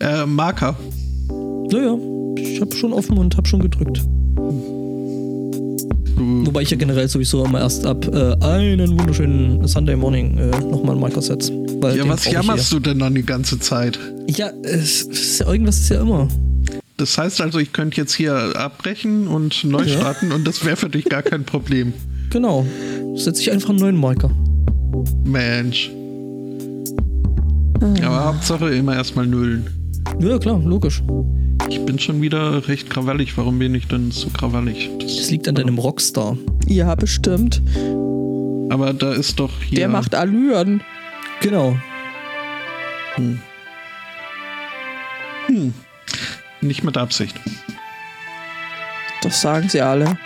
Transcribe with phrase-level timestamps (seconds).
[0.00, 0.76] Äh, Marker.
[1.70, 1.96] Naja,
[2.36, 4.00] ich habe schon offen und habe schon gedrückt.
[6.16, 10.92] Wobei ich ja generell sowieso immer erst ab äh, einen wunderschönen Sunday Morning äh, nochmal
[10.92, 11.52] einen Marker setze.
[11.94, 13.98] Ja, was jammerst du denn dann die ganze Zeit?
[14.28, 16.28] Ja, es ist ja, irgendwas ist ja immer.
[16.96, 19.98] Das heißt also, ich könnte jetzt hier abbrechen und neu ja.
[19.98, 21.92] starten und das wäre für dich gar kein Problem.
[22.30, 22.66] Genau.
[23.14, 24.30] Setze ich einfach einen neuen Marker.
[25.24, 25.90] Mensch.
[27.80, 28.06] Ah.
[28.06, 29.77] Aber Hauptsache immer erstmal nullen.
[30.20, 31.02] Ja, klar, logisch.
[31.68, 33.36] Ich bin schon wieder recht krawallig.
[33.36, 34.90] Warum bin ich denn so krawallig?
[35.00, 36.36] Das, das liegt an deinem Rockstar.
[36.66, 37.62] Ja, bestimmt.
[38.70, 39.78] Aber da ist doch hier.
[39.78, 40.82] Der macht Allüren.
[41.40, 41.76] Genau.
[43.14, 43.38] Hm.
[45.46, 45.74] Hm.
[46.60, 47.36] Nicht mit Absicht.
[49.22, 50.18] Das sagen sie alle.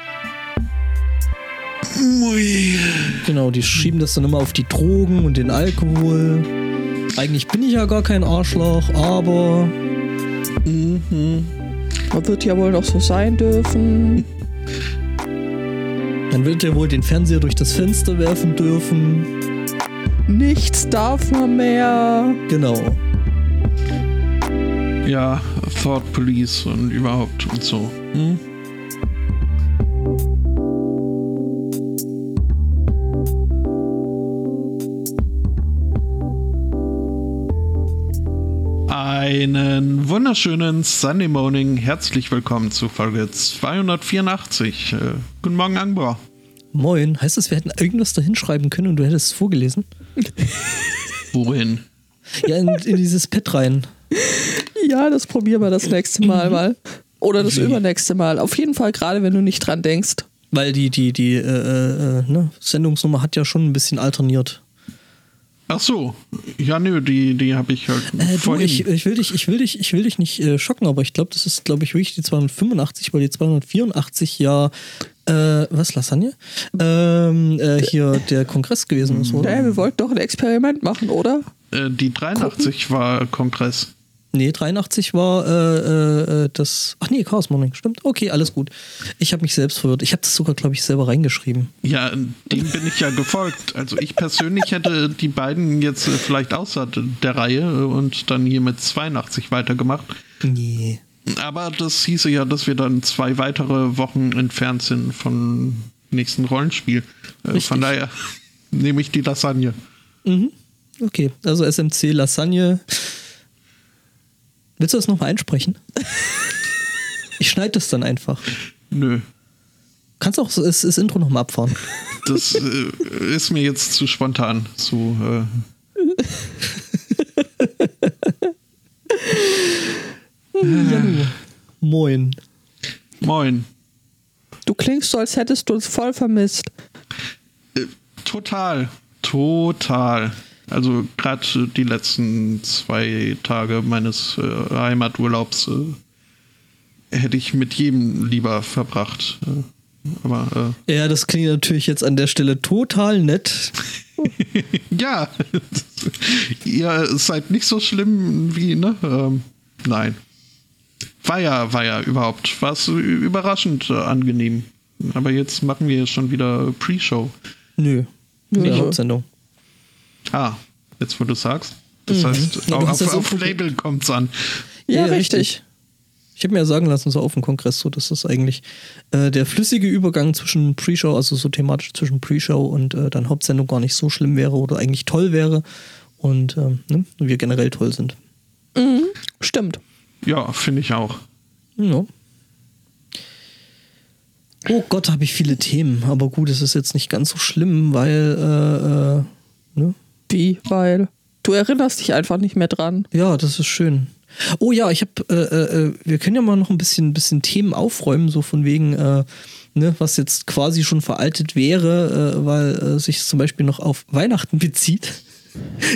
[2.00, 2.78] Ui.
[3.26, 6.71] Genau, die schieben das dann immer auf die Drogen und den Alkohol.
[7.16, 9.68] Eigentlich bin ich ja gar kein Arschloch, aber.
[10.64, 11.44] Mhm.
[12.12, 14.24] Man wird ja wohl noch so sein dürfen.
[16.30, 19.26] Dann wird er wohl den Fernseher durch das Fenster werfen dürfen.
[20.28, 22.34] Nichts darf man mehr.
[22.48, 22.78] Genau.
[25.06, 25.40] Ja,
[25.82, 27.90] Thought Police und überhaupt und so.
[28.12, 28.38] Hm?
[39.32, 41.78] Einen wunderschönen Sunday Morning.
[41.78, 44.92] Herzlich willkommen zu Folge 284.
[44.92, 44.96] Äh,
[45.40, 46.20] guten Morgen, Angbor.
[46.74, 47.18] Moin.
[47.18, 49.86] Heißt das, wir hätten irgendwas da hinschreiben können und du hättest es vorgelesen?
[51.32, 51.78] Wohin?
[52.46, 53.86] Ja, in, in dieses Pad rein.
[54.90, 56.76] Ja, das probieren wir das nächste Mal mal.
[57.18, 57.62] Oder das Wie?
[57.62, 58.38] übernächste Mal.
[58.38, 60.16] Auf jeden Fall, gerade wenn du nicht dran denkst.
[60.50, 62.50] Weil die, die, die äh, äh, ne?
[62.60, 64.61] Sendungsnummer hat ja schon ein bisschen alterniert.
[65.74, 66.14] Ach so,
[66.58, 68.02] ja nö, die, die habe ich halt.
[68.18, 70.86] Äh, du, ich, ich, will dich, ich will dich, ich will dich nicht äh, schocken,
[70.86, 74.70] aber ich glaube, das ist, glaube ich, wirklich die 285, weil die 284 ja
[75.24, 75.32] äh,
[75.70, 76.34] was, Lasagne?
[76.78, 79.50] Ähm, äh, hier der Kongress gewesen ist, oder?
[79.50, 81.40] Ja, wir wollten doch ein Experiment machen, oder?
[81.70, 82.96] Äh, die 83 Gucken.
[82.96, 83.94] war Kongress.
[84.34, 86.96] Nee, 83 war äh, äh, das.
[87.00, 88.02] Ach nee, Chaos Morning, stimmt.
[88.02, 88.70] Okay, alles gut.
[89.18, 90.02] Ich habe mich selbst verwirrt.
[90.02, 91.68] Ich habe das sogar, glaube ich, selber reingeschrieben.
[91.82, 93.76] Ja, dem bin ich ja gefolgt.
[93.76, 96.88] Also ich persönlich hätte die beiden jetzt äh, vielleicht außer
[97.22, 100.06] der Reihe und dann hier mit 82 weitergemacht.
[100.42, 101.00] Nee.
[101.40, 105.76] Aber das hieße ja, dass wir dann zwei weitere Wochen entfernt sind vom
[106.10, 107.02] nächsten Rollenspiel.
[107.44, 108.08] Äh, von daher
[108.70, 109.74] nehme ich die Lasagne.
[110.24, 110.50] Mhm.
[111.00, 112.80] Okay, also SMC Lasagne.
[114.82, 115.78] Willst du das nochmal einsprechen?
[117.38, 118.40] ich schneide das dann einfach.
[118.90, 119.20] Nö.
[120.18, 121.72] Kannst auch das, das Intro nochmal abfahren.
[122.26, 122.90] Das äh,
[123.32, 124.66] ist mir jetzt zu spontan.
[124.74, 125.44] Zu, äh
[130.62, 131.26] Janu.
[131.78, 132.34] Moin.
[133.20, 133.64] Moin.
[134.64, 136.64] Du klingst so, als hättest du uns voll vermisst.
[137.76, 137.86] Äh,
[138.24, 138.88] total.
[139.22, 140.32] Total.
[140.70, 148.62] Also gerade die letzten zwei Tage meines äh, Heimaturlaubs äh, hätte ich mit jedem lieber
[148.62, 149.38] verbracht.
[149.46, 149.62] Äh,
[150.24, 153.72] aber, äh, ja, das klingt natürlich jetzt an der Stelle total nett.
[154.90, 155.28] ja,
[156.64, 158.96] ihr seid nicht so schlimm wie, ne?
[159.02, 159.42] Ähm,
[159.86, 160.16] nein.
[161.24, 164.64] War ja, war ja überhaupt, war es überraschend äh, angenehm.
[165.14, 167.30] Aber jetzt machen wir schon wieder Pre-Show.
[167.76, 168.04] Nö.
[168.50, 169.24] Nee, Hauptsendung.
[170.30, 170.54] Ah,
[171.00, 171.74] jetzt wo du sagst.
[172.06, 172.26] Das mhm.
[172.26, 174.28] heißt, ja, auf, auf, auf Label kommt es an.
[174.86, 175.38] Ja, ja richtig.
[175.40, 175.62] richtig.
[176.34, 178.62] Ich habe mir ja sagen lassen, so auf dem Kongress, so dass das eigentlich
[179.12, 183.68] äh, der flüssige Übergang zwischen Pre-Show, also so thematisch zwischen Pre-Show und äh, dann Hauptsendung
[183.68, 185.62] gar nicht so schlimm wäre oder eigentlich toll wäre
[186.18, 188.16] und ähm, ne, wir generell toll sind.
[188.76, 189.04] Mhm.
[189.40, 189.78] Stimmt.
[190.24, 191.18] Ja, finde ich auch.
[191.76, 192.04] Ja.
[194.68, 197.92] Oh Gott, habe ich viele Themen, aber gut, es ist jetzt nicht ganz so schlimm,
[197.92, 199.94] weil äh, äh ne?
[200.32, 200.58] Wie?
[200.68, 201.08] Weil
[201.42, 203.06] du erinnerst dich einfach nicht mehr dran.
[203.12, 204.08] Ja, das ist schön.
[204.58, 207.42] Oh ja, ich habe, äh, äh, äh, wir können ja mal noch ein bisschen, bisschen
[207.42, 209.24] Themen aufräumen, so von wegen, äh,
[209.74, 214.04] ne, was jetzt quasi schon veraltet wäre, äh, weil äh, sich zum Beispiel noch auf
[214.08, 215.12] Weihnachten bezieht.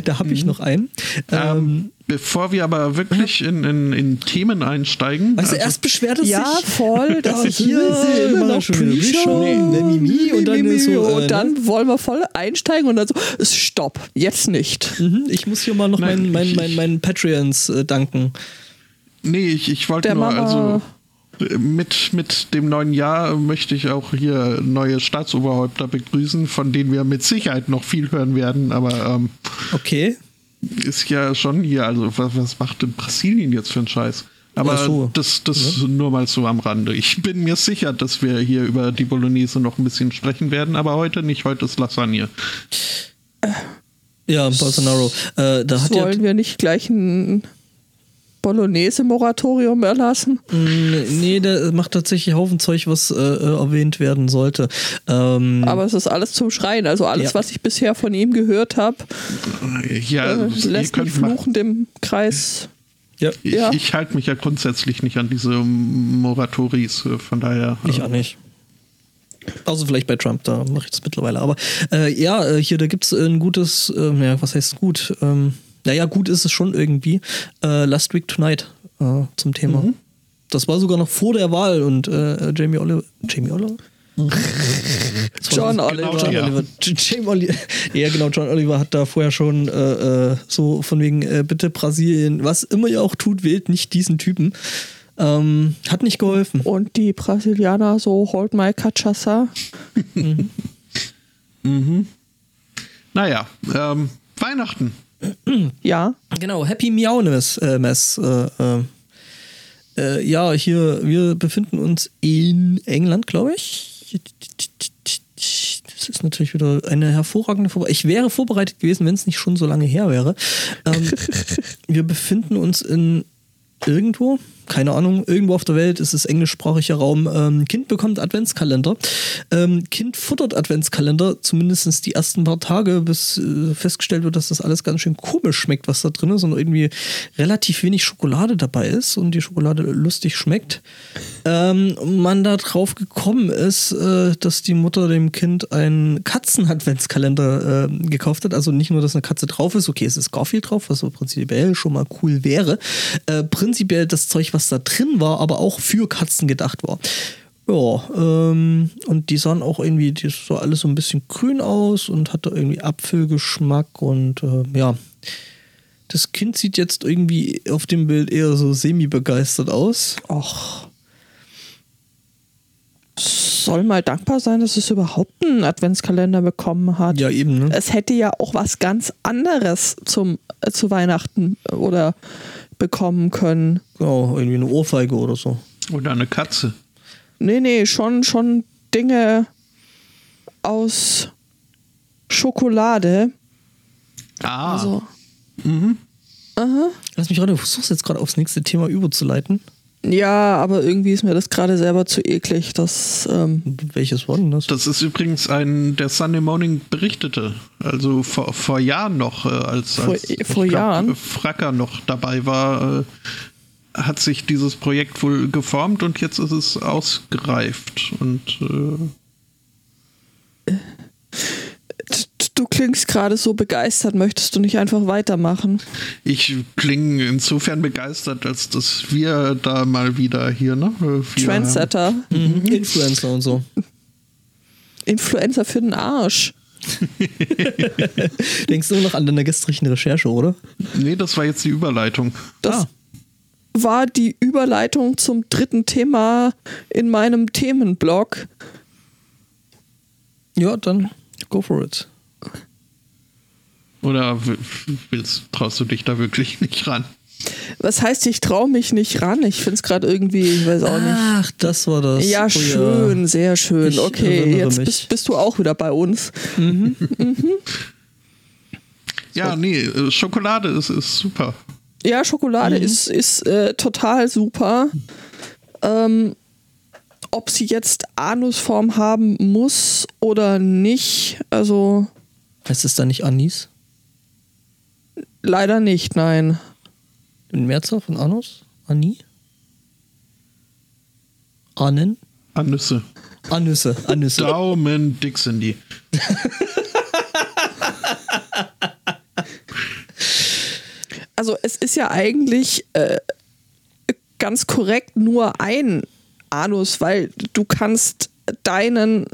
[0.04, 0.48] da habe ich mhm.
[0.48, 0.90] noch einen.
[1.32, 5.36] Ähm, ähm, bevor wir aber wirklich in, in, in Themen einsteigen.
[5.36, 6.66] Weißt du, also, erst beschwert es ja, sich.
[6.66, 11.66] voll, dass ich hier immer noch Pre-Show nee, und dann ist so, und dann ne?
[11.66, 15.00] wollen wir voll einsteigen und dann so, stopp, jetzt nicht.
[15.00, 18.32] Mhm, ich muss hier mal noch meinen mein, mein, mein Patreons äh, danken.
[19.22, 20.82] Nee, ich, ich wollte nur, Mama also
[21.58, 27.04] mit, mit dem neuen Jahr möchte ich auch hier neue Staatsoberhäupter begrüßen, von denen wir
[27.04, 29.30] mit Sicherheit noch viel hören werden, aber ähm,
[29.72, 30.16] Okay.
[30.84, 34.24] Ist ja schon hier, also was, was macht denn Brasilien jetzt für einen Scheiß?
[34.54, 35.10] Aber so.
[35.12, 36.94] das, das nur mal so am Rande.
[36.94, 40.76] Ich bin mir sicher, dass wir hier über die Bolognese noch ein bisschen sprechen werden,
[40.76, 41.44] aber heute nicht.
[41.44, 42.30] Heute ist Lasagne.
[44.26, 45.12] Ja, Bolsonaro.
[45.36, 47.42] Äh, da hat ja, Wollen wir nicht gleich ein
[48.46, 50.38] Bolognese-Moratorium erlassen?
[50.52, 54.68] Nee, der macht tatsächlich Haufen Zeug, was äh, äh, erwähnt werden sollte.
[55.08, 56.86] Ähm, Aber es ist alles zum Schreien.
[56.86, 57.34] Also alles, Ja.
[57.34, 58.98] was ich bisher von ihm gehört habe,
[60.08, 62.68] Ja, äh, ihr lässt mich fluchend im Kreis.
[63.18, 63.70] ja, Ich, Ja.
[63.72, 67.78] ich halte mich ja grundsätzlich nicht an diese Moratoris, äh, von daher.
[67.88, 68.36] ich auch nicht.
[69.64, 71.40] Außer vielleicht bei Trump, da mache ich das mittlerweile.
[71.40, 71.56] Aber
[71.92, 75.14] äh, ja, äh, hier, da gibt es ein gutes, äh, ja, was heißt gut?
[75.20, 75.54] Ähm,
[75.86, 77.20] naja, gut ist es schon irgendwie.
[77.62, 79.84] Äh, Last Week Tonight äh, zum Thema.
[80.50, 83.02] Das war sogar noch vor der Wahl und äh, Jamie Oliver.
[83.28, 83.76] Jamie Oliver?
[85.50, 86.16] John Oliver.
[86.18, 86.42] John ja.
[86.44, 86.62] Oliver.
[86.82, 87.54] J- Jamie Oliver.
[87.92, 91.70] Ja, genau, John Oliver hat da vorher schon äh, äh, so von wegen, äh, bitte
[91.70, 94.52] Brasilien, was immer ihr auch tut, wählt nicht diesen Typen.
[95.18, 96.60] Ähm, hat nicht geholfen.
[96.60, 99.48] Und die Brasilianer so, hold my cachaça.
[103.12, 104.92] Naja, ähm, Weihnachten.
[105.82, 106.14] Ja.
[106.38, 108.18] Genau, Happy Miaunes äh, Mess.
[108.18, 108.84] Äh, äh,
[109.96, 114.20] äh, ja, hier, wir befinden uns in England, glaube ich.
[115.96, 117.92] Das ist natürlich wieder eine hervorragende Vorbereitung.
[117.92, 120.34] Ich wäre vorbereitet gewesen, wenn es nicht schon so lange her wäre.
[120.84, 121.10] Ähm,
[121.88, 123.24] wir befinden uns in
[123.86, 127.28] irgendwo, keine Ahnung, irgendwo auf der Welt ist es englischsprachiger Raum.
[127.32, 128.96] Ähm, kind bekommt Adventskalender.
[129.50, 134.60] Ähm, kind futtert Adventskalender, zumindest die ersten paar Tage, bis äh, festgestellt wird, dass das
[134.60, 136.90] alles ganz schön komisch schmeckt, was da drin ist und irgendwie
[137.38, 140.82] relativ wenig Schokolade dabei ist und die Schokolade lustig schmeckt.
[141.44, 148.08] Ähm, man da drauf gekommen ist, äh, dass die Mutter dem Kind einen Katzen-Adventskalender äh,
[148.08, 148.54] gekauft hat.
[148.54, 151.10] Also nicht nur, dass eine Katze drauf ist, okay, es ist Garfield drauf, was so
[151.10, 152.78] prinzipiell schon mal cool wäre.
[153.26, 156.98] Äh, prinzipiell das Zeug, was da drin war, aber auch für Katzen gedacht war.
[157.68, 162.08] Ja, ähm, und die sahen auch irgendwie, die sah alles so ein bisschen grün aus
[162.08, 164.96] und hatte irgendwie Apfelgeschmack und äh, ja.
[166.08, 170.16] Das Kind sieht jetzt irgendwie auf dem Bild eher so semi-begeistert aus.
[170.30, 170.86] Och.
[173.18, 177.18] Soll mal dankbar sein, dass es überhaupt einen Adventskalender bekommen hat.
[177.18, 177.70] Ja, eben, ne?
[177.72, 182.14] Es hätte ja auch was ganz anderes zum, äh, zu Weihnachten oder
[182.78, 183.80] bekommen können.
[183.98, 185.58] Genau, irgendwie eine Ohrfeige oder so.
[185.92, 186.74] Oder eine Katze.
[187.38, 188.64] Nee, nee, schon, schon
[188.94, 189.46] Dinge
[190.62, 191.28] aus
[192.28, 193.30] Schokolade.
[194.42, 195.02] Ah, Also,
[197.16, 199.60] Lass mich gerade, du versuchst jetzt gerade aufs nächste Thema überzuleiten.
[200.12, 202.72] Ja, aber irgendwie ist mir das gerade selber zu eklig.
[202.74, 203.62] Das, ähm,
[203.92, 204.66] Welches war denn das?
[204.66, 207.54] das ist übrigens ein, der Sunday Morning berichtete.
[207.82, 211.14] Also vor, vor Jahren noch, äh, als, Vor- als vor Jahren?
[211.16, 213.04] Fracker noch dabei war, äh,
[213.94, 218.12] hat sich dieses Projekt wohl geformt und jetzt ist es ausgereift.
[218.20, 218.40] Und
[220.66, 220.76] äh, t-
[222.56, 224.14] du klingst gerade so begeistert.
[224.14, 225.80] Möchtest du nicht einfach weitermachen?
[226.24, 230.92] ich klinge insofern begeistert, als dass wir da mal wieder hier, ne?
[230.98, 232.64] Wir Trendsetter, Mhm.
[232.66, 233.62] Influencer und so.
[235.04, 236.52] Influencer für den Arsch.
[238.68, 240.54] Denkst du noch an deine gestrigen Recherche, oder?
[240.94, 242.32] Nee, das war jetzt die Überleitung.
[242.62, 242.88] Das Ah.
[243.74, 246.52] war die Überleitung zum dritten Thema
[246.90, 248.46] in meinem Themenblog.
[250.56, 251.10] Ja, dann
[251.50, 252.08] go for it.
[254.06, 254.38] Oder
[255.10, 257.04] willst, traust du dich da wirklich nicht ran?
[257.78, 259.42] Was heißt, ich traue mich nicht ran?
[259.42, 261.14] Ich finde es gerade irgendwie, ich weiß auch nicht.
[261.14, 262.28] Ach, das war das.
[262.28, 263.88] Ja, Oh schön, sehr schön.
[263.88, 266.32] Ich okay, jetzt bist, bist du auch wieder bei uns.
[269.34, 271.52] Ja, nee, äh, Schokolade ist, ist super.
[272.04, 274.88] Ja, Schokolade ist, ist äh, total super.
[275.82, 276.36] Ähm,
[277.32, 282.06] ob sie jetzt Anusform haben muss oder nicht, also
[282.68, 283.68] Heißt es da nicht Anis?
[285.48, 286.58] Leider nicht, nein.
[287.52, 288.64] In Mehrzahl von Anus?
[288.86, 289.18] Ani?
[291.74, 292.16] Anen?
[292.54, 293.02] Anüsse.
[293.50, 294.42] Anüsse, Anüsse.
[294.42, 295.76] Daumen dick sind die.
[301.36, 303.18] Also es ist ja eigentlich äh,
[304.38, 306.02] ganz korrekt nur ein
[306.48, 308.30] Anus, weil du kannst
[308.62, 309.26] deinen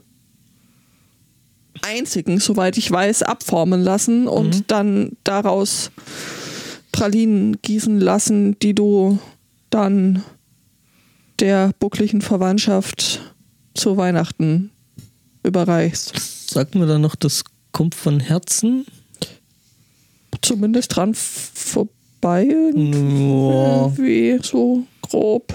[1.83, 5.91] einzigen, soweit ich weiß, abformen lassen und dann daraus
[6.93, 9.19] Pralinen gießen lassen, die du
[9.71, 10.23] dann
[11.41, 13.21] der buckligen Verwandtschaft
[13.75, 14.71] zu Weihnachten
[15.43, 16.51] überreichst.
[16.51, 18.85] Sagt mir dann noch, das kommt von Herzen?
[20.43, 22.45] zumindest dran vorbei.
[22.45, 23.85] Ja.
[23.85, 25.55] Irgendwie so grob.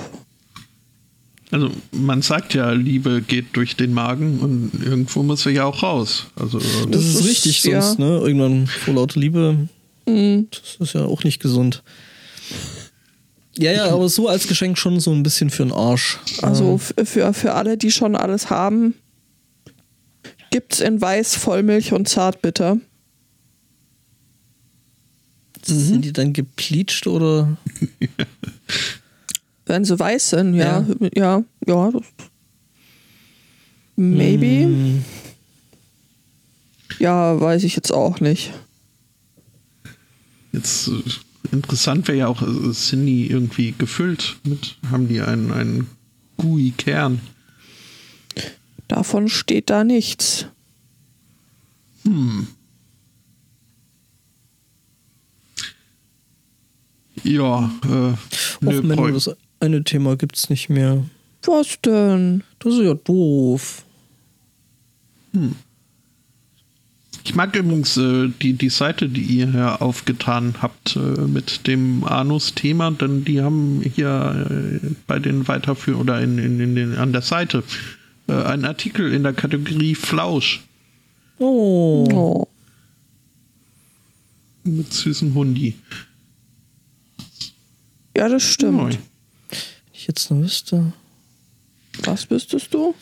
[1.49, 5.81] Also man sagt ja, Liebe geht durch den Magen und irgendwo muss sie ja auch
[5.81, 6.27] raus.
[6.35, 7.81] Also Das Das ist ist- richtig, ja.
[7.81, 8.17] sonst, ne?
[8.19, 9.69] Irgendwann vor lauter Liebe,
[10.05, 10.47] Mhm.
[10.51, 11.83] das ist ja auch nicht gesund.
[13.57, 16.19] Ja, ja, aber so als Geschenk schon so ein bisschen für den Arsch.
[16.41, 18.93] Also f- für, für alle, die schon alles haben,
[20.51, 22.77] gibt's in Weiß, Vollmilch und Zartbitter.
[25.65, 27.57] Sind die dann gepleacht oder?
[29.67, 30.85] Wenn sie weiß sind, ja.
[30.99, 31.09] Ja.
[31.13, 31.91] Ja, ja.
[33.95, 34.63] Maybe.
[34.65, 35.05] Hm,
[36.99, 38.53] Ja, weiß ich jetzt auch nicht.
[40.53, 41.03] jetzt äh,
[41.51, 45.87] interessant wäre ja auch, äh, sind die irgendwie gefüllt mit, haben die einen, einen
[46.37, 47.19] GUI-Kern?
[48.87, 50.45] Davon steht da nichts.
[57.23, 58.13] Ja, äh,
[58.65, 59.19] Och, nö,
[59.59, 61.03] eine Thema gibt's nicht mehr.
[61.45, 62.43] Was denn?
[62.59, 63.83] Das ist ja doof.
[67.23, 72.03] Ich mag übrigens äh, die, die Seite, die ihr hier aufgetan habt äh, mit dem
[72.03, 77.11] Anus-Thema, denn die haben hier äh, bei den Weiterführungen oder in, in, in den, an
[77.11, 77.63] der Seite
[78.27, 80.63] äh, einen Artikel in der Kategorie Flausch
[81.39, 82.07] Oh.
[82.11, 82.47] Oh.
[84.63, 85.75] mit süßen Hundi.
[88.15, 88.77] Ja, das stimmt.
[88.77, 88.91] Neu.
[90.07, 90.93] Ich jetzt nur wüsste.
[92.05, 92.95] Was wüsstest du?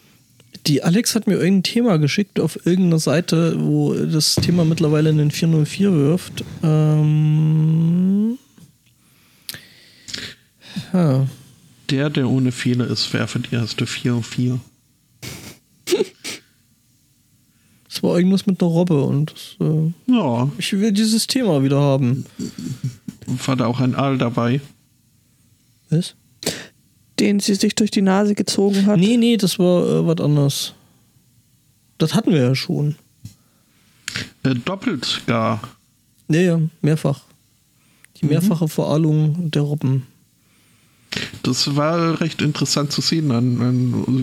[0.65, 5.19] Die Alex hat mir irgendein Thema geschickt auf irgendeiner Seite, wo das Thema mittlerweile in
[5.19, 6.43] den 404 wirft.
[6.63, 8.39] Ähm.
[10.93, 11.27] Ja.
[11.91, 14.59] Der, der ohne Fehler ist, werfe die erste 4 auf 4.
[17.87, 21.79] Es war irgendwas mit einer Robbe und das, äh, Ja, ich will dieses Thema wieder
[21.79, 22.25] haben.
[23.45, 24.59] war da auch ein Aal dabei.
[25.91, 26.15] Was?
[27.19, 28.99] Den sie sich durch die Nase gezogen hat.
[28.99, 30.73] Nee, nee, das war äh, was anderes.
[31.97, 32.95] Das hatten wir ja schon.
[34.43, 35.61] Äh, doppelt gar.
[36.27, 37.21] Nee, ja, mehrfach.
[38.17, 40.07] Die mehrfache Veralung der Robben.
[41.43, 43.29] Das war recht interessant zu sehen.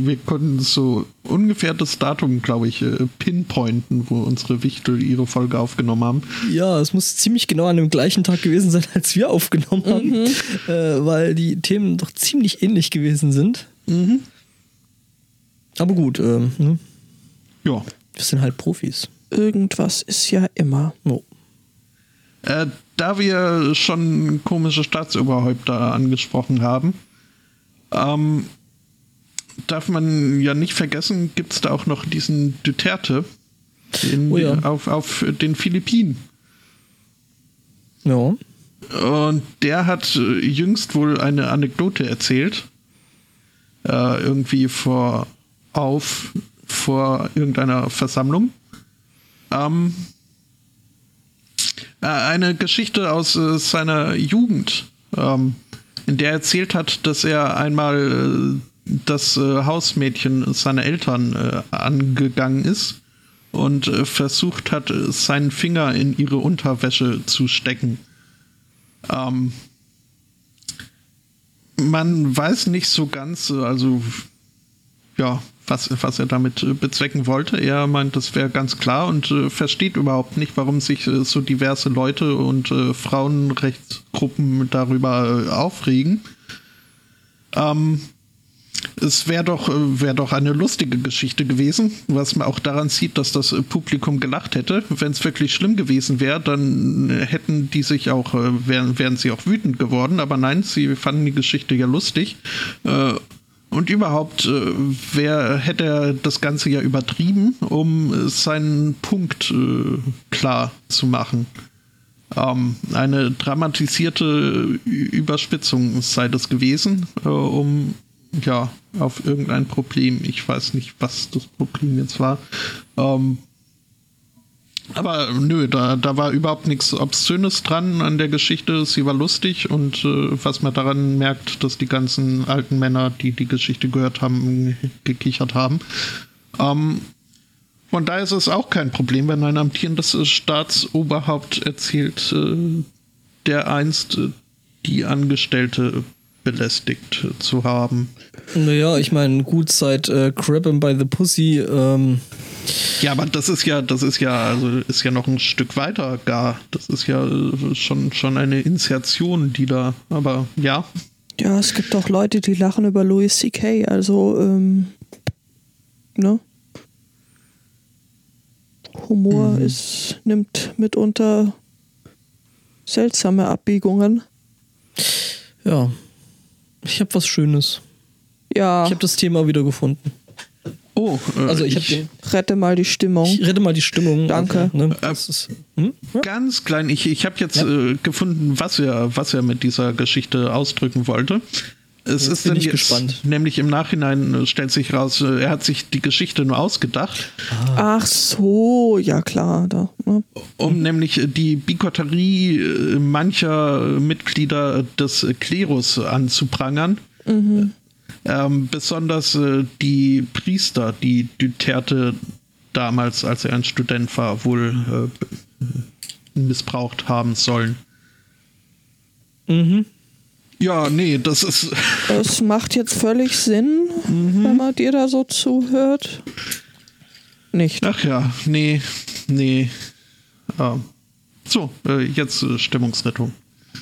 [0.06, 5.58] Wir konnten so ungefähr das Datum, glaube ich, äh, pinpointen, wo unsere Wichtel ihre Folge
[5.58, 6.22] aufgenommen haben.
[6.50, 10.14] Ja, es muss ziemlich genau an dem gleichen Tag gewesen sein, als wir aufgenommen haben,
[10.68, 13.66] äh, weil die Themen doch ziemlich ähnlich gewesen sind.
[15.78, 16.78] Aber gut, ähm, ne?
[17.64, 17.84] Ja.
[18.14, 19.08] wir sind halt Profis.
[19.30, 20.94] Irgendwas ist ja immer.
[21.04, 21.22] Oh.
[22.42, 26.94] Äh, da wir schon komische Staatsoberhäupter angesprochen haben,
[27.90, 28.46] ähm,
[29.66, 33.24] darf man ja nicht vergessen, gibt es da auch noch diesen Duterte
[34.10, 34.58] in, Oh ja.
[34.60, 36.16] auf, auf den Philippinen.
[38.04, 38.34] Ja.
[39.00, 42.64] Und der hat äh, jüngst wohl eine Anekdote erzählt.
[43.84, 45.26] Äh, irgendwie vor
[45.72, 46.32] auf
[46.72, 48.50] vor irgendeiner Versammlung.
[49.50, 50.11] Ähm, äh,
[52.02, 55.54] eine Geschichte aus äh, seiner Jugend, ähm,
[56.06, 61.62] in der er erzählt hat, dass er einmal äh, das äh, Hausmädchen seiner Eltern äh,
[61.70, 63.00] angegangen ist
[63.52, 67.98] und äh, versucht hat, äh, seinen Finger in ihre Unterwäsche zu stecken.
[69.08, 69.52] Ähm,
[71.80, 74.02] man weiß nicht so ganz, äh, also
[75.16, 77.56] ja, was, was er damit äh, bezwecken wollte.
[77.56, 81.40] Er meint, das wäre ganz klar und äh, versteht überhaupt nicht, warum sich äh, so
[81.40, 86.20] diverse Leute und äh, Frauenrechtsgruppen darüber äh, aufregen.
[87.54, 88.02] Ähm,
[89.00, 93.16] es wäre doch, äh, wär doch eine lustige Geschichte gewesen, was man auch daran sieht,
[93.16, 94.84] dass das Publikum gelacht hätte.
[94.90, 99.46] Wenn es wirklich schlimm gewesen wäre, dann hätten die sich auch, wären, wären sie auch
[99.46, 100.20] wütend geworden.
[100.20, 102.36] Aber nein, sie fanden die Geschichte ja lustig.
[103.72, 104.72] Und überhaupt äh,
[105.14, 109.98] wer, hätte das Ganze ja übertrieben, um seinen Punkt äh,
[110.30, 111.46] klar zu machen.
[112.36, 117.94] Ähm, eine dramatisierte Überspitzung sei das gewesen, äh, um
[118.44, 122.36] ja auf irgendein Problem, ich weiß nicht, was das Problem jetzt war.
[122.98, 123.38] Ähm,
[124.94, 128.84] aber nö, da, da war überhaupt nichts Obszönes dran an der Geschichte.
[128.86, 133.32] Sie war lustig und äh, was man daran merkt, dass die ganzen alten Männer, die
[133.32, 135.80] die Geschichte gehört haben, gekichert haben.
[136.58, 137.00] Ähm,
[137.90, 142.82] von daher ist es auch kein Problem, wenn ein amtierendes Staatsoberhaupt erzählt, äh,
[143.46, 144.28] der einst äh,
[144.86, 146.02] die Angestellte
[146.44, 148.08] belästigt äh, zu haben.
[148.54, 152.20] Naja, ich meine, gut, seit äh, 'em by the Pussy ähm,
[153.00, 156.18] Ja, aber das ist ja, das ist ja, also ist ja noch ein Stück weiter
[156.24, 156.60] gar.
[156.70, 160.84] Das ist ja äh, schon, schon eine Initiation, die da, aber ja.
[161.40, 164.86] Ja, es gibt auch Leute, die lachen über Louis C.K., also, ähm,
[166.16, 166.38] ne?
[169.08, 171.52] Humor ist, nimmt mitunter
[172.84, 174.22] seltsame Abbiegungen.
[175.64, 175.90] Ja.
[176.84, 177.80] Ich habe was Schönes.
[178.54, 180.12] Ja, Ich habe das Thema wieder gefunden.
[180.94, 183.26] Oh, äh, Also ich, habe rette mal die Stimmung.
[183.26, 184.28] Ich rette mal die Stimmung.
[184.28, 184.70] Danke.
[184.72, 185.92] Also, ne, das ist, hm?
[186.12, 186.20] ja.
[186.20, 186.88] ganz klein.
[186.90, 191.40] Ich, ich habe jetzt äh, gefunden, was er, was er mit dieser Geschichte ausdrücken wollte.
[192.04, 193.20] Es Jetzt ist bin dann ich jetzt, gespannt.
[193.22, 197.32] nämlich im Nachhinein äh, stellt sich raus, äh, er hat sich die Geschichte nur ausgedacht,
[197.76, 199.68] Ach so, ja klar.
[199.68, 200.24] Da, ne?
[200.56, 206.98] um nämlich äh, die Bigotterie äh, mancher äh, Mitglieder des äh, Klerus anzuprangern.
[208.24, 212.14] Ähm, besonders äh, die Priester, die Duterte
[212.72, 215.10] damals, als er ein Student war, wohl
[215.64, 217.76] äh, missbraucht haben sollen.
[219.48, 219.86] Mhm.
[220.58, 221.70] Ja, nee, das ist.
[222.08, 226.22] Das macht jetzt völlig Sinn, wenn man dir da so zuhört.
[227.52, 227.84] Nicht.
[227.84, 228.80] Ach ja, nee,
[229.26, 229.70] nee.
[230.58, 230.84] Ähm,
[231.48, 233.32] so, äh, jetzt äh, Stimmungsrettung.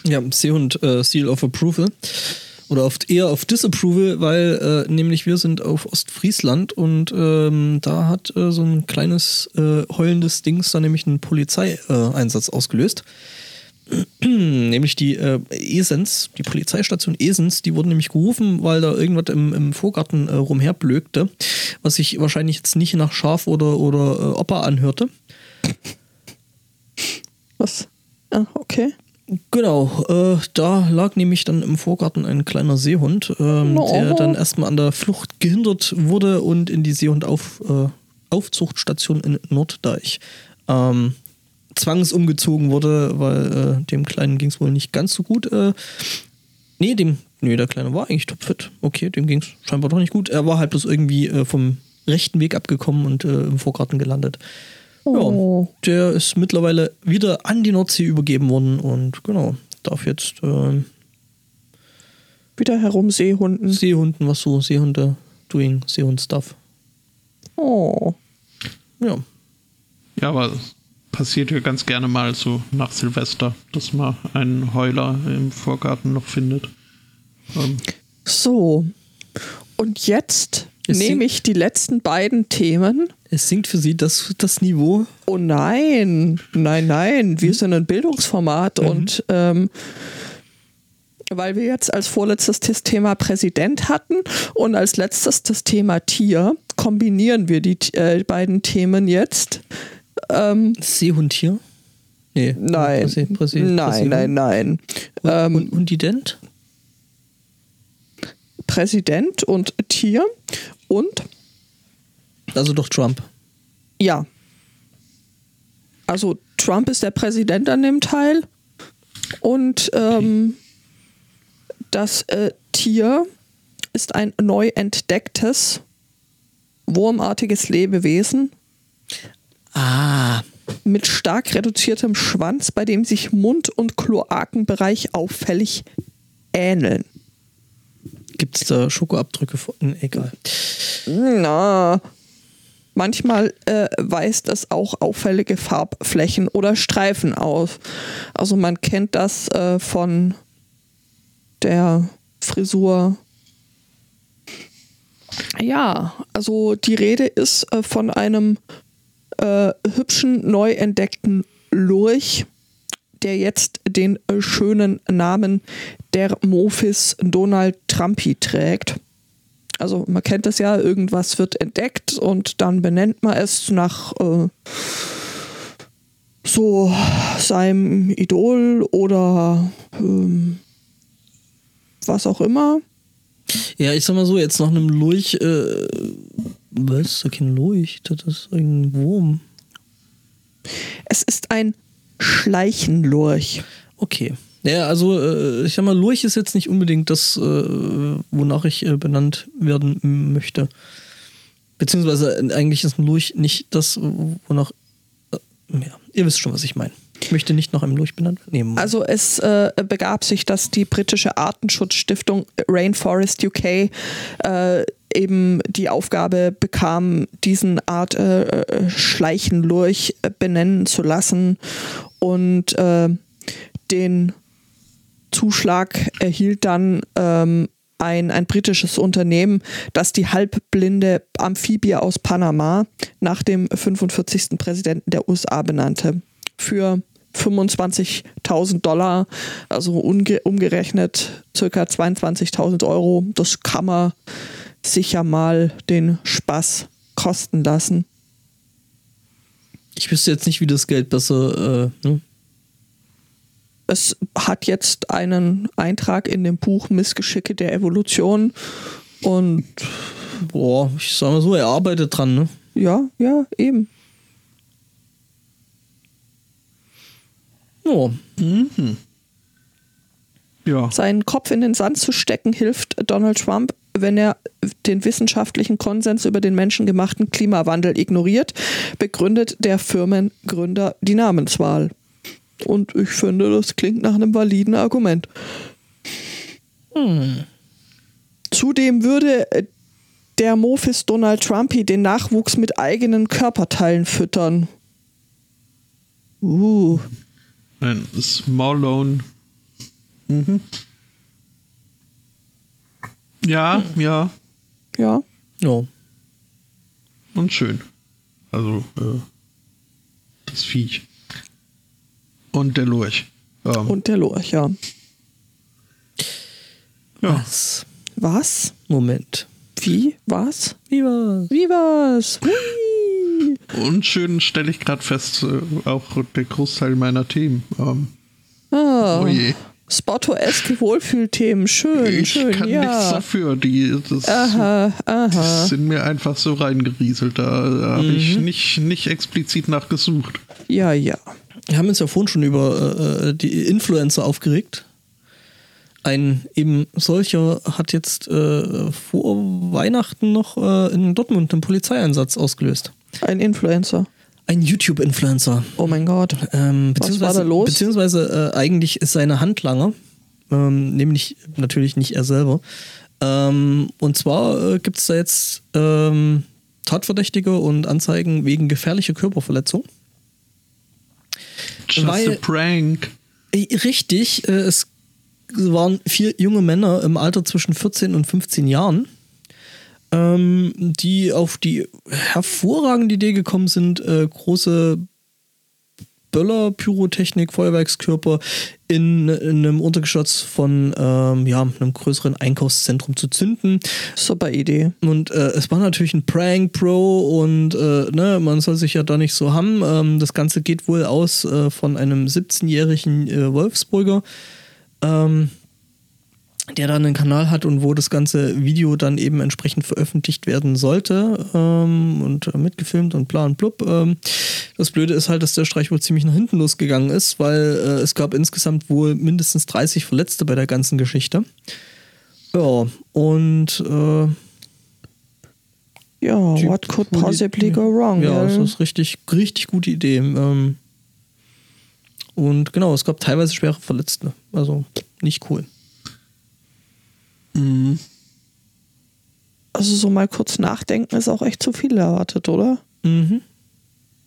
[0.04, 1.86] Ja, Seehund äh, Seal of Approval.
[2.70, 8.06] Oder oft eher auf Disapproval, weil äh, nämlich wir sind auf Ostfriesland und ähm, da
[8.06, 13.02] hat äh, so ein kleines äh, heulendes Dings da nämlich einen Polizeieinsatz äh, ausgelöst.
[14.22, 19.52] nämlich die äh, Esens, die Polizeistation Esens, die wurden nämlich gerufen, weil da irgendwas im,
[19.52, 21.28] im Vorgarten äh, rumherblökte,
[21.82, 25.08] was sich wahrscheinlich jetzt nicht nach Schaf oder, oder Opa anhörte.
[27.58, 27.88] Was?
[28.30, 28.92] Ah, okay.
[29.52, 34.68] Genau, äh, da lag nämlich dann im Vorgarten ein kleiner Seehund, ähm, der dann erstmal
[34.68, 40.18] an der Flucht gehindert wurde und in die Seehundaufzuchtstation äh, in Norddeich
[40.66, 41.14] ähm,
[41.76, 45.46] zwangsumgezogen wurde, weil äh, dem Kleinen ging es wohl nicht ganz so gut.
[45.52, 45.74] Äh,
[46.80, 48.72] nee, dem, nee, der Kleine war eigentlich topfit.
[48.80, 50.28] Okay, dem ging es scheinbar doch nicht gut.
[50.28, 51.76] Er war halt bloß irgendwie äh, vom
[52.08, 54.40] rechten Weg abgekommen und äh, im Vorgarten gelandet.
[55.04, 55.66] Oh.
[55.66, 60.84] Ja, der ist mittlerweile wieder an die Nordsee übergeben worden und genau, darf jetzt ähm,
[62.60, 63.72] Wieder herum Seehunden.
[63.72, 65.16] Seehunden, was so Seehunde
[65.48, 66.54] doing, Seehund-Stuff.
[67.56, 68.12] Oh.
[68.98, 69.16] Ja.
[70.20, 70.74] Ja, aber es
[71.10, 76.24] passiert ja ganz gerne mal so nach Silvester, dass man einen Heuler im Vorgarten noch
[76.24, 76.68] findet.
[77.56, 77.78] Ähm,
[78.26, 78.84] So.
[79.78, 83.08] Und jetzt Es nehme ich die letzten beiden Themen.
[83.30, 85.06] Es sinkt für sie das, das Niveau.
[85.26, 89.70] Oh nein, nein, nein, wir sind ein Bildungsformat und ähm,
[91.32, 94.16] weil wir jetzt als vorletztes das Thema Präsident hatten
[94.54, 99.60] und als letztes das Thema Tier, kombinieren wir die äh, beiden Themen jetzt.
[100.28, 101.58] Ähm, Seehund hier?
[102.34, 102.56] Nee.
[102.58, 104.70] nein, Präsi- Präsi- nein, Präsi- nein, nein.
[105.22, 106.38] Und, Ähm, und, und die Dent?
[108.66, 110.24] Präsident und Tier
[110.90, 111.22] und
[112.54, 113.22] Also doch Trump.
[114.00, 114.26] Ja.
[116.06, 118.42] Also Trump ist der Präsident an dem Teil
[119.40, 120.54] und ähm,
[121.90, 123.26] das äh, Tier
[123.92, 125.80] ist ein neu entdecktes
[126.86, 128.50] wurmartiges Lebewesen
[129.72, 130.42] Ah.
[130.82, 135.84] mit stark reduziertem Schwanz, bei dem sich Mund- und Kloakenbereich auffällig
[136.52, 137.04] ähneln.
[138.40, 139.74] Gibt es da Schokoabdrücke von?
[139.80, 140.32] Hm, Egal.
[141.06, 142.00] Na,
[142.94, 147.78] manchmal äh, weist es auch auffällige Farbflächen oder Streifen aus.
[148.32, 150.32] Also man kennt das äh, von
[151.60, 152.08] der
[152.40, 153.18] Frisur.
[155.60, 158.56] Ja, also die Rede ist äh, von einem
[159.36, 162.46] äh, hübschen, neu entdeckten Lurch,
[163.22, 165.60] der jetzt den schönen Namen
[166.14, 168.96] der Mophis Donald Trumpi trägt.
[169.78, 174.48] Also man kennt das ja, irgendwas wird entdeckt und dann benennt man es nach äh,
[176.44, 176.94] so
[177.38, 180.58] seinem Idol oder ähm,
[182.06, 182.80] was auch immer.
[183.78, 185.88] Ja, ich sag mal so, jetzt nach einem Lurch, äh,
[186.70, 188.00] was ist da kein Lurch?
[188.04, 189.40] Das ist ein Wurm.
[191.06, 191.74] Es ist ein
[192.20, 193.62] Schleichenlurch.
[193.96, 194.34] Okay.
[194.62, 197.40] Ja, also äh, ich sag mal, Lurch ist jetzt nicht unbedingt das, äh,
[198.30, 200.68] wonach ich äh, benannt werden möchte.
[201.78, 203.98] Beziehungsweise eigentlich ist ein Lurch nicht das,
[204.48, 204.72] wonach.
[205.72, 206.92] Ja, ihr wisst schon, was ich meine.
[207.22, 208.74] Ich möchte nicht nach einem Lurch benannt werden.
[208.74, 208.80] Nee.
[208.80, 216.54] Also es äh, begab sich, dass die britische Artenschutzstiftung Rainforest UK äh, eben die Aufgabe
[216.58, 221.58] bekam, diesen Art äh, Schleichenlurch benennen zu lassen
[222.20, 223.08] und äh,
[223.90, 224.32] den
[225.32, 232.86] Zuschlag erhielt dann ähm, ein, ein britisches Unternehmen, das die halbblinde Amphibie aus Panama
[233.20, 234.58] nach dem 45.
[234.58, 236.22] Präsidenten der USA benannte.
[236.56, 237.02] Für
[237.34, 239.26] 25.000 Dollar,
[239.68, 243.24] also umgerechnet circa 22.000 Euro.
[243.34, 244.12] Das kann man
[244.84, 248.04] sich ja mal den Spaß kosten lassen.
[250.00, 251.90] Ich wüsste jetzt nicht, wie das Geld besser.
[252.04, 252.20] Äh, ne?
[253.86, 258.54] Es hat jetzt einen Eintrag in dem Buch Missgeschicke der Evolution
[259.20, 259.66] und.
[260.48, 262.48] Boah, ich sag mal so, er arbeitet dran, ne?
[262.72, 263.88] Ja, ja, eben.
[267.84, 268.10] Oh.
[268.38, 268.96] Mhm.
[270.64, 270.90] Ja.
[270.90, 274.36] Seinen Kopf in den Sand zu stecken hilft Donald Trump, wenn er
[274.86, 278.54] den wissenschaftlichen Konsens über den menschengemachten Klimawandel ignoriert,
[278.98, 281.90] begründet der Firmengründer die Namenswahl.
[282.66, 285.28] Und ich finde, das klingt nach einem validen Argument.
[286.94, 287.44] Hm.
[288.50, 289.46] Zudem würde
[290.38, 294.68] der Mofis Donald Trumpy den Nachwuchs mit eigenen Körperteilen füttern.
[296.42, 296.98] Uh.
[297.80, 299.20] Ein Smallone.
[300.28, 300.60] Mhm.
[303.50, 304.00] Ja, hm.
[304.00, 304.30] ja.
[304.96, 305.20] Ja.
[305.58, 305.84] Ja.
[307.34, 307.80] Und schön.
[308.52, 309.18] Also, äh,
[310.46, 311.02] das Viech.
[312.52, 313.26] Und der Lurch.
[313.64, 313.90] Ähm.
[313.90, 314.70] Und der Lurch, ja.
[317.20, 317.34] ja.
[317.40, 317.86] Was?
[318.14, 318.72] Was?
[318.86, 319.48] Moment.
[319.80, 320.14] Wie?
[320.26, 320.76] Was?
[320.88, 321.50] Wie was?
[321.50, 322.38] Wie was?
[322.42, 323.56] Hui.
[323.84, 326.04] Und schön stelle ich gerade fest, äh, auch
[326.36, 327.64] der Großteil meiner Themen.
[327.80, 328.06] Ähm,
[328.70, 329.54] oh, oh je.
[329.90, 332.80] Spotto-eske Wohlfühlthemen, schön, ich schön, kann ja.
[332.80, 333.56] nichts dafür.
[333.56, 335.66] Die, das, aha, aha.
[335.66, 337.38] sind mir einfach so reingerieselt.
[337.38, 338.16] Da, da habe mhm.
[338.16, 340.38] ich nicht, nicht explizit nachgesucht.
[340.68, 341.18] Ja, ja.
[341.66, 344.84] Wir haben uns ja vorhin schon über äh, die Influencer aufgeregt.
[346.02, 352.92] Ein eben solcher hat jetzt äh, vor Weihnachten noch äh, in Dortmund einen Polizeieinsatz ausgelöst.
[353.22, 354.06] Ein Influencer.
[354.50, 355.62] Ein YouTube-Influencer.
[355.76, 356.34] Oh mein Gott.
[356.52, 357.66] Ähm, Was war da los?
[357.66, 359.92] Beziehungsweise äh, eigentlich ist seine Handlanger,
[360.50, 362.60] ähm, nämlich natürlich nicht er selber.
[363.20, 366.42] Ähm, und zwar äh, gibt es da jetzt ähm,
[366.84, 369.84] Tatverdächtige und Anzeigen wegen gefährlicher Körperverletzung.
[371.88, 373.08] Just Weil, a prank.
[373.52, 374.88] Äh, richtig, äh, es
[375.54, 379.06] waren vier junge Männer im Alter zwischen 14 und 15 Jahren
[380.12, 384.98] ähm, die auf die hervorragende Idee gekommen sind, äh, große
[386.30, 388.38] Böller, Pyrotechnik, Feuerwerkskörper
[388.88, 393.80] in, in einem Untergeschoss von ähm, ja, einem größeren Einkaufszentrum zu zünden.
[394.14, 394.92] Super Idee.
[395.00, 399.02] Und äh, es war natürlich ein Prank, Bro, und äh, ne, man soll sich ja
[399.02, 399.82] da nicht so haben.
[399.84, 404.22] Ähm, das Ganze geht wohl aus äh, von einem 17-jährigen äh, Wolfsburger.
[405.02, 405.50] Ähm,
[406.76, 410.76] der dann einen Kanal hat und wo das ganze Video dann eben entsprechend veröffentlicht werden
[410.76, 413.82] sollte ähm, und äh, mitgefilmt und bla und blub.
[413.86, 414.16] Ähm,
[414.76, 418.00] das Blöde ist halt, dass der Streich wohl ziemlich nach hinten losgegangen ist, weil äh,
[418.00, 421.44] es gab insgesamt wohl mindestens 30 Verletzte bei der ganzen Geschichte.
[422.54, 424.28] Ja, und äh,
[426.22, 428.22] ja, what could possibly go wrong?
[428.22, 430.18] Ja, das ist richtig, richtig gute Idee.
[430.18, 430.76] Ähm,
[432.34, 434.32] und genau, es gab teilweise schwere Verletzte.
[434.52, 434.84] Also
[435.22, 435.64] nicht cool.
[437.54, 437.98] Mhm.
[439.72, 442.78] Also so mal kurz nachdenken ist auch echt zu viel erwartet, oder?
[443.02, 443.42] Mhm.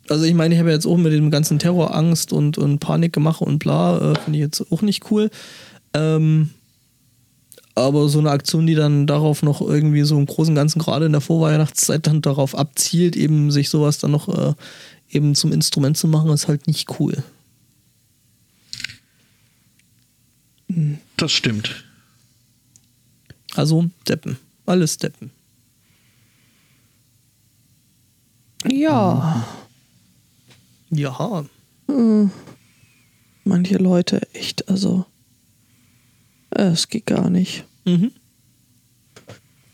[0.09, 3.59] Also ich meine, ich habe jetzt auch mit dem ganzen Terrorangst und, und Panikgemache und
[3.59, 5.29] bla, äh, finde ich jetzt auch nicht cool.
[5.93, 6.49] Ähm,
[7.75, 11.11] aber so eine Aktion, die dann darauf noch irgendwie so im Großen Ganzen gerade in
[11.11, 14.53] der Vorweihnachtszeit dann darauf abzielt, eben sich sowas dann noch äh,
[15.09, 17.23] eben zum Instrument zu machen, ist halt nicht cool.
[21.17, 21.83] Das stimmt.
[23.55, 24.37] Also Deppen.
[24.65, 25.31] Alles Deppen.
[28.65, 29.45] Ja.
[30.89, 31.45] Ja.
[31.87, 32.31] Hm.
[33.43, 35.05] Manche Leute echt, also.
[36.49, 37.65] Es geht gar nicht.
[37.85, 38.11] Mhm.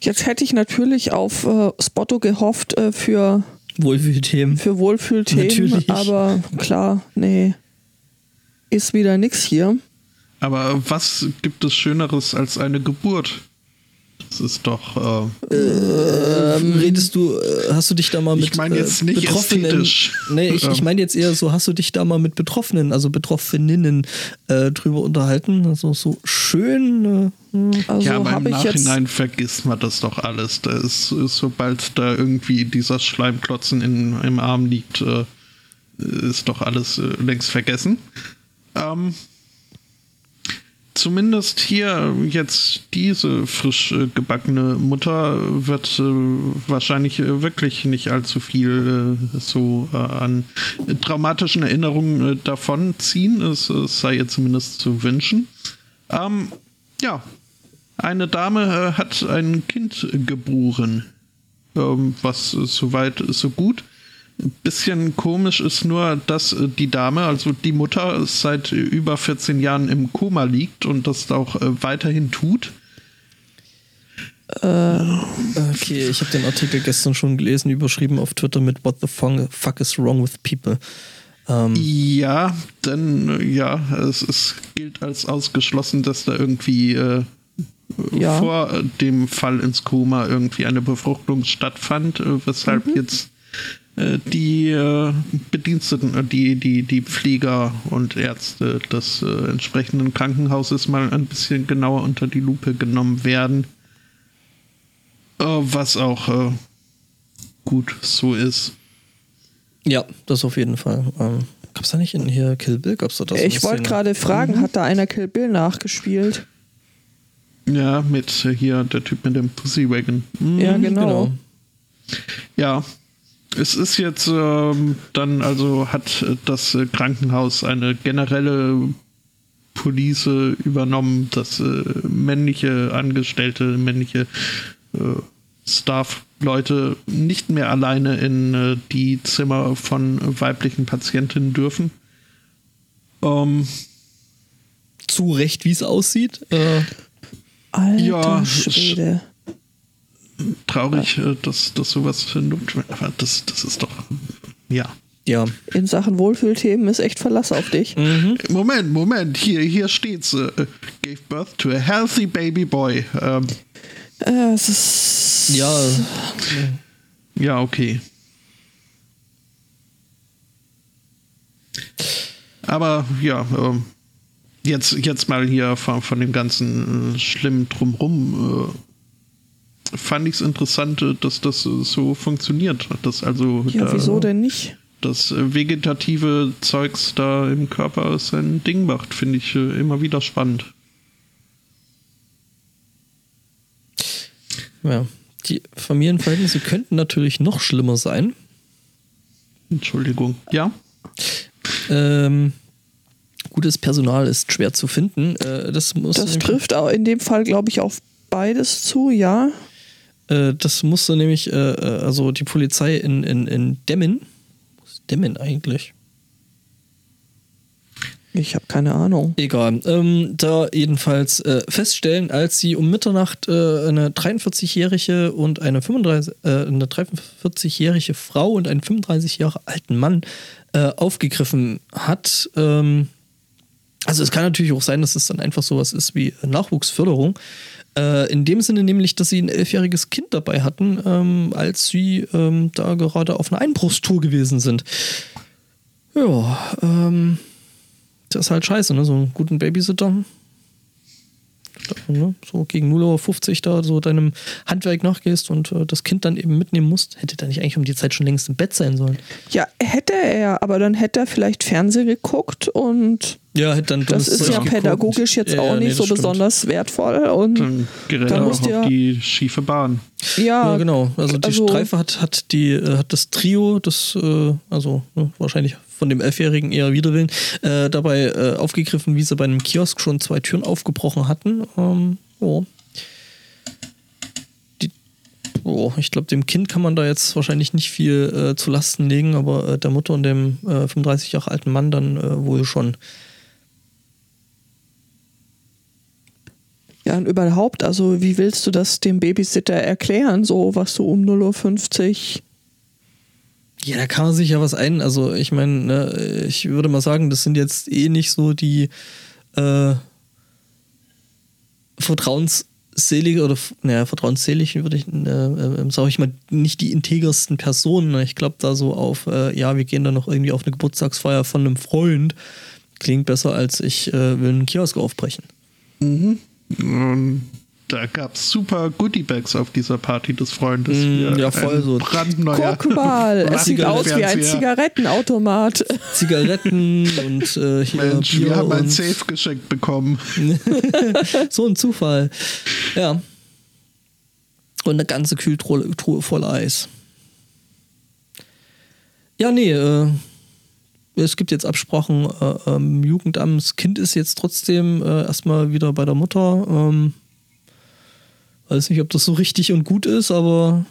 [0.01, 3.43] Jetzt hätte ich natürlich auf äh, Spotto gehofft äh, für
[3.77, 4.57] Wohlfühlthemen.
[4.57, 5.89] Für Wohlfühlthemen, natürlich.
[5.89, 7.53] aber klar, nee.
[8.69, 9.77] Ist wieder nix hier.
[10.39, 13.41] Aber was gibt es Schöneres als eine Geburt?
[14.29, 15.29] Das ist doch.
[15.51, 19.05] Äh, ähm, redest du, äh, hast du dich da mal mit ich mein jetzt äh,
[19.05, 19.65] nicht Betroffenen?
[19.65, 20.13] Ästhetisch.
[20.31, 23.09] Nee, ich, ich meine jetzt eher so, hast du dich da mal mit Betroffenen, also
[23.09, 24.05] Betroffeninnen
[24.47, 25.65] äh, drüber unterhalten?
[25.65, 27.05] Also so schön.
[27.05, 27.31] Äh,
[27.87, 28.85] also Also ja, aber im ich jetzt.
[28.85, 30.61] Nachhinein vergisst man das doch alles.
[30.61, 35.25] Da ist, ist, sobald da irgendwie dieser Schleimklotzen in, im Arm liegt, äh,
[35.97, 37.97] ist doch alles längst vergessen.
[38.75, 39.13] Ähm,
[40.99, 46.03] zumindest hier jetzt diese frisch äh, gebackene Mutter wird äh,
[46.67, 50.43] wahrscheinlich äh, wirklich nicht allzu viel äh, so äh, an
[51.01, 53.41] traumatischen Erinnerungen äh, davon ziehen.
[53.41, 55.47] Es, es sei ihr zumindest zu wünschen.
[56.09, 56.51] Ähm,
[57.01, 57.23] ja,
[57.97, 61.05] eine Dame hat ein Kind geboren.
[61.75, 63.83] Ähm, was soweit so gut.
[64.41, 69.17] Ein bisschen komisch ist nur, dass äh, die Dame, also die Mutter, seit äh, über
[69.17, 72.71] 14 Jahren im Koma liegt und das auch äh, weiterhin tut.
[74.51, 79.79] Okay, ich habe den Artikel gestern schon gelesen, überschrieben auf Twitter mit What the fuck
[79.79, 80.79] is wrong with people?
[81.47, 87.23] Ähm, Ja, denn äh, ja, es, es gilt als ausgeschlossen, dass da irgendwie äh,
[88.17, 88.39] Ja.
[88.39, 94.69] vor äh, dem Fall ins Koma irgendwie eine Befruchtung stattfand, äh, weshalb jetzt äh, die
[94.69, 95.13] äh,
[95.51, 101.67] Bediensteten, äh, die, die, die Pfleger und Ärzte des äh, entsprechenden Krankenhauses mal ein bisschen
[101.67, 103.65] genauer unter die Lupe genommen werden.
[105.39, 106.51] Äh, was auch äh,
[107.65, 108.73] gut so ist.
[109.85, 111.11] ja, das auf jeden Fall.
[111.19, 111.39] Ähm,
[111.73, 112.95] gab's da nicht in hier Kill Bill?
[112.95, 113.41] Gab's da das?
[113.41, 114.61] Ich wollte gerade fragen, Mhm.
[114.61, 116.47] hat da einer Kill Bill nachgespielt?
[117.69, 120.23] Ja, mit äh, hier der Typ mit dem Pussy Wagon.
[120.39, 120.59] Mhm.
[120.59, 121.31] Ja, genau.
[122.55, 122.83] Ja,
[123.57, 128.93] es ist jetzt ähm, dann, also hat das äh, Krankenhaus eine generelle
[129.73, 130.27] Police
[130.63, 134.27] übernommen, dass äh, männliche Angestellte, männliche
[134.93, 134.99] äh,
[135.65, 141.91] Staff-Leute nicht mehr alleine in äh, die Zimmer von weiblichen Patientinnen dürfen.
[143.21, 143.67] Ähm,
[145.07, 146.45] Zu Recht, wie es aussieht.
[146.49, 146.81] Äh,
[147.71, 149.21] Alter Ja, Schwede.
[150.67, 153.89] Traurig, äh, dass, dass sowas notwendig aber das, das ist doch,
[154.69, 154.89] ja.
[155.27, 155.45] ja.
[155.73, 157.95] In Sachen Wohlfühlthemen ist echt Verlass auf dich.
[157.95, 158.37] Mhm.
[158.49, 160.33] Moment, Moment, hier, hier steht's.
[160.33, 160.51] Äh,
[161.01, 163.05] gave birth to a healthy baby boy.
[163.21, 163.45] Ähm,
[164.19, 165.49] Äh, es ist.
[165.55, 165.71] Ja,
[167.35, 168.01] ja, okay.
[172.63, 173.83] Aber ja, ähm,
[174.63, 178.69] jetzt, jetzt mal hier von, von dem ganzen äh, schlimmen Drumrum.
[178.69, 178.88] Äh,
[179.95, 182.87] fand ich es interessant, äh, dass das äh, so funktioniert.
[183.03, 184.77] Dass also Ja, da- wieso denn nicht?
[185.01, 190.65] das äh, vegetative Zeugs da im Körper sein Ding macht, finde ich immer wieder spannend.
[194.83, 195.05] ja.
[195.47, 198.35] Die Familienverhältnisse könnten natürlich noch schlimmer sein.
[199.71, 200.35] Entschuldigung.
[200.51, 200.71] Ja?
[201.89, 202.51] Ähm,
[203.49, 205.37] gutes Personal ist schwer zu finden.
[205.37, 207.99] Äh, das muss Das trifft auch in dem Fall, glaube ich, auf
[208.29, 209.49] beides zu, ja.
[210.29, 214.21] Äh, das musste nämlich, äh, äh, also die Polizei in, in, in Demmin,
[214.77, 215.93] wo ist Demmin eigentlich?
[218.31, 219.33] Ich habe keine Ahnung.
[219.37, 219.81] Egal.
[219.85, 226.35] Ähm, da jedenfalls äh, feststellen, als sie um Mitternacht äh, eine 43-jährige und eine 35,
[226.43, 230.21] äh, eine 43-jährige Frau und einen 35 Jahre alten Mann
[230.73, 232.49] äh, aufgegriffen hat.
[232.55, 233.09] Ähm,
[234.05, 237.37] also es kann natürlich auch sein, dass es dann einfach sowas ist wie Nachwuchsförderung.
[237.97, 242.27] Äh, in dem Sinne nämlich, dass sie ein elfjähriges Kind dabei hatten, ähm, als sie
[242.33, 244.83] ähm, da gerade auf einer Einbruchstour gewesen sind.
[246.15, 247.39] Ja, ähm,
[248.29, 249.05] das ist halt scheiße, ne?
[249.05, 250.13] So einen guten Babysitter.
[252.07, 252.35] Ne?
[252.51, 254.33] So gegen 0,50 Uhr da so deinem
[254.65, 257.83] Handwerk nachgehst und äh, das Kind dann eben mitnehmen musst, hätte da nicht eigentlich um
[257.83, 259.17] die Zeit schon längst im Bett sein sollen.
[259.51, 264.27] Ja, hätte er, aber dann hätte er vielleicht Fernsehen geguckt und Ja, hätte dann das
[264.27, 267.15] ist ja pädagogisch jetzt auch nicht so besonders wertvoll.
[267.27, 269.99] Und Dann gerät Da er auch musst du ja- auf die schiefe Bahn.
[270.37, 271.11] ja, Ja, genau.
[271.17, 275.31] Also die also- Streife hat, hat, die, äh, hat das Trio, das, äh, also ne,
[275.39, 277.29] wahrscheinlich von dem Elfjährigen eher Widerwillen,
[277.61, 281.67] äh, dabei äh, aufgegriffen, wie sie bei einem Kiosk schon zwei Türen aufgebrochen hatten.
[281.77, 282.63] Ähm, oh.
[284.81, 284.89] Die,
[285.63, 289.09] oh, ich glaube, dem Kind kann man da jetzt wahrscheinlich nicht viel äh, zu Lasten
[289.09, 292.63] legen, aber äh, der Mutter und dem äh, 35 Jahre alten Mann dann äh, wohl
[292.63, 292.95] schon.
[297.09, 301.23] ja, und überhaupt, also wie willst du das dem Babysitter erklären, so was du um
[301.23, 302.41] 0.50 Uhr
[303.85, 305.01] Ja, da kann man sich ja was ein.
[305.01, 308.89] Also ich meine, ne, ich würde mal sagen, das sind jetzt eh nicht so die
[309.55, 309.95] äh,
[311.97, 318.19] vertrauensselige oder naja, vertrauensselig würde ich, äh, äh, sage ich mal, nicht die integersten Personen.
[318.21, 321.43] Ich glaube da so auf, äh, ja, wir gehen da noch irgendwie auf eine Geburtstagsfeier
[321.43, 322.35] von einem Freund.
[322.99, 325.45] Klingt besser als ich äh, will einen Kiosk aufbrechen.
[326.01, 327.41] Ähm,
[327.89, 330.97] da gab es super Goodiebags auf dieser Party des Freundes.
[330.97, 331.97] Mm, ja, voll ein so.
[331.97, 332.77] Brandneuer.
[332.77, 334.41] Guck mal, es sieht aus wie ein.
[334.41, 335.83] Zigarettenautomat.
[336.13, 340.19] Zigaretten und äh, hier Mensch, Bier wir haben ein Safe geschenkt bekommen.
[341.49, 342.29] so ein Zufall.
[342.95, 343.21] Ja.
[344.83, 346.87] Und eine ganze Kühltruhe Truhe voll Eis.
[349.39, 350.07] Ja, nee, äh,
[351.15, 352.27] es gibt jetzt Absprachen.
[352.39, 356.65] Äh, ähm, Jugendamt, das Kind ist jetzt trotzdem äh, erstmal wieder bei der Mutter.
[356.69, 357.13] Ähm,
[358.69, 360.85] weiß nicht, ob das so richtig und gut ist, aber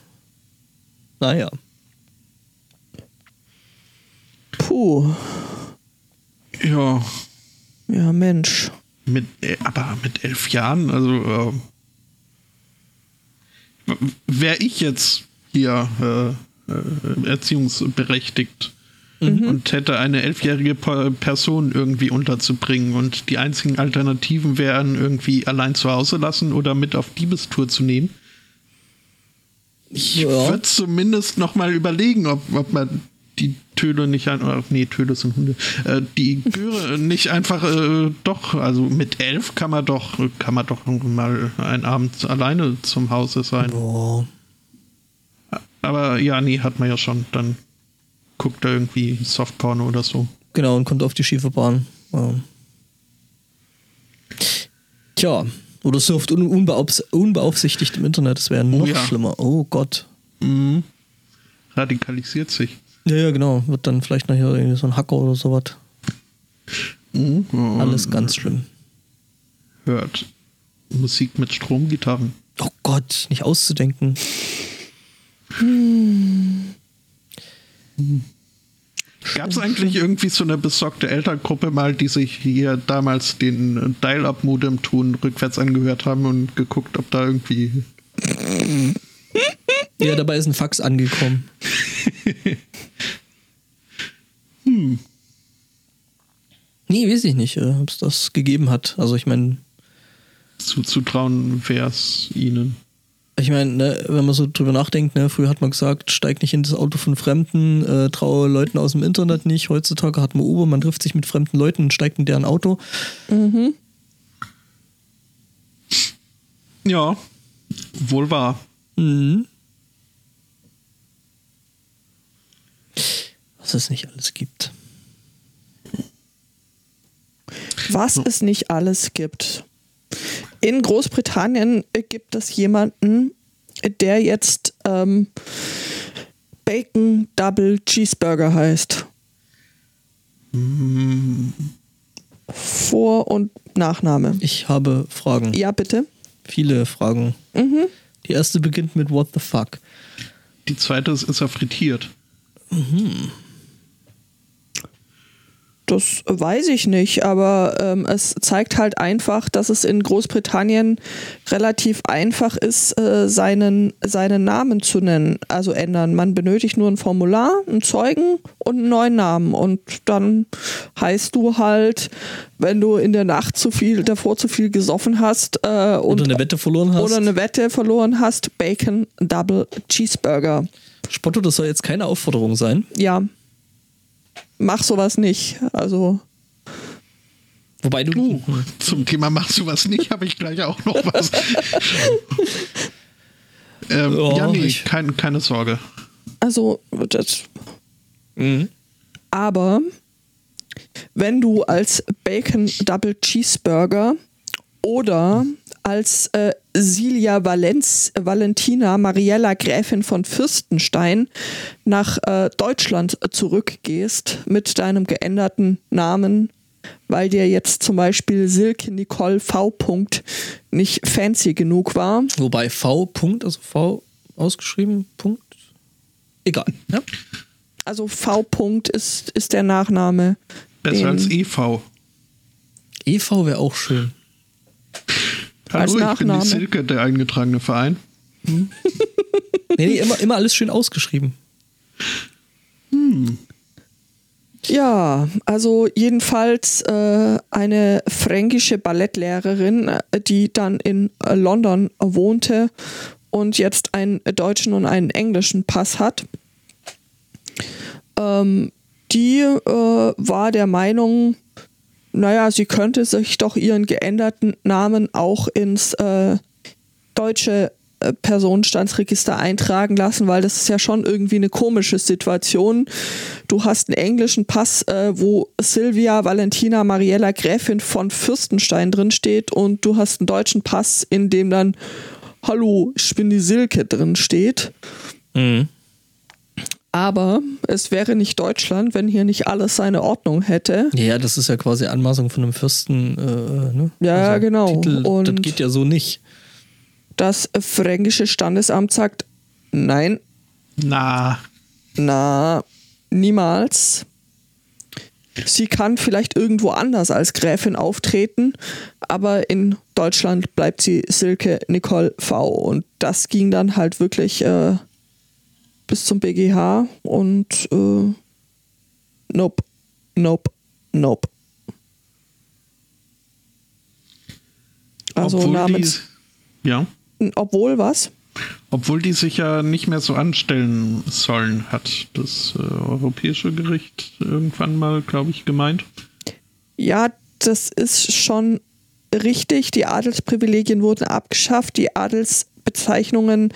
[1.20, 1.50] naja.
[4.52, 5.14] Puh,
[6.62, 7.04] Ja,
[7.88, 8.70] ja Mensch.
[9.06, 11.54] mit, äh, aber mit elf Jahren, also
[13.86, 13.94] äh,
[14.26, 16.28] wäre ich jetzt hier äh,
[16.72, 17.38] äh,
[19.20, 25.74] erziehungsberechtigt und hätte eine elfjährige Person irgendwie unterzubringen und die einzigen Alternativen wären irgendwie allein
[25.74, 28.10] zu Hause lassen oder mit auf Diebestour zu nehmen.
[29.90, 30.28] Ich Ja.
[30.28, 33.00] würde zumindest noch mal überlegen, ob, ob man
[33.38, 35.54] die Töle nicht ein, oder, nee, Töle sind Hunde,
[35.84, 40.66] äh, die Göre nicht einfach äh, doch, also mit elf kann man doch, kann man
[40.66, 43.70] doch mal einen Abend alleine zum Hause sein.
[43.70, 44.26] Boah.
[45.80, 47.24] Aber ja, nee, hat man ja schon.
[47.32, 47.56] Dann
[48.38, 50.26] guckt er irgendwie Softporno oder so.
[50.52, 51.86] Genau, und kommt auf die schiefe Bahn.
[52.12, 52.42] Ähm.
[55.16, 55.44] Tja,
[55.82, 58.38] oder surft un unbeaufs unbeaufsichtigt im Internet.
[58.38, 58.96] Das wäre noch ja.
[59.04, 59.38] schlimmer.
[59.38, 60.06] Oh Gott.
[60.40, 60.84] Mhm.
[61.74, 62.76] Radikalisiert sich.
[63.04, 63.62] Ja, ja, genau.
[63.66, 65.76] Wird dann vielleicht nachher irgendwie so ein Hacker oder sowas.
[67.12, 67.46] Mhm.
[67.80, 68.66] Alles ganz schlimm.
[69.84, 70.26] Hört
[70.90, 72.34] Musik mit Stromgitarren.
[72.60, 74.14] Oh Gott, nicht auszudenken.
[79.34, 85.16] Gab es eigentlich irgendwie so eine besorgte Elterngruppe mal, die sich hier damals den Dial-Up-Modem-Ton
[85.16, 87.84] rückwärts angehört haben und geguckt, ob da irgendwie.
[90.00, 91.48] Ja, dabei ist ein Fax angekommen.
[94.64, 95.00] hm.
[96.86, 98.94] Nee, weiß ich nicht, äh, ob es das gegeben hat.
[98.96, 99.58] Also ich meine,
[100.58, 102.76] zuzutrauen wäre es ihnen.
[103.38, 106.54] Ich meine, ne, wenn man so drüber nachdenkt, ne, früher hat man gesagt, steig nicht
[106.54, 109.68] in das Auto von Fremden, äh, traue Leuten aus dem Internet nicht.
[109.68, 112.78] Heutzutage hat man Uber, man trifft sich mit fremden Leuten und steigt in deren Auto.
[116.84, 117.16] Ja,
[117.92, 118.58] wohl wahr.
[118.96, 119.46] Mhm.
[123.58, 124.72] Was es nicht alles gibt.
[127.90, 129.64] Was es nicht alles gibt.
[130.60, 133.32] In Großbritannien gibt es jemanden,
[134.00, 135.28] der jetzt ähm,
[136.64, 139.06] Bacon Double Cheeseburger heißt.
[142.48, 144.36] Vor- und Nachname.
[144.40, 145.52] Ich habe Fragen.
[145.54, 146.06] Ja, bitte.
[146.44, 147.34] Viele Fragen.
[148.26, 149.78] Die erste beginnt mit What the fuck?
[150.66, 152.10] Die zweite ist, ist er frittiert.
[155.88, 161.00] Das weiß ich nicht, aber ähm, es zeigt halt einfach, dass es in Großbritannien
[161.50, 166.14] relativ einfach ist, äh, seinen, seinen Namen zu nennen, also ändern.
[166.14, 169.54] Man benötigt nur ein Formular, einen Zeugen und einen neuen Namen.
[169.54, 170.44] Und dann
[171.00, 172.10] heißt du halt,
[172.58, 176.24] wenn du in der Nacht zu viel, davor zu viel gesoffen hast äh, und Oder
[176.24, 177.02] eine Wette verloren hast?
[177.02, 180.66] oder eine Wette verloren hast, Bacon Double Cheeseburger.
[181.08, 182.86] Spotto, das soll jetzt keine Aufforderung sein.
[182.94, 183.22] Ja.
[184.58, 185.56] Mach sowas nicht.
[185.72, 186.20] Also.
[187.82, 188.18] Wobei du.
[188.20, 188.42] Uh,
[188.80, 191.30] zum Thema machst du was nicht, habe ich gleich auch noch was.
[193.90, 195.78] ähm, Ja, ja, nee, ich- kein, keine Sorge.
[196.40, 197.44] Also, das,
[198.36, 198.68] Mhm.
[199.30, 199.80] aber
[201.14, 204.14] wenn du als Bacon Double Cheeseburger
[204.84, 205.44] oder
[205.88, 211.28] als äh, Silja Valenz, Valentina Mariella Gräfin von Fürstenstein
[211.84, 216.50] nach äh, Deutschland zurückgehst mit deinem geänderten Namen,
[217.08, 219.70] weil dir jetzt zum Beispiel Silke Nicole V.
[219.70, 220.22] Punkt
[220.70, 223.06] nicht fancy genug war, Wobei V.
[223.06, 224.02] Punkt, also V
[224.36, 225.42] ausgeschrieben, Punkt.
[226.44, 226.66] Egal.
[226.92, 227.00] Ja?
[227.86, 228.42] also V.
[228.42, 230.36] Punkt ist, ist der Nachname.
[230.82, 231.80] Besser als EV.
[233.06, 234.12] EV wäre auch schön.
[235.72, 236.44] Als Hallo, ich bin die Nachname.
[236.44, 237.96] Silke, der eingetragene Verein.
[238.42, 238.66] Nee,
[239.78, 241.34] nee, immer, immer alles schön ausgeschrieben.
[244.66, 252.70] Ja, also jedenfalls äh, eine fränkische Ballettlehrerin, äh, die dann in äh, London wohnte
[253.30, 256.26] und jetzt einen deutschen und einen englischen Pass hat.
[258.18, 258.72] Ähm,
[259.12, 261.36] die äh, war der Meinung,
[262.12, 266.36] naja, sie könnte sich doch ihren geänderten Namen auch ins äh,
[267.14, 272.86] deutsche äh, Personenstandsregister eintragen lassen, weil das ist ja schon irgendwie eine komische Situation.
[273.48, 279.52] Du hast einen englischen Pass, äh, wo Silvia Valentina Mariella Gräfin von Fürstenstein drin steht
[279.52, 281.76] und du hast einen deutschen Pass, in dem dann
[282.42, 284.72] Hallo, ich bin die Silke drin steht.
[285.34, 285.68] Mhm.
[286.90, 290.90] Aber es wäre nicht Deutschland, wenn hier nicht alles seine Ordnung hätte.
[290.94, 293.16] Ja, das ist ja quasi Anmaßung von einem Fürsten.
[293.18, 293.90] Äh, ne?
[294.00, 294.76] Ja, genau.
[294.80, 296.20] Titel, das Und- geht ja so nicht.
[297.16, 299.24] Das fränkische Standesamt sagt,
[299.72, 300.20] nein,
[300.76, 301.40] Na,
[301.96, 302.62] na,
[303.10, 304.06] niemals.
[305.44, 308.52] Sie kann vielleicht irgendwo anders als Gräfin auftreten,
[309.08, 312.48] aber in Deutschland bleibt sie Silke Nicole V.
[312.48, 314.76] Und das ging dann halt wirklich äh,
[315.88, 318.14] bis zum BGH und äh,
[319.32, 319.64] nope,
[320.14, 320.50] nope,
[320.92, 321.28] nope.
[325.14, 326.02] Also obwohl namens,
[326.62, 326.86] die, ja,
[327.34, 328.12] obwohl was?
[328.70, 334.76] obwohl die sich ja nicht mehr so anstellen sollen, hat das äh, Europäische Gericht irgendwann
[334.76, 335.84] mal, glaube ich, gemeint.
[336.76, 338.60] Ja, das ist schon
[339.14, 339.70] richtig.
[339.70, 341.76] Die Adelsprivilegien wurden abgeschafft.
[341.76, 343.52] Die Adelsbezeichnungen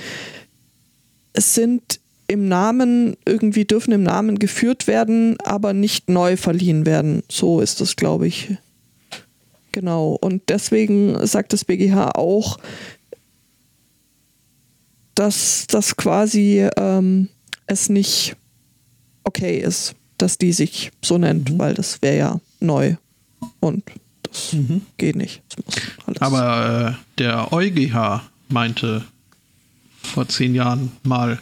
[1.37, 2.01] sind
[2.33, 7.23] im Namen, irgendwie dürfen im Namen geführt werden, aber nicht neu verliehen werden.
[7.31, 8.57] So ist das, glaube ich.
[9.71, 10.19] Genau.
[10.21, 12.59] Und deswegen sagt das BGH auch,
[15.15, 17.29] dass das quasi ähm,
[17.67, 18.37] es nicht
[19.25, 22.97] okay ist, dass die sich so nennt, weil das wäre ja neu.
[23.61, 23.85] Und
[24.23, 24.57] das
[24.97, 25.43] geht nicht.
[26.07, 26.23] Das.
[26.23, 29.05] Aber äh, der EuGH meinte
[30.03, 31.39] vor zehn Jahren mal,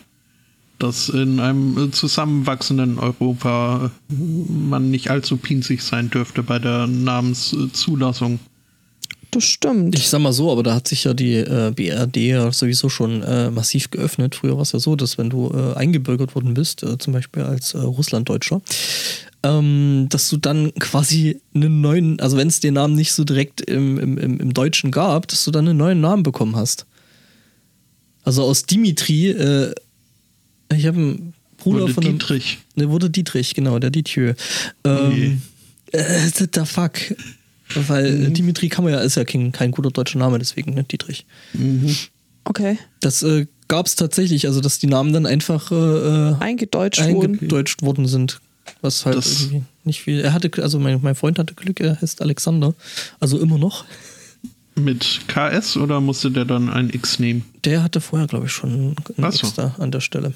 [0.81, 6.87] dass in einem äh, zusammenwachsenden Europa äh, man nicht allzu pinzig sein dürfte bei der
[6.87, 8.41] Namenszulassung.
[9.31, 9.97] das stimmt.
[9.97, 13.23] Ich sag mal so, aber da hat sich ja die äh, BRD ja sowieso schon
[13.23, 14.35] äh, massiv geöffnet.
[14.35, 17.43] Früher war es ja so, dass wenn du äh, eingebürgert worden bist, äh, zum Beispiel
[17.43, 18.63] als äh, Russlanddeutscher,
[19.43, 23.61] ähm, dass du dann quasi einen neuen, also wenn es den Namen nicht so direkt
[23.61, 26.87] im, im, im, im Deutschen gab, dass du dann einen neuen Namen bekommen hast.
[28.23, 29.75] Also aus Dimitri, äh,
[30.77, 32.59] ich habe einen Bruder Wurde von einem, Dietrich.
[32.75, 34.35] Ne, wurde Dietrich, genau, der Dietjö.
[34.85, 35.43] Ähm,
[35.93, 36.93] äh, the fuck.
[37.75, 38.27] Weil Mhm.
[38.27, 41.25] äh, Dimitri kann man ja, ist ja kein, kein guter deutscher Name, deswegen, ne, Dietrich.
[42.45, 42.79] Okay.
[43.01, 47.35] Das äh, gab es tatsächlich, also dass die Namen dann einfach äh, Eingedeutscht wurden.
[47.35, 48.41] eingedeutscht worden sind.
[48.81, 50.21] Was halt Das- irgendwie nicht viel.
[50.21, 52.75] Er hatte, also mein, mein Freund hatte Glück, er heißt Alexander.
[53.21, 53.85] Also immer noch.
[54.77, 57.45] Mit KS oder musste der dann ein X nehmen?
[57.65, 59.27] Der hatte vorher, glaube ich, schon ein so.
[59.27, 60.33] extra an der Stelle.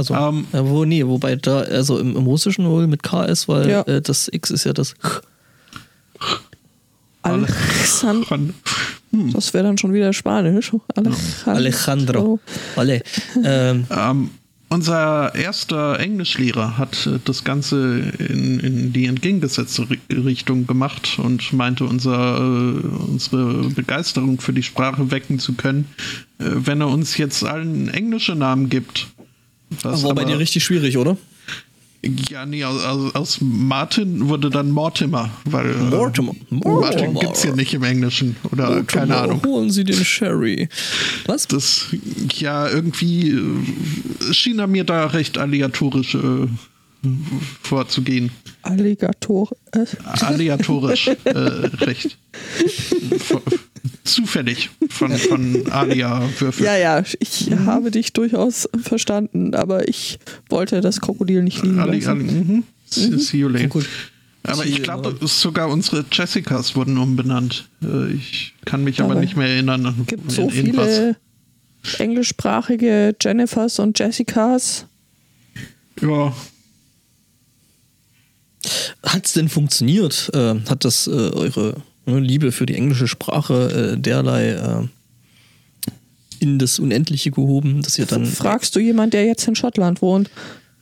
[0.00, 3.82] Also, Ähm, wo, nee, wobei da, also im, im Russischen wohl mit KS, weil Ja.
[3.82, 4.94] äh, das X ist ja das.
[7.22, 8.26] Alexander.
[8.26, 8.54] Von-
[9.32, 10.70] Das wäre dann schon wieder Spanisch.
[10.94, 11.50] Alejandro.
[11.50, 12.40] Alejandro.
[12.76, 13.02] Alle.
[13.44, 14.30] Ähm, Ähm,
[14.68, 21.52] unser erster Englischlehrer hat äh, das Ganze in, in die entgegengesetzte Ri- Richtung gemacht und
[21.52, 25.86] meinte, unser, äh, unsere Begeisterung für die Sprache wecken zu können,
[26.38, 29.08] äh, wenn er uns jetzt allen englische Namen gibt.
[29.82, 31.16] Was war bei dir richtig schwierig, oder?
[32.02, 36.32] Ja, nee, aus, aus, aus Martin wurde dann Mortimer, weil äh, Mortimer.
[36.48, 37.20] Martin Mortimer.
[37.20, 39.42] gibt's hier nicht im Englischen oder keine Ahnung.
[39.44, 40.70] Holen Sie den Sherry.
[41.26, 41.46] Was?
[41.46, 41.88] Das,
[42.32, 46.46] ja, irgendwie äh, schien er mir da recht aleatorisch äh,
[47.62, 48.30] vorzugehen.
[48.62, 49.50] Alligator.
[49.72, 49.84] Äh,
[50.20, 52.16] Aleatorisch, äh, recht.
[54.04, 56.64] Zufällig von, von Alia-Würfel.
[56.64, 61.98] ja, ja, ich habe dich durchaus verstanden, aber ich wollte das Krokodil nicht liegen Ali,
[61.98, 62.08] lassen.
[62.10, 62.64] Ali, mhm.
[62.86, 63.68] See see you later.
[63.68, 63.86] Gut.
[64.42, 67.68] Aber ich glaube, sogar unsere Jessicas wurden umbenannt.
[67.82, 69.84] Äh, Ich kann mich aber Aber nicht mehr erinnern.
[69.86, 71.16] an gibt so viele
[71.98, 74.86] englischsprachige Jennifers und Jessicas.
[76.00, 76.34] Ja,
[79.02, 80.30] Hat es denn funktioniert?
[80.34, 81.76] Äh, hat das äh, eure
[82.06, 84.86] Liebe für die englische Sprache äh, derlei äh,
[86.40, 88.26] in das Unendliche gehoben, dass ihr dann.
[88.26, 90.30] Fragst du jemand, der jetzt in Schottland wohnt?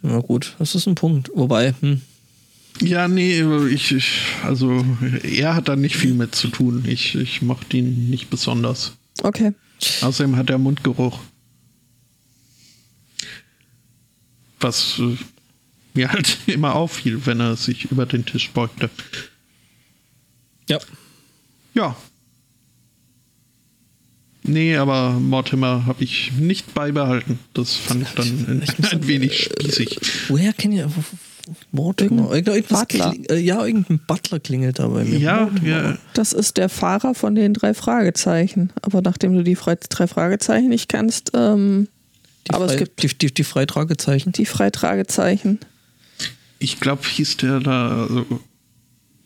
[0.02, 1.30] Na gut, das ist ein Punkt.
[1.34, 2.00] Wobei, hm,
[2.80, 4.84] Ja, nee, ich, ich, also
[5.22, 6.84] er hat da nicht viel mit zu tun.
[6.86, 8.92] Ich, ich mochte ihn nicht besonders.
[9.22, 9.52] Okay.
[10.00, 11.18] Außerdem hat er Mundgeruch.
[14.60, 15.16] Was äh,
[15.94, 18.90] mir halt immer auffiel, wenn er sich über den Tisch beugte.
[20.68, 20.78] ja.
[21.78, 21.96] Ja.
[24.42, 27.38] Nee, aber Mortimer habe ich nicht beibehalten.
[27.54, 29.98] Das fand ich dann ein, Ich ein wenig spießig.
[30.28, 30.90] Woher kennt ihr.
[30.94, 31.02] Wo,
[31.72, 32.30] Mortimer.
[32.34, 33.10] Irgendein Butler.
[33.12, 35.18] kling- äh, ja, irgendein Butler klingelt da bei mir.
[35.18, 38.70] Ja, ja, Das ist der Fahrer von den drei Fragezeichen.
[38.82, 41.88] Aber nachdem du die Fre drei Fragezeichen nicht kannst, ähm,
[42.48, 44.32] Die, aber Frei- es gibt die, die, die Freitragezeichen.
[44.32, 45.58] die Freitragezeichen.
[46.58, 48.02] ich glaube, hieß der da.
[48.02, 48.26] Also,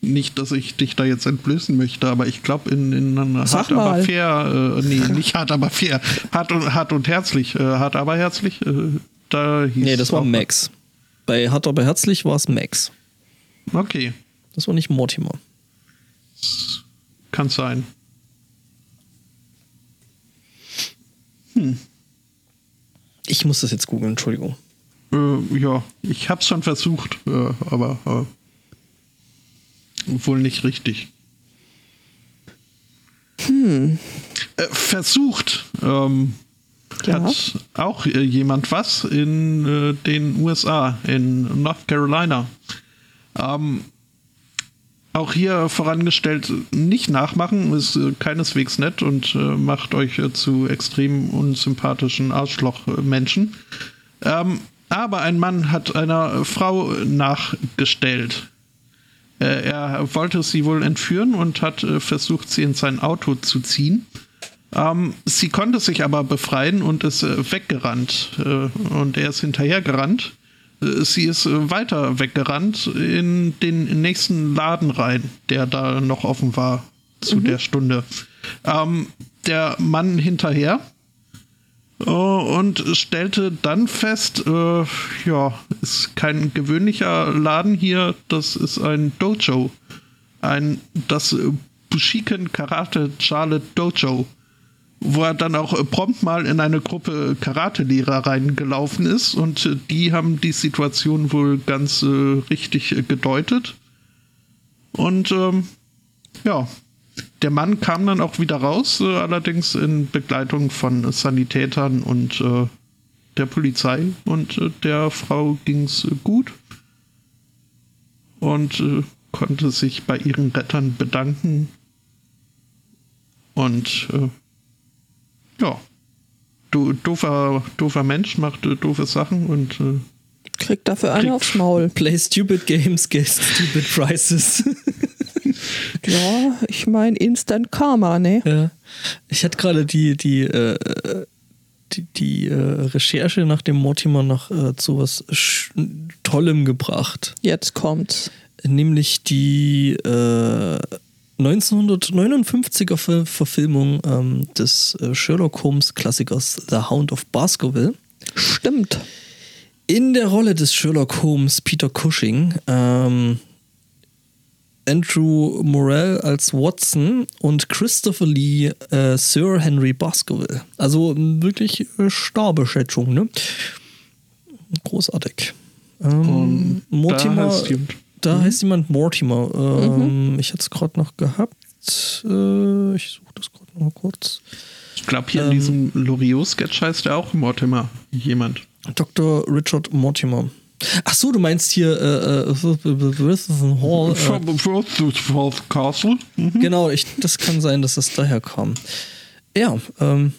[0.03, 3.69] nicht, dass ich dich da jetzt entblößen möchte, aber ich glaube, in, in einer Sag
[3.69, 4.03] hart aber mal.
[4.03, 6.01] fair, äh, nee, nicht hart aber fair,
[6.31, 8.89] hart und, hart und herzlich, äh, hart aber herzlich, äh,
[9.29, 10.69] da hieß Nee, das war Max.
[11.25, 12.91] Bei Hart aber herzlich war es Max.
[13.71, 14.13] Okay,
[14.53, 15.31] Das war nicht Mortimer.
[17.31, 17.85] kann sein.
[23.27, 24.55] Ich muss das jetzt googeln, Entschuldigung.
[25.13, 28.25] Äh, ja, ich hab's schon versucht, äh, aber äh,
[30.05, 31.09] wohl nicht richtig.
[33.41, 33.99] Hm.
[34.57, 36.33] Äh, versucht ähm,
[37.05, 37.21] Ja.
[37.23, 42.47] hat auch äh, jemand was in äh, den USA, in North Carolina.
[43.37, 43.81] Ähm,
[45.13, 50.67] auch hier vorangestellt, nicht nachmachen, ist äh, keineswegs nett und äh, macht euch äh, zu
[50.67, 53.53] extrem unsympathischen Arschlochmenschen.
[54.23, 58.49] Ähm, aber ein Mann hat einer Frau nachgestellt.
[59.39, 63.59] Äh, er wollte sie wohl entführen und hat äh, versucht, sie in sein Auto zu
[63.59, 64.05] ziehen.
[64.73, 68.31] Ähm, sie konnte sich aber befreien und ist äh, weggerannt.
[68.89, 70.33] Und er ist hinterhergerannt.
[70.79, 76.83] Sie ist weiter weggerannt in den nächsten Laden rein, der da noch offen war
[77.21, 78.03] zu der Stunde.
[78.65, 79.07] Ähm,
[79.45, 80.81] der Mann hinterher
[81.99, 84.83] und stellte dann fest, äh,
[85.25, 89.71] ja, ist kein gewöhnlicher Laden hier, das ist ein Dojo.
[90.41, 91.51] Ein, das äh,
[91.89, 94.25] Bushiken Karate Charlotte Dojo.
[94.99, 99.77] Wo er dann auch äh, prompt mal in eine Gruppe Karatelehrer reingelaufen ist und äh,
[99.89, 103.75] die haben die Situation wohl ganz äh, richtig äh, gedeutet.
[104.93, 105.67] Und ähm,
[106.43, 106.67] ja,
[107.43, 112.67] der Mann kam dann auch wieder raus, äh, allerdings in Begleitung von Sanitätern und äh,
[113.37, 114.05] der Polizei.
[114.25, 116.53] Und äh, der Frau ging's äh, gut
[118.39, 121.67] und äh, konnte sich bei ihren Rettern bedanken.
[123.55, 124.29] Und äh,
[125.61, 125.79] ja,
[126.71, 129.99] do, doofer, doofer Mensch macht äh, doofe Sachen und äh,
[130.59, 131.89] Kriegt dafür einen Kriegt- aufs Maul.
[131.89, 134.63] Play stupid games, get stupid prizes.
[136.05, 138.41] Ja, ich meine Instant Karma, ne?
[138.45, 138.71] ja.
[139.27, 140.77] Ich hatte gerade die, die, äh,
[141.93, 145.71] die, die äh, Recherche nach dem Mortimer noch äh, zu was Sch
[146.23, 147.35] Tollem gebracht.
[147.41, 148.31] Jetzt kommt's.
[148.65, 150.79] Nämlich die äh,
[151.39, 157.93] 1959er Ver Verfilmung ähm, des äh, Sherlock Holmes Klassikers The Hound of Baskerville.
[158.35, 158.99] Stimmt.
[159.87, 163.39] In der Rolle des Sherlock Holmes Peter Cushing, ähm,
[164.87, 170.61] Andrew Morell als Watson und Christopher Lee äh, Sir Henry Baskerville.
[170.77, 173.27] Also wirklich äh, Starbeschätzung, ne?
[174.83, 175.53] Großartig.
[176.01, 179.51] Ähm, Und Mortimer, da heißt jemand- da heißt jemand Mortimer.
[179.55, 181.55] Ähm, Ich hatte es gerade noch gehabt.
[182.25, 184.41] Äh, ich suche das gerade noch mal kurz.
[184.95, 185.51] ich glaube hier Ähm.
[185.51, 188.61] in diesem Loriot-Sketch heißt er auch Mortimer jemand.
[188.95, 189.45] Dr.
[189.53, 190.49] Richard Mortimer.
[191.03, 192.55] Ach so, du meinst hier äh, äh,
[193.81, 194.11] Hall.
[194.11, 194.15] Äh,
[195.69, 196.17] Castle.
[196.35, 196.59] Mhm.
[196.59, 198.73] genau, ich, das kann sein, dass das daher kam.
[199.55, 200.33] Ja, ähm,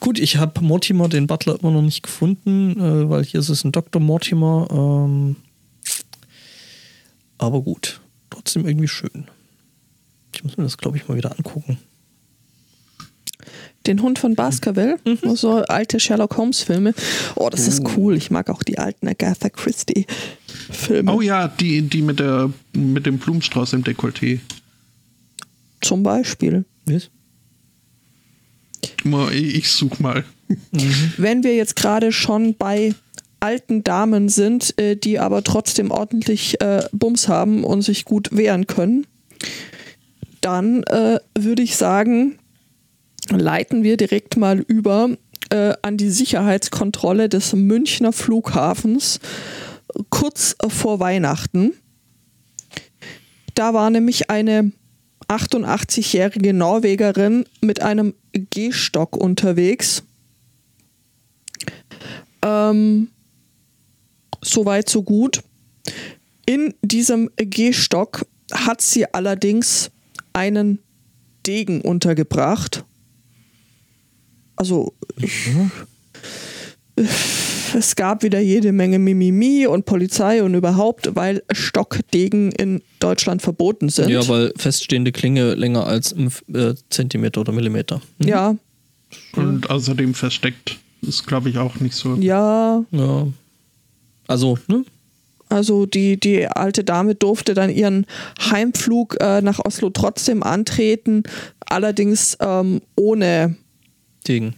[0.00, 3.64] gut, ich habe Mortimer, den Butler, immer noch nicht gefunden, äh, weil hier ist es
[3.64, 4.00] ein Dr.
[4.00, 4.68] Mortimer.
[4.70, 5.36] Ähm,
[7.38, 9.26] aber gut, trotzdem irgendwie schön.
[10.34, 11.78] Ich muss mir das, glaube ich, mal wieder angucken.
[13.86, 15.36] Den Hund von Baskerville, Mhm.
[15.36, 16.92] so alte Sherlock Holmes Filme.
[17.34, 18.16] Oh, das ist cool.
[18.16, 20.06] Ich mag auch die alten Agatha Christie
[20.70, 21.12] Filme.
[21.14, 24.40] Oh ja, die, die mit, der, mit dem Blumenstrauß im Dekolleté.
[25.80, 26.64] Zum Beispiel.
[26.84, 27.08] Was?
[29.32, 30.24] Ich such mal.
[31.16, 32.94] Wenn wir jetzt gerade schon bei
[33.40, 38.66] alten Damen sind, äh, die aber trotzdem ordentlich äh, Bums haben und sich gut wehren
[38.66, 39.06] können,
[40.42, 42.38] dann äh, würde ich sagen,
[43.38, 45.10] leiten wir direkt mal über
[45.50, 49.20] äh, an die Sicherheitskontrolle des Münchner Flughafens
[50.08, 51.74] kurz vor Weihnachten.
[53.54, 54.72] Da war nämlich eine
[55.28, 60.02] 88-jährige Norwegerin mit einem Gehstock unterwegs.
[62.42, 63.08] Ähm,
[64.42, 65.42] Soweit, so gut.
[66.46, 69.90] In diesem Gehstock hat sie allerdings
[70.32, 70.80] einen
[71.46, 72.84] Degen untergebracht.
[74.60, 75.48] Also, ich,
[77.74, 83.88] es gab wieder jede Menge Mimimi und Polizei und überhaupt, weil Stockdegen in Deutschland verboten
[83.88, 84.10] sind.
[84.10, 88.02] Ja, weil feststehende Klinge länger als ein äh, Zentimeter oder Millimeter.
[88.18, 88.28] Mhm.
[88.28, 88.54] Ja,
[89.32, 92.16] Und außerdem versteckt ist, glaube ich, auch nicht so.
[92.16, 92.84] ja.
[92.90, 93.28] ja.
[94.26, 94.84] Also, ne?
[95.48, 98.04] Also die, die alte Dame durfte dann ihren
[98.50, 101.22] Heimflug äh, nach Oslo trotzdem antreten,
[101.60, 103.56] allerdings ähm, ohne,
[104.26, 104.54] Degen.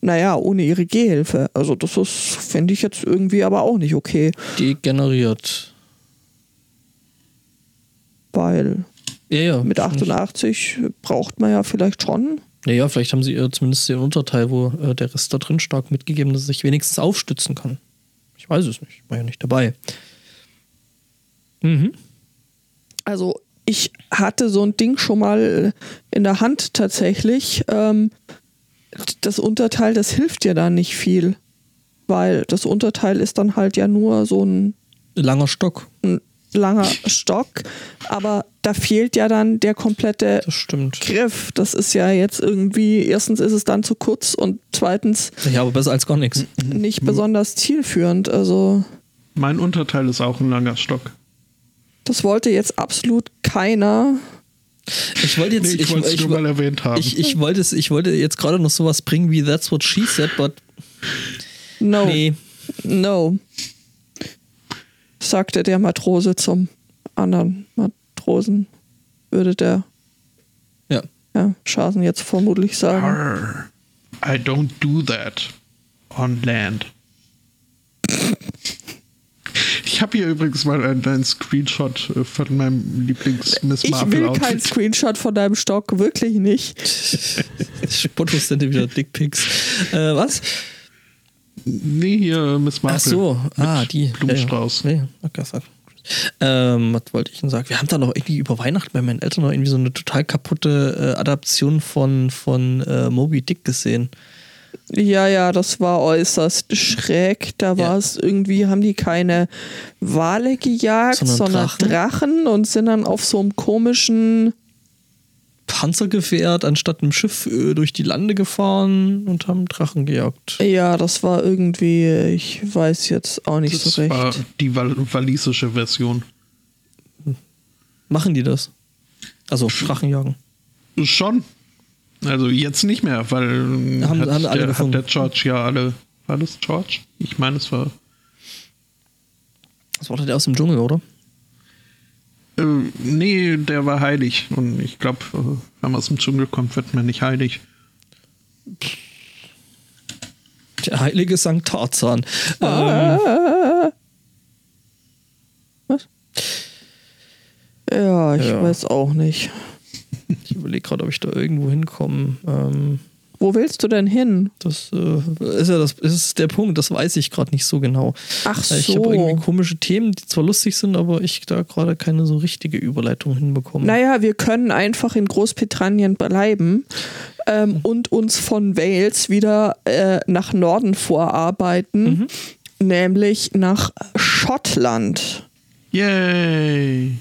[0.00, 1.50] naja, ohne ihre Gehhilfe.
[1.54, 5.72] Also das ist, finde ich jetzt irgendwie aber auch nicht okay, Degeneriert.
[8.32, 8.84] weil
[9.28, 9.64] Ja, ja.
[9.64, 12.40] mit 88 braucht man ja vielleicht schon.
[12.66, 15.58] Ja, ja, vielleicht haben sie ihr zumindest den Unterteil, wo äh, der Rest da drin
[15.58, 17.78] stark mitgegeben, dass sie sich wenigstens aufstützen kann.
[18.38, 19.02] Ich weiß es nicht.
[19.04, 19.74] Ich war ja nicht dabei.
[21.62, 21.92] Mhm.
[23.04, 25.72] Also ich hatte so ein Ding schon mal
[26.10, 27.64] in der Hand tatsächlich.
[27.68, 28.10] Ähm,
[29.20, 31.36] das Unterteil, das hilft dir da nicht viel,
[32.06, 34.74] weil das Unterteil ist dann halt ja nur so ein,
[35.14, 35.88] Langer Stock.
[36.04, 36.20] ein
[36.54, 37.48] langer Stock,
[38.08, 41.00] aber da fehlt ja dann der komplette Das stimmt.
[41.00, 41.50] Griff.
[41.54, 45.70] Das ist ja jetzt irgendwie, erstens ist es dann zu kurz und zweitens Ja, aber
[45.72, 46.44] besser als gar nichts.
[46.64, 48.28] nicht besonders zielführend.
[48.28, 48.84] Also
[49.34, 51.00] Mein Unterteil ist auch ein langer Stock.
[52.04, 54.16] das wollte jetzt absolut keiner.
[55.22, 55.68] Ich wollte jetzt.
[55.68, 56.98] Nee, ich, ich, wollte es ich, nur mal erwähnt haben.
[56.98, 60.04] ich, ich, wollte es, ich wollte jetzt gerade noch sowas bringen wie That's what she
[60.06, 60.54] said, but
[61.80, 62.06] No.
[62.06, 62.34] nee.
[62.84, 63.38] No,
[65.20, 66.68] sagte der Matrose zum
[67.14, 68.66] anderen Matrosen,
[69.30, 69.84] würde der
[70.88, 71.02] Ja.
[71.34, 73.04] ja, Schasen jetzt vermutlich sagen.
[73.04, 73.68] Arr,
[74.24, 75.48] I don't do that
[76.16, 76.86] on land.
[79.92, 84.40] Ich habe hier übrigens mal einen, einen Screenshot äh, von meinem Lieblings-Miss Ich will Marvel
[84.40, 84.58] keinen.
[84.58, 86.80] Screenshot von deinem Stock, wirklich nicht.
[87.90, 89.92] Spottos sind wieder Dickpics.
[89.92, 90.40] Äh, was?
[91.66, 92.96] Nee, hier äh, Miss Marvel.
[92.96, 94.06] Ach so, ah, die.
[94.06, 94.84] Blumenstrauß.
[94.84, 95.08] Ja, ja.
[95.20, 95.62] Okay, sag.
[96.40, 97.68] Ähm, was wollte ich denn sagen?
[97.68, 100.24] Wir haben da noch irgendwie über Weihnachten bei meinen Eltern noch irgendwie so eine total
[100.24, 104.08] kaputte äh, Adaption von, von äh, Moby Dick gesehen.
[104.90, 107.52] Ja, ja, das war äußerst schräg.
[107.58, 109.48] Da war es irgendwie, haben die keine
[110.00, 111.88] Wale gejagt, Sondern sondern, Drachen.
[111.88, 112.46] Drachen.
[112.46, 114.52] und sind dann auf so einem komischen,
[115.66, 120.58] Panzergefährt anstatt einem Schiff äh, durch die Lande gefahren und haben Drachen gejagt.
[120.60, 124.10] ja, das war irgendwie, ich weiß jetzt auch nicht Das so recht.
[124.12, 126.22] war die wal walisische Version.
[128.08, 128.70] Machen die das?
[129.48, 130.34] Also Drachenjagen.
[131.04, 131.42] Schon.
[132.24, 135.92] Also jetzt nicht mehr, weil Haben- hat, haben alle der, hat der George ja alle.
[136.26, 137.00] War das George?
[137.18, 137.90] Ich meine, es war.
[139.98, 141.00] Das war doch der aus dem Dschungel, oder?
[142.58, 142.62] Äh,
[143.02, 144.46] nee, der war heilig.
[144.50, 147.60] Und ich glaube, äh, wenn man aus dem Dschungel kommt, wird man nicht heilig.
[150.86, 152.24] Der heilige Sankt Tarzan.
[152.60, 153.18] Ähm,
[155.88, 156.08] Was?
[157.92, 158.62] Ja, ich Ja.
[158.62, 159.50] weiß auch nicht.
[160.50, 162.36] Ich überlege gerade, ob ich da irgendwo hinkomme.
[162.46, 162.98] Ähm,
[163.38, 164.50] Wo willst du denn hin?
[164.60, 168.14] das äh, ist ja das ist der Punkt, das weiß ich gerade nicht so genau.
[168.44, 168.96] Ach Äh, Ich so.
[169.04, 172.76] habe irgendwie komische Themen, die zwar lustig sind, aber ich da gerade keine so richtige
[172.78, 173.84] Überleitung hinbekomme.
[173.86, 176.84] Naja, wir können einfach in Großbritannien bleiben
[177.48, 182.28] ähm, und uns von Wales wieder äh, nach Norden vorarbeiten,
[182.78, 185.48] nämlich nach Schottland.
[185.90, 187.12] Yay!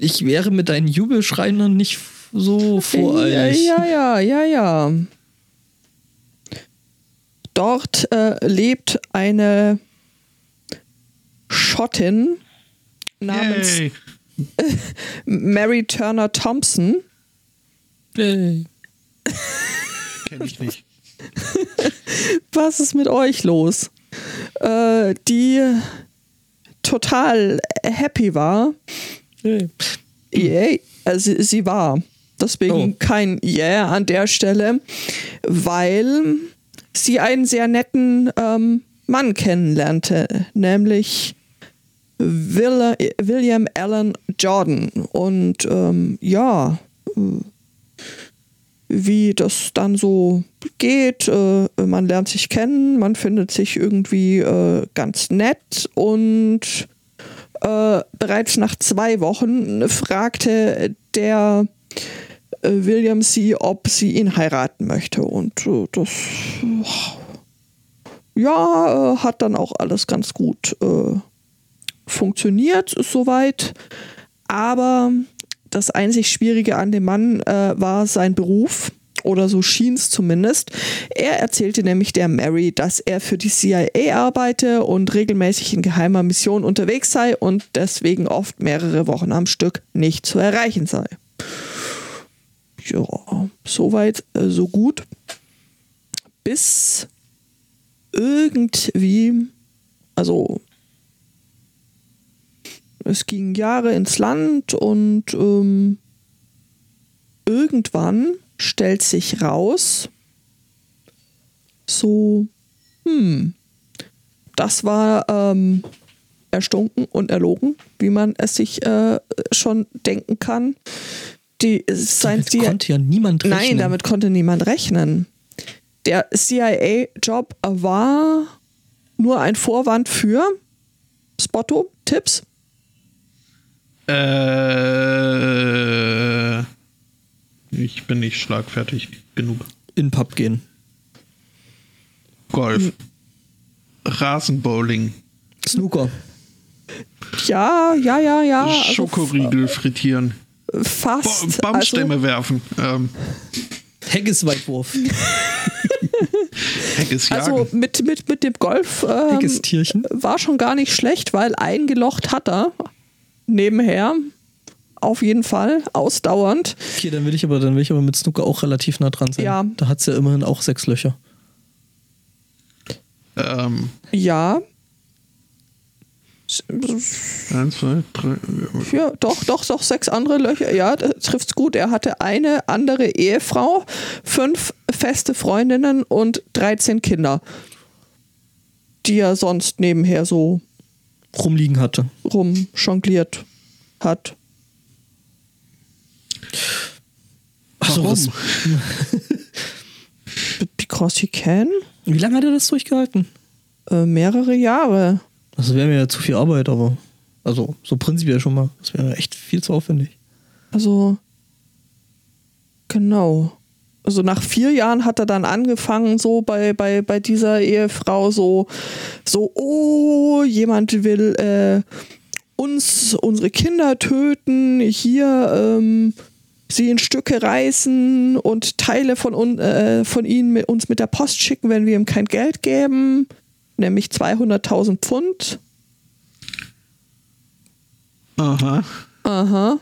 [0.00, 1.98] Ich wäre mit deinen Jubelschreien nicht
[2.32, 3.66] so voreilig.
[3.66, 4.92] Ja, ja, ja, ja, ja.
[7.52, 9.80] Dort äh, lebt eine
[11.50, 12.36] Schottin
[13.18, 13.92] namens Yay!
[15.24, 17.02] Mary Turner Thompson.
[18.16, 18.66] Yay.
[20.28, 20.84] Kenn ich nicht.
[22.52, 23.90] Was ist mit euch los?
[24.60, 25.60] Äh, die
[26.82, 28.74] total happy war.
[29.42, 29.68] Yay.
[30.32, 30.80] Yay.
[31.04, 32.00] Also sie, war.
[32.40, 32.96] Deswegen Oh.
[32.98, 34.80] kein Yeah an der Stelle,
[35.46, 36.36] weil
[36.94, 41.34] sie einen sehr netten ähm, Mann kennenlernte, nämlich
[42.18, 44.90] Will William Allen Jordan.
[45.12, 46.78] Und ähm, ja,
[48.88, 50.42] wie das dann so
[50.78, 56.88] geht, äh, man lernt sich kennen, man findet sich irgendwie äh, ganz nett und
[57.60, 61.66] äh, bereits nach zwei Wochen fragte der
[62.62, 65.22] äh, William sie, ob sie ihn heiraten möchte.
[65.22, 66.10] Und äh, das
[68.34, 71.18] ja, äh, hat dann auch alles ganz gut äh,
[72.06, 73.74] funktioniert, soweit.
[74.46, 75.12] Aber
[75.70, 78.90] das einzig Schwierige an dem Mann war sein Beruf
[79.28, 80.70] Oder so schien es zumindest.
[81.10, 86.22] Er erzählte nämlich der Mary, dass er für die CIA arbeite und regelmäßig in geheimer
[86.22, 91.04] Mission unterwegs sei und deswegen oft mehrere Wochen am Stück nicht zu erreichen sei.
[92.86, 93.04] Ja,
[93.66, 95.02] soweit, äh, so gut.
[96.42, 97.06] Bis
[98.12, 99.46] irgendwie,
[100.14, 100.58] also
[103.04, 105.98] es ging Jahre ins Land und ähm,
[107.46, 110.08] irgendwann stellt sich raus,
[111.88, 112.46] so,
[113.04, 113.54] hm,
[114.56, 115.82] das war ähm,
[116.50, 119.20] erstunken und erlogen, wie man es sich äh,
[119.52, 120.76] schon denken kann.
[121.62, 123.58] Die, sein Damit konnte ja niemand rechnen.
[123.58, 125.26] Nein, damit konnte niemand rechnen.
[126.06, 128.46] Der CIA-Job war
[129.16, 130.44] nur ein Vorwand für
[131.40, 132.42] Spotto-Tipps.
[134.06, 134.12] Äh,
[137.70, 139.58] ich bin nicht schlagfertig genug.
[139.94, 140.62] In Pub gehen.
[142.52, 142.92] Golf.
[144.04, 145.12] Rasenbowling.
[145.68, 146.10] Snooker.
[147.46, 148.64] Ja, ja, ja, ja.
[148.64, 150.34] also Schokoriegel frittieren.
[150.72, 151.60] Ba fast.
[151.60, 152.62] Baumstämme werfen.
[152.78, 153.10] Ähm,
[154.06, 154.94] Heggesweitwurf.
[156.96, 157.42] Heckes jagen.
[157.42, 160.04] Also, also mit, mit, mit dem Golf ähm, Heggestierchen.
[160.10, 162.72] war schon gar nicht schlecht, weil eingelocht hat er
[163.46, 164.14] nebenher.
[165.00, 166.76] Auf jeden Fall, ausdauernd.
[166.96, 169.32] Okay, dann will ich aber, dann will ich aber mit Snooker auch relativ nah dran
[169.32, 169.44] sein.
[169.44, 169.64] Ja.
[169.76, 171.16] Da hat es ja immerhin auch sechs Löcher.
[173.36, 174.60] ähm, Ja.
[176.70, 178.36] eins, zwei, drei.
[178.92, 180.74] Ja, doch, doch, doch, sechs andere Löcher.
[180.74, 181.76] Ja, das trifft's gut.
[181.76, 183.84] Er hatte eine andere Ehefrau,
[184.24, 187.42] fünf feste Freundinnen und 13 Kinder,
[189.06, 190.60] die er sonst nebenher so
[191.38, 192.06] Rumliegen hatte.
[192.24, 193.44] rumjongliert
[194.00, 194.34] hat.
[197.80, 198.18] Ach so, Warum?
[200.76, 201.68] Because he can?
[202.04, 203.26] wie lange hat er das durchgehalten?
[203.90, 205.20] Äh, mehrere Jahre.
[205.52, 206.96] Das wäre mir ja zu viel Arbeit, aber.
[207.44, 208.70] Also, so prinzipiell schon mal.
[208.80, 210.18] Das wäre echt viel zu aufwendig.
[210.70, 211.18] Also,
[212.88, 213.52] genau.
[214.08, 218.66] Also nach vier Jahren hat er dann angefangen, so bei, bei, bei dieser Ehefrau so,
[219.26, 221.82] so, oh, jemand will äh,
[222.56, 226.14] uns, unsere Kinder töten, hier ähm,
[226.70, 231.06] sie in Stücke reißen und Teile von, un, äh, von ihnen mit, uns mit der
[231.06, 233.26] Post schicken, wenn wir ihm kein Geld geben,
[233.76, 235.58] nämlich 200.000 Pfund.
[238.36, 238.84] Aha.
[239.24, 239.78] Aha.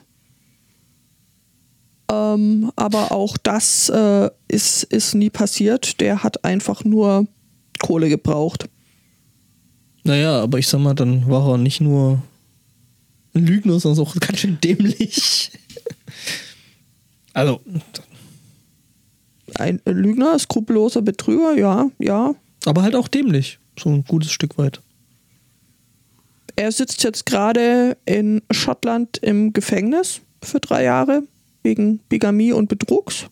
[2.11, 6.01] Ähm, aber auch das äh, ist, ist nie passiert.
[6.01, 7.27] Der hat einfach nur
[7.81, 8.69] Kohle gebraucht.
[10.05, 12.23] Naja, aber ich sag mal, dann war er nicht nur
[13.35, 15.51] ein Lügner, sondern auch ganz schön dämlich.
[17.37, 17.61] also,
[19.57, 22.35] Ein Lügner, skrupelloser Betrüger, ja, ja.
[22.65, 23.59] aber halt auch dämlich.
[23.79, 24.81] So ein gutes Stück weit.
[26.57, 31.25] Er sitzt jetzt gerade in Schottland im Gefängnis für drei Jahre
[31.63, 33.27] wegen Bigamie und Betrugs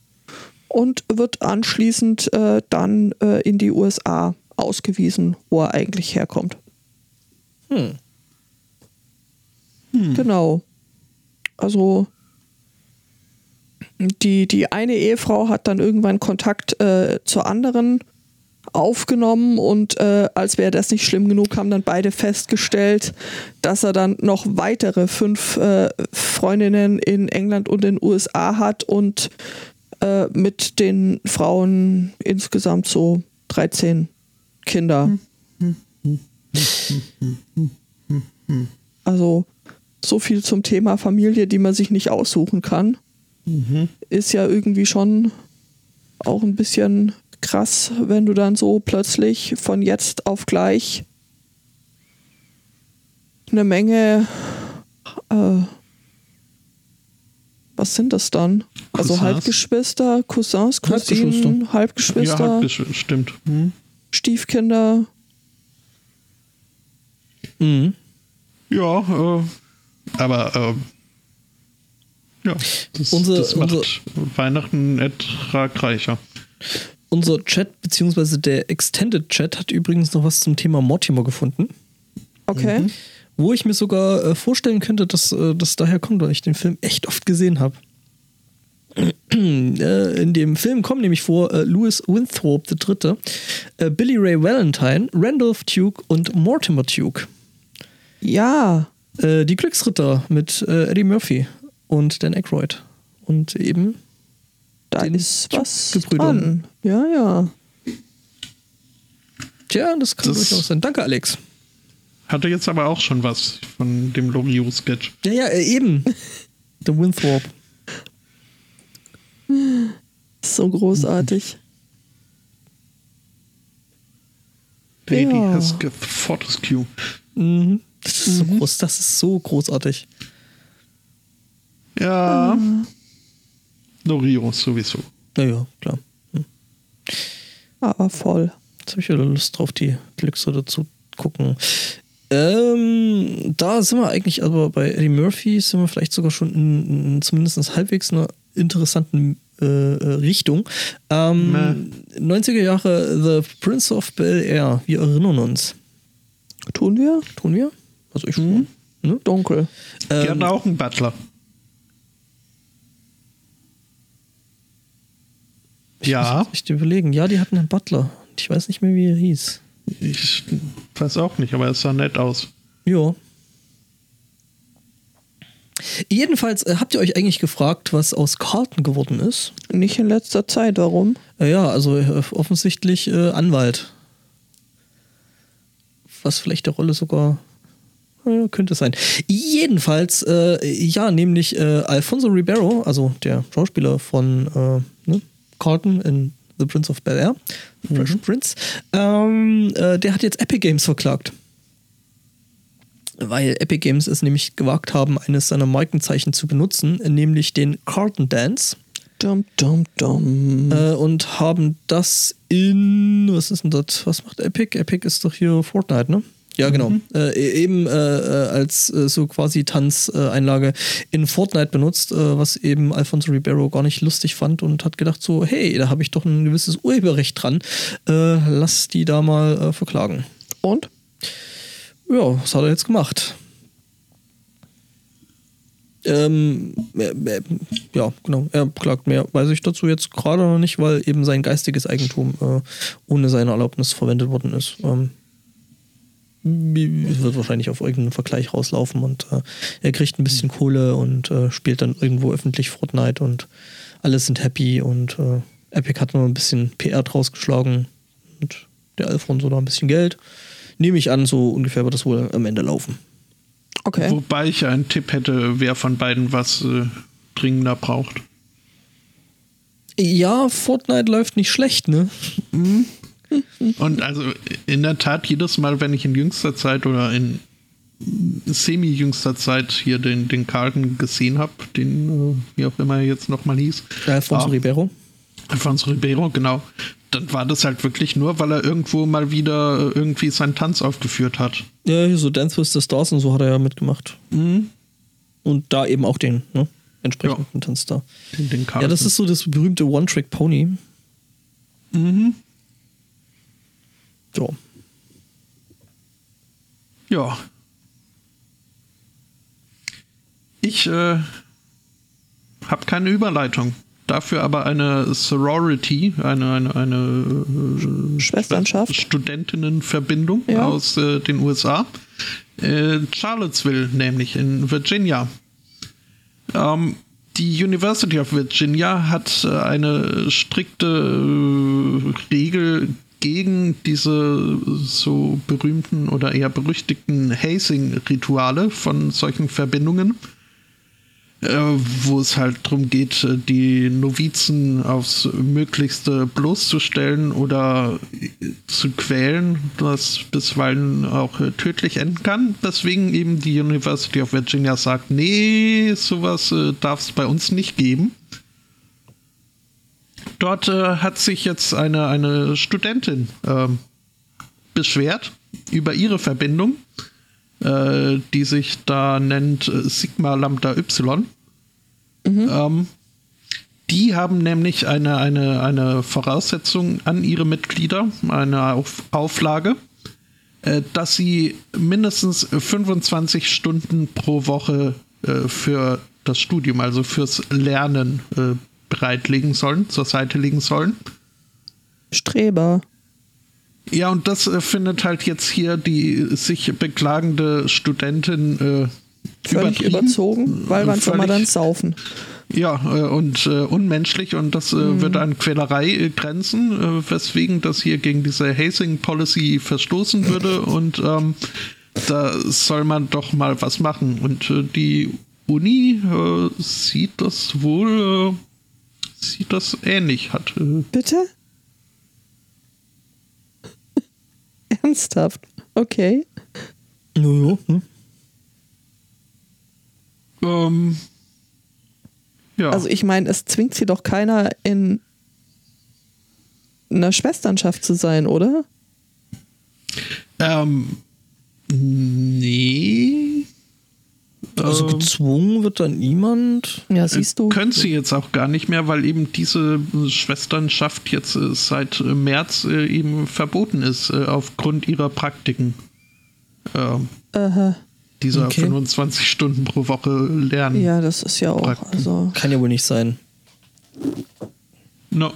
[0.69, 6.59] und wird anschließend äh, dann äh, in die USA ausgewiesen, wo er eigentlich herkommt.
[7.71, 7.95] Hm.
[10.15, 10.61] Genau.
[11.57, 12.07] Also
[13.99, 18.01] die, die eine Ehefrau hat dann irgendwann Kontakt äh, zur anderen
[18.73, 23.15] aufgenommen und äh, als wäre das nicht schlimm genug, haben dann beide festgestellt,
[23.63, 29.31] dass er dann noch weitere fünf äh, Freundinnen in England und den USA hat und
[30.01, 34.09] äh, mit den Frauen insgesamt so 13
[34.65, 35.11] Kinder.
[39.05, 39.45] Also
[40.05, 42.97] so viel zum Thema Familie, die man sich nicht aussuchen kann.
[44.09, 45.31] Ist ja irgendwie schon
[46.21, 51.05] auch ein bisschen krass, wenn du dann so plötzlich von jetzt auf gleich
[53.53, 54.27] eine Menge,
[55.29, 55.57] äh,
[57.77, 58.65] was sind das dann?
[58.93, 59.21] Also Cousins?
[59.21, 63.35] Halbgeschwister, Cousins, Cousinen, Ja, Halbgeschwister, hat gesch- stimmt.
[63.47, 63.73] Hm.
[64.13, 65.05] Stiefkinder.
[67.59, 67.95] Mhm.
[68.71, 69.01] Ja,
[69.39, 69.43] äh,
[70.19, 70.75] aber äh,
[72.45, 72.55] ja,
[72.93, 73.87] das, Unsere- das macht unsere-
[74.37, 76.19] Weihnachten ertragreicher.
[77.09, 81.69] Unser Chat, beziehungsweise der Extended Chat, hat übrigens noch was zum Thema Mortimer gefunden.
[82.47, 82.87] Okay.
[83.37, 86.55] Wo ich mir sogar äh, vorstellen könnte, dass äh, das daher kommt, weil ich den
[86.55, 87.77] Film echt oft gesehen habe.
[89.33, 93.15] äh, in dem Film kommen nämlich vor äh, Louis Winthrop III.,
[93.79, 97.27] äh, Billy Ray Valentine, Randolph Duke und Mortimer Duke.
[98.21, 98.89] Ja.
[99.19, 101.47] Äh, die Glücksritter mit äh, Eddie Murphy
[101.95, 102.83] und Dan Aykroyd.
[103.25, 103.95] Und eben
[104.91, 106.67] Da Den ist was dran.
[106.83, 107.51] Ja, ja.
[109.69, 110.81] Tja, das kann Das- durchaus sein.
[110.81, 111.39] Danke, Alex.
[112.29, 115.13] Hatte jetzt aber auch schon was von dem Loriot-Sketch.
[115.25, 116.05] Ja, ja, äh, eben.
[116.87, 117.43] The Winthrop.
[120.45, 121.59] So großartig.
[125.09, 125.55] Lady Ja.
[125.55, 126.87] Hesketh Fortescue.
[127.35, 127.81] Mhm.
[128.03, 130.07] Das ist so groß, das ist so großartig.
[131.99, 132.59] Ja.
[134.05, 134.99] Loriot sowieso.
[135.37, 135.99] Ja, ja, klar.
[137.81, 138.53] Aber voll.
[138.81, 140.87] Jetzt habe ich wieder Lust drauf, die Deluxe dazu
[141.17, 141.57] gucken.
[142.31, 147.05] Ähm, da sind wir eigentlich, aber bei Eddie Murphy sind wir vielleicht sogar schon in,
[147.17, 150.69] in zumindest halbwegs einer interessanten äh, äh, Richtung.
[151.11, 154.83] Ähm, 90er Jahre The Prince of Bel Air.
[154.87, 155.75] Wir erinnern uns.
[156.73, 157.21] Tun wir?
[157.37, 157.71] Tun wir?
[158.13, 158.67] Also ich schon.
[159.03, 159.21] Ne?
[159.23, 159.69] Dunkel.
[160.03, 161.13] Die Ähm, hatten auch einen Butler.
[166.07, 167.13] Ja, Ich überlegen.
[167.13, 168.11] Ja, die hatten einen Butler.
[168.39, 169.61] Ich weiß nicht mehr, wie er hieß.
[170.01, 170.45] ich
[170.95, 172.49] weiß auch nicht, aber es sah nett aus.
[172.85, 173.15] Ja.
[176.09, 179.53] Jedenfalls äh, habt ihr euch eigentlich gefragt, was aus Carlton geworden ist?
[179.73, 180.79] Nicht in letzter Zeit.
[180.79, 181.17] Warum?
[181.39, 183.93] Äh, ja, also äh, offensichtlich äh, Anwalt.
[186.23, 187.39] Was vielleicht der Rolle sogar
[188.25, 188.93] äh, könnte sein.
[189.27, 194.83] Jedenfalls, äh, ja, nämlich äh, Alfonso Ribeiro, also der Schauspieler von
[195.65, 197.37] Carlton in The Prince of Bel Air,
[197.93, 198.55] Fresh Prince,
[198.93, 201.33] ähm, äh, der hat jetzt Epic Games verklagt.
[203.17, 208.29] Weil Epic Games es nämlich gewagt haben, eines seiner Markenzeichen zu benutzen, nämlich den Carlton
[208.29, 208.77] Dance
[209.21, 210.71] Dum, dum, dum.
[210.73, 214.07] äh, und haben das in, was ist denn das?
[214.07, 214.77] Was macht Epic?
[214.77, 216.23] Epic ist doch hier Fortnite, ne?
[216.57, 216.93] Ja, genau.
[217.15, 220.73] Äh, eben äh, äh, als äh, so quasi Tanzeinlage
[221.11, 225.21] in Fortnite benutzt, äh, was eben Alfonso Ribeiro gar nicht lustig fand und hat gedacht
[225.23, 227.59] so, hey, da habe ich doch ein gewisses Urheberrecht dran,
[228.09, 230.25] äh, lass die da mal verklagen.
[230.61, 230.91] Und?
[232.09, 233.35] Ja, was hat er jetzt gemacht?
[236.05, 237.41] Ähm, äh, äh,
[237.95, 238.47] ja, genau.
[238.53, 239.27] Er klagt mehr.
[239.33, 242.61] Weiß ich dazu jetzt gerade noch nicht, weil eben sein geistiges Eigentum äh,
[243.07, 244.77] ohne seine Erlaubnis verwendet worden ist.
[244.83, 245.11] Ähm,
[246.45, 249.41] wird wahrscheinlich auf irgendeinen Vergleich rauslaufen und äh,
[249.81, 253.49] er kriegt ein bisschen Kohle und äh, spielt dann irgendwo öffentlich Fortnite und
[254.03, 255.41] alle sind happy und äh,
[255.71, 257.87] Epic hat noch ein bisschen PR draus geschlagen
[258.41, 258.69] und
[258.99, 260.19] der Alfonso da ein bisschen Geld.
[260.77, 262.99] Nehme ich an, so ungefähr wird das wohl am Ende laufen.
[263.85, 264.11] Okay.
[264.11, 266.87] Wobei ich einen Tipp hätte, wer von beiden was äh,
[267.35, 268.21] dringender braucht.
[269.99, 272.09] Ja, Fortnite läuft nicht schlecht, ne?
[273.79, 274.23] Und also
[274.67, 277.41] in der Tat, jedes Mal, wenn ich in jüngster Zeit oder in
[278.47, 283.29] semi-jüngster Zeit hier den, den Carlton gesehen habe, den, äh, wie auch immer er jetzt
[283.29, 284.51] nochmal hieß, Alfonso Ah.
[284.51, 284.91] Ribeiro.
[285.49, 286.63] Alfonso Ribeiro, genau,
[287.11, 290.83] dann war das halt wirklich nur, weil er irgendwo mal wieder äh, irgendwie seinen Tanz
[290.83, 291.65] aufgeführt hat.
[291.87, 294.17] Ja, hier so Dance with the Stars und so hat er ja mitgemacht.
[294.31, 294.71] Mhm.
[295.43, 296.67] Und da eben auch den, ne?
[297.03, 298.03] Entsprechenden Tanz da.
[298.39, 300.79] Den, den Ja, das ist so das berühmte One-Trick-Pony.
[301.93, 302.35] Mhm.
[304.37, 304.49] Ja.
[307.09, 307.39] Ja.
[310.61, 311.19] Ich äh,
[312.67, 313.75] habe keine Überleitung.
[314.07, 317.47] Dafür aber eine Sorority, eine, eine, eine
[318.17, 318.95] äh, Schwesternschaft.
[318.95, 320.65] Studentinnenverbindung Ja.
[320.67, 321.87] aus äh, den USA.
[322.61, 325.27] Äh, Charlottesville, nämlich in Virginia.
[326.55, 326.97] Ähm,
[327.37, 332.89] die University of Virginia hat äh, eine strikte äh, Regel
[333.25, 340.17] gegen diese so berühmten oder eher berüchtigten Hazing-Rituale von solchen Verbindungen,
[341.41, 341.57] äh,
[342.03, 349.57] wo es halt darum geht, äh, die Novizen aufs Möglichste bloßzustellen oder äh, zu quälen,
[349.79, 352.57] was bisweilen auch tödlich enden kann.
[352.63, 358.13] Deswegen eben die University of Virginia sagt, nee, sowas darf es bei uns nicht geben.
[360.45, 363.79] Dort äh, hat sich jetzt eine, eine Studentin ähm,
[364.75, 365.33] beschwert
[365.71, 366.75] über ihre Verbindung,
[367.61, 371.25] äh, die sich da nennt äh, Sigma Lambda Y.
[372.27, 372.89] Ähm,
[373.89, 379.77] die haben nämlich eine, eine, eine Voraussetzung an ihre Mitglieder, eine Auf Auflage,
[380.61, 388.21] äh, dass sie mindestens 25 Stunden pro Woche äh, für das Studium, also fürs Lernen
[388.37, 388.57] äh,
[388.89, 390.97] bereitlegen sollen, zur Seite legen sollen.
[392.13, 392.81] Streber.
[393.91, 398.89] Ja, und das äh, findet halt jetzt hier die sich beklagende Studentin äh,
[399.49, 401.95] Völlig überzogen, weil wann soll man dann saufen?
[402.53, 405.01] Ja, äh, und äh, unmenschlich und das äh, Mhm.
[405.01, 410.61] wird an Quälerei äh, grenzen, äh, weswegen das hier gegen diese Hazing Policy verstoßen würde
[410.63, 411.35] und ähm,
[412.07, 414.19] da soll man doch mal was machen.
[414.21, 415.11] Und die
[415.47, 416.01] Uni
[416.59, 418.35] sieht das wohl,
[419.33, 420.53] sieht das ähnlich, hat.
[420.57, 421.27] Bitte?
[424.83, 425.41] Ernsthaft?
[425.75, 426.27] Okay.
[427.17, 427.83] Jojo, hm?
[430.43, 430.97] ähm,
[432.57, 432.71] ja.
[432.71, 435.01] Also ich meine, es zwingt sie doch keiner in
[436.91, 438.65] einer Schwesternschaft zu sein, oder?
[440.39, 440.97] ähm,
[441.73, 443.34] nee.
[444.63, 446.85] Also Ähm, gezwungen wird da niemand.
[446.89, 447.49] Ja, siehst du.
[447.49, 452.05] Können sie jetzt auch gar nicht mehr, weil eben diese Schwesternschaft jetzt äh, seit äh,
[452.15, 455.75] März äh, eben verboten ist, aufgrund ihrer Praktiken.
[456.75, 457.77] Ähm, Aha.
[458.23, 458.63] dieser Okay.
[458.63, 460.81] 25 Stunden pro Woche lernen.
[460.83, 461.83] Ja, das ist ja auch.
[461.93, 463.19] Also, Kann ja wohl nicht sein.
[465.11, 465.33] No.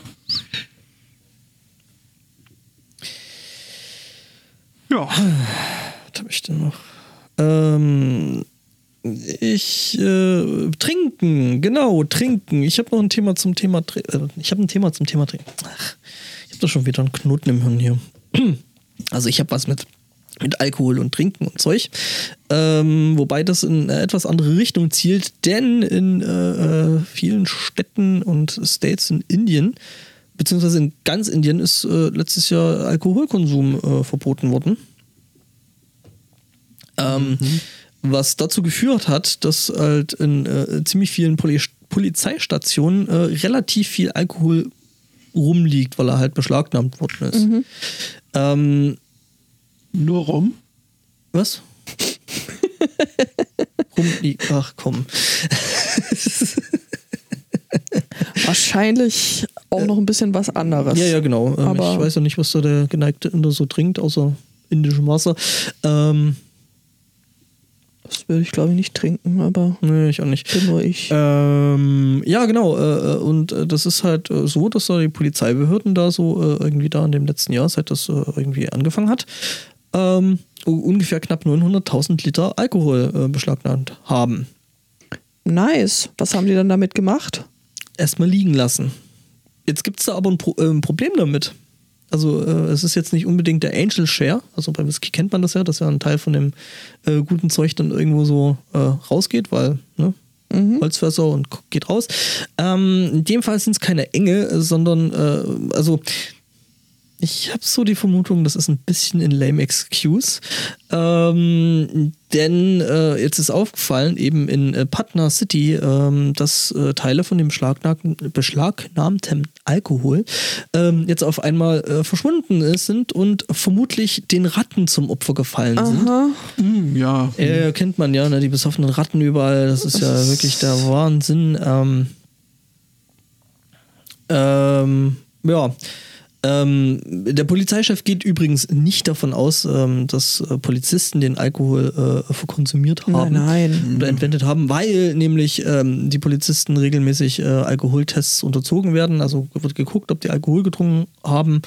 [4.91, 5.07] Ja,
[6.13, 6.75] Was habe ich denn noch?
[7.39, 8.45] Ähm,
[9.03, 12.63] ich äh, trinken, genau, trinken.
[12.63, 15.47] Ich habe noch ein Thema zum Thema äh, ich habe ein Thema zum Thema trinken.
[15.65, 15.97] Ach,
[16.47, 17.99] ich habe da schon wieder einen Knoten im Hirn hier.
[19.13, 19.87] Also ich habe was mit
[20.43, 21.89] mit Alkohol und Trinken und Zeug,
[22.51, 28.23] ähm, wobei das in eine etwas andere Richtung zielt, denn in äh, äh, vielen Städten
[28.23, 29.75] und States in Indien
[30.39, 34.79] beziehungsweise in ganz Indien ist äh, letztes Jahr Alkoholkonsum äh, verboten worden.
[36.97, 37.39] Ähm,
[38.03, 44.11] Was dazu geführt hat, dass halt in äh, ziemlich vielen Poli Polizeistationen äh, relativ viel
[44.13, 44.71] Alkohol
[45.35, 47.47] rumliegt, weil er halt beschlagnahmt worden ist.
[48.35, 48.99] Ähm,
[49.93, 50.55] nur rum.
[51.33, 51.63] was?
[53.97, 54.51] rumliegt.
[54.53, 55.07] Ach komm.
[58.45, 60.99] wahrscheinlich auch noch ein bisschen was anderes.
[60.99, 61.55] Ja, ja, genau.
[61.59, 64.33] Ähm, Aber- ich weiß ja nicht, was da der geneigte Inder so trinkt, außer
[64.71, 65.35] indischem Wasser.
[65.83, 66.37] Ähm,
[68.09, 70.53] Das würde ich, glaube ich, nicht trinken, aber nee, ich auch nicht.
[70.53, 71.11] bin nur ich.
[71.13, 72.77] Ähm, ja, genau.
[72.77, 76.43] Äh, äh, und äh, das ist halt äh, so, dass da die Polizeibehörden da so
[76.43, 79.27] äh, irgendwie da in dem letzten Jahr, seit das äh, irgendwie angefangen hat,
[79.93, 84.47] ähm, ungefähr knapp 900.000 Liter Alkohol beschlagnahmt haben.
[85.45, 86.11] Nice.
[86.19, 87.45] Was haben die dann damit gemacht?
[87.97, 88.93] Erstmal liegen lassen.
[89.67, 91.55] Jetzt gibt es da aber ein, Pro ein Problem damit.
[92.11, 95.43] Also äh, es ist jetzt nicht unbedingt der Angel Share, also bei Whisky kennt man
[95.43, 96.53] das ja, dass ja ein Teil von dem
[97.05, 100.15] äh, guten Zeug dann irgendwo so äh, rausgeht, weil ne,
[100.81, 102.09] Holzfässer und geht raus.
[102.57, 106.01] Ähm, in dem Fall sind es keine Enge, sondern äh, also
[107.21, 110.41] ich habe so die Vermutung, das ist ein bisschen in lame excuse.
[110.91, 117.25] Ähm, denn äh, jetzt ist aufgefallen, eben in äh, Patna City, ähm, dass äh, Teile
[117.25, 120.25] von dem beschlagnahmten, Alkohol
[120.73, 125.85] ähm, jetzt auf einmal äh, verschwunden ist, sind und vermutlich den Ratten zum Opfer gefallen
[125.85, 126.09] sind.
[126.09, 126.29] Aha.
[126.57, 127.33] Hm, ja.
[127.37, 128.41] Ja, kennt man ja, ne?
[128.41, 131.59] die besoffenen Ratten überall, das ist ja wirklich der Wahnsinn.
[131.61, 132.07] Ähm,
[134.29, 135.75] ähm, ja.
[136.45, 142.33] Ähm, der Polizeichef geht übrigens nicht davon aus, ähm, dass äh, Polizisten den Alkohol äh,
[142.33, 143.97] verkonsumiert haben Nein, nein.
[143.97, 149.21] oder entwendet haben, weil nämlich ähm, die Polizisten regelmäßig äh, Alkoholtests unterzogen werden.
[149.21, 151.61] Also wird geguckt, ob die Alkohol getrunken haben.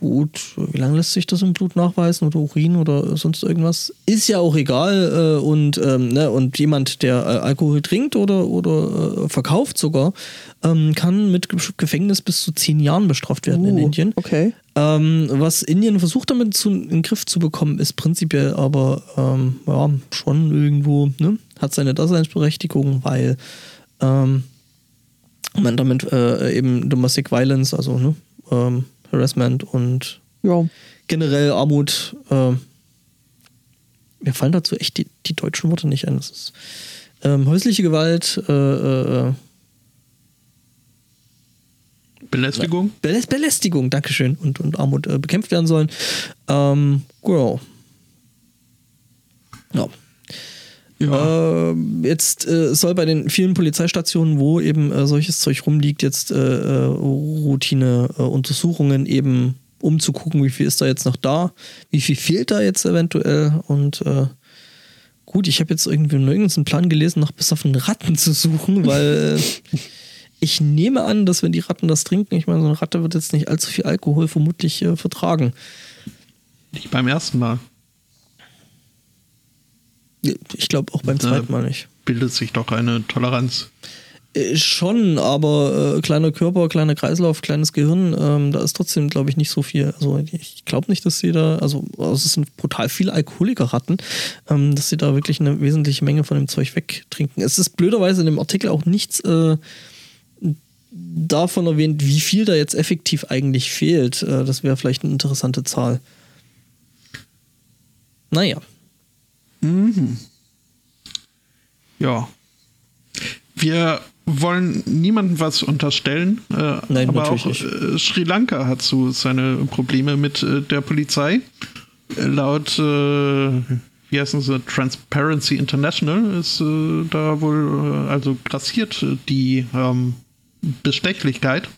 [0.00, 3.92] Gut, wie lange lässt sich das im Blut nachweisen oder Urin oder sonst irgendwas?
[4.06, 5.36] Ist ja auch egal.
[5.38, 10.14] Äh, und, ähm, ne, und jemand, der äh, Alkohol trinkt oder, oder äh, verkauft sogar,
[10.64, 14.12] ähm, kann mit Ge- Gefängnis bis zu zehn Jahren bestraft werden in Uh, Indien.
[14.16, 14.54] Okay.
[14.74, 19.56] Ähm, was Indien versucht damit zu, in den Griff zu bekommen, ist prinzipiell aber ähm,
[19.66, 23.36] ja, schon irgendwo, ne, hat seine Daseinsberechtigung, weil
[24.00, 24.44] ähm,
[25.60, 28.14] man damit äh, eben Domestic Violence, also ne,
[28.50, 30.66] ähm, Harassment und Ja.
[31.06, 32.52] generell Armut, äh,
[34.22, 36.16] mir fallen dazu echt die, die deutschen Worte nicht ein.
[36.16, 36.52] Das ist
[37.22, 39.32] ähm, häusliche Gewalt, äh, äh,
[42.30, 42.92] Belästigung?
[43.02, 45.90] Belä Belästigung, Dankeschön, und, und Armut äh, bekämpft werden sollen.
[46.48, 47.60] Ähm, genau.
[49.72, 49.88] Ja.
[51.00, 51.70] Ja.
[51.70, 56.30] Ähm, jetzt äh, soll bei den vielen Polizeistationen, wo eben äh, solches Zeug rumliegt, jetzt
[56.30, 61.54] äh, äh, Routine-Untersuchungen eben um zu gucken, wie viel ist da jetzt noch da,
[61.90, 64.26] wie viel fehlt da jetzt eventuell und äh,
[65.24, 69.38] gut, ich habe jetzt irgendwie nirgends einen Plan gelesen, nach besoffenen Ratten zu suchen, weil
[69.38, 69.40] äh,
[70.40, 73.14] ich nehme an, dass wenn die Ratten das trinken, ich meine, so eine Ratte wird
[73.14, 75.54] jetzt nicht allzu viel Alkohol vermutlich äh, vertragen.
[76.72, 77.58] Nicht beim ersten Mal.
[80.22, 81.88] Ich glaube auch beim Äh, zweiten Mal nicht.
[82.04, 83.68] bildet sich doch eine Toleranz.
[84.34, 89.28] Äh, schon, aber äh, kleiner Körper, kleiner Kreislauf, kleines Gehirn, ähm, da ist trotzdem, glaube
[89.30, 89.92] ich, nicht so viel.
[89.98, 93.96] Also ich glaube nicht, dass sie da, also, also es sind brutal viele Alkoholiker-Ratten,
[94.48, 97.42] ähm, dass sie da wirklich eine wesentliche Menge von dem Zeug wegtrinken.
[97.42, 99.56] Es ist blöderweise in dem Artikel auch nichts äh,
[100.92, 104.22] davon erwähnt, wie viel da jetzt effektiv eigentlich fehlt.
[104.22, 106.00] Äh, das wäre vielleicht eine interessante Zahl.
[108.30, 108.60] Naja.
[109.60, 110.16] Mhm.
[111.98, 112.28] Ja.
[113.54, 117.62] Wir wollen niemandem was unterstellen, äh, Nein, aber auch nicht.
[117.62, 121.40] äh, Sri Lanka hat so seine Probleme mit äh, der Polizei.
[122.16, 129.66] Äh, laut, äh, wie heißen sie, Transparency International ist äh, da wohl, also grassiert die
[129.74, 130.14] ähm,
[130.82, 131.68] Bestechlichkeit,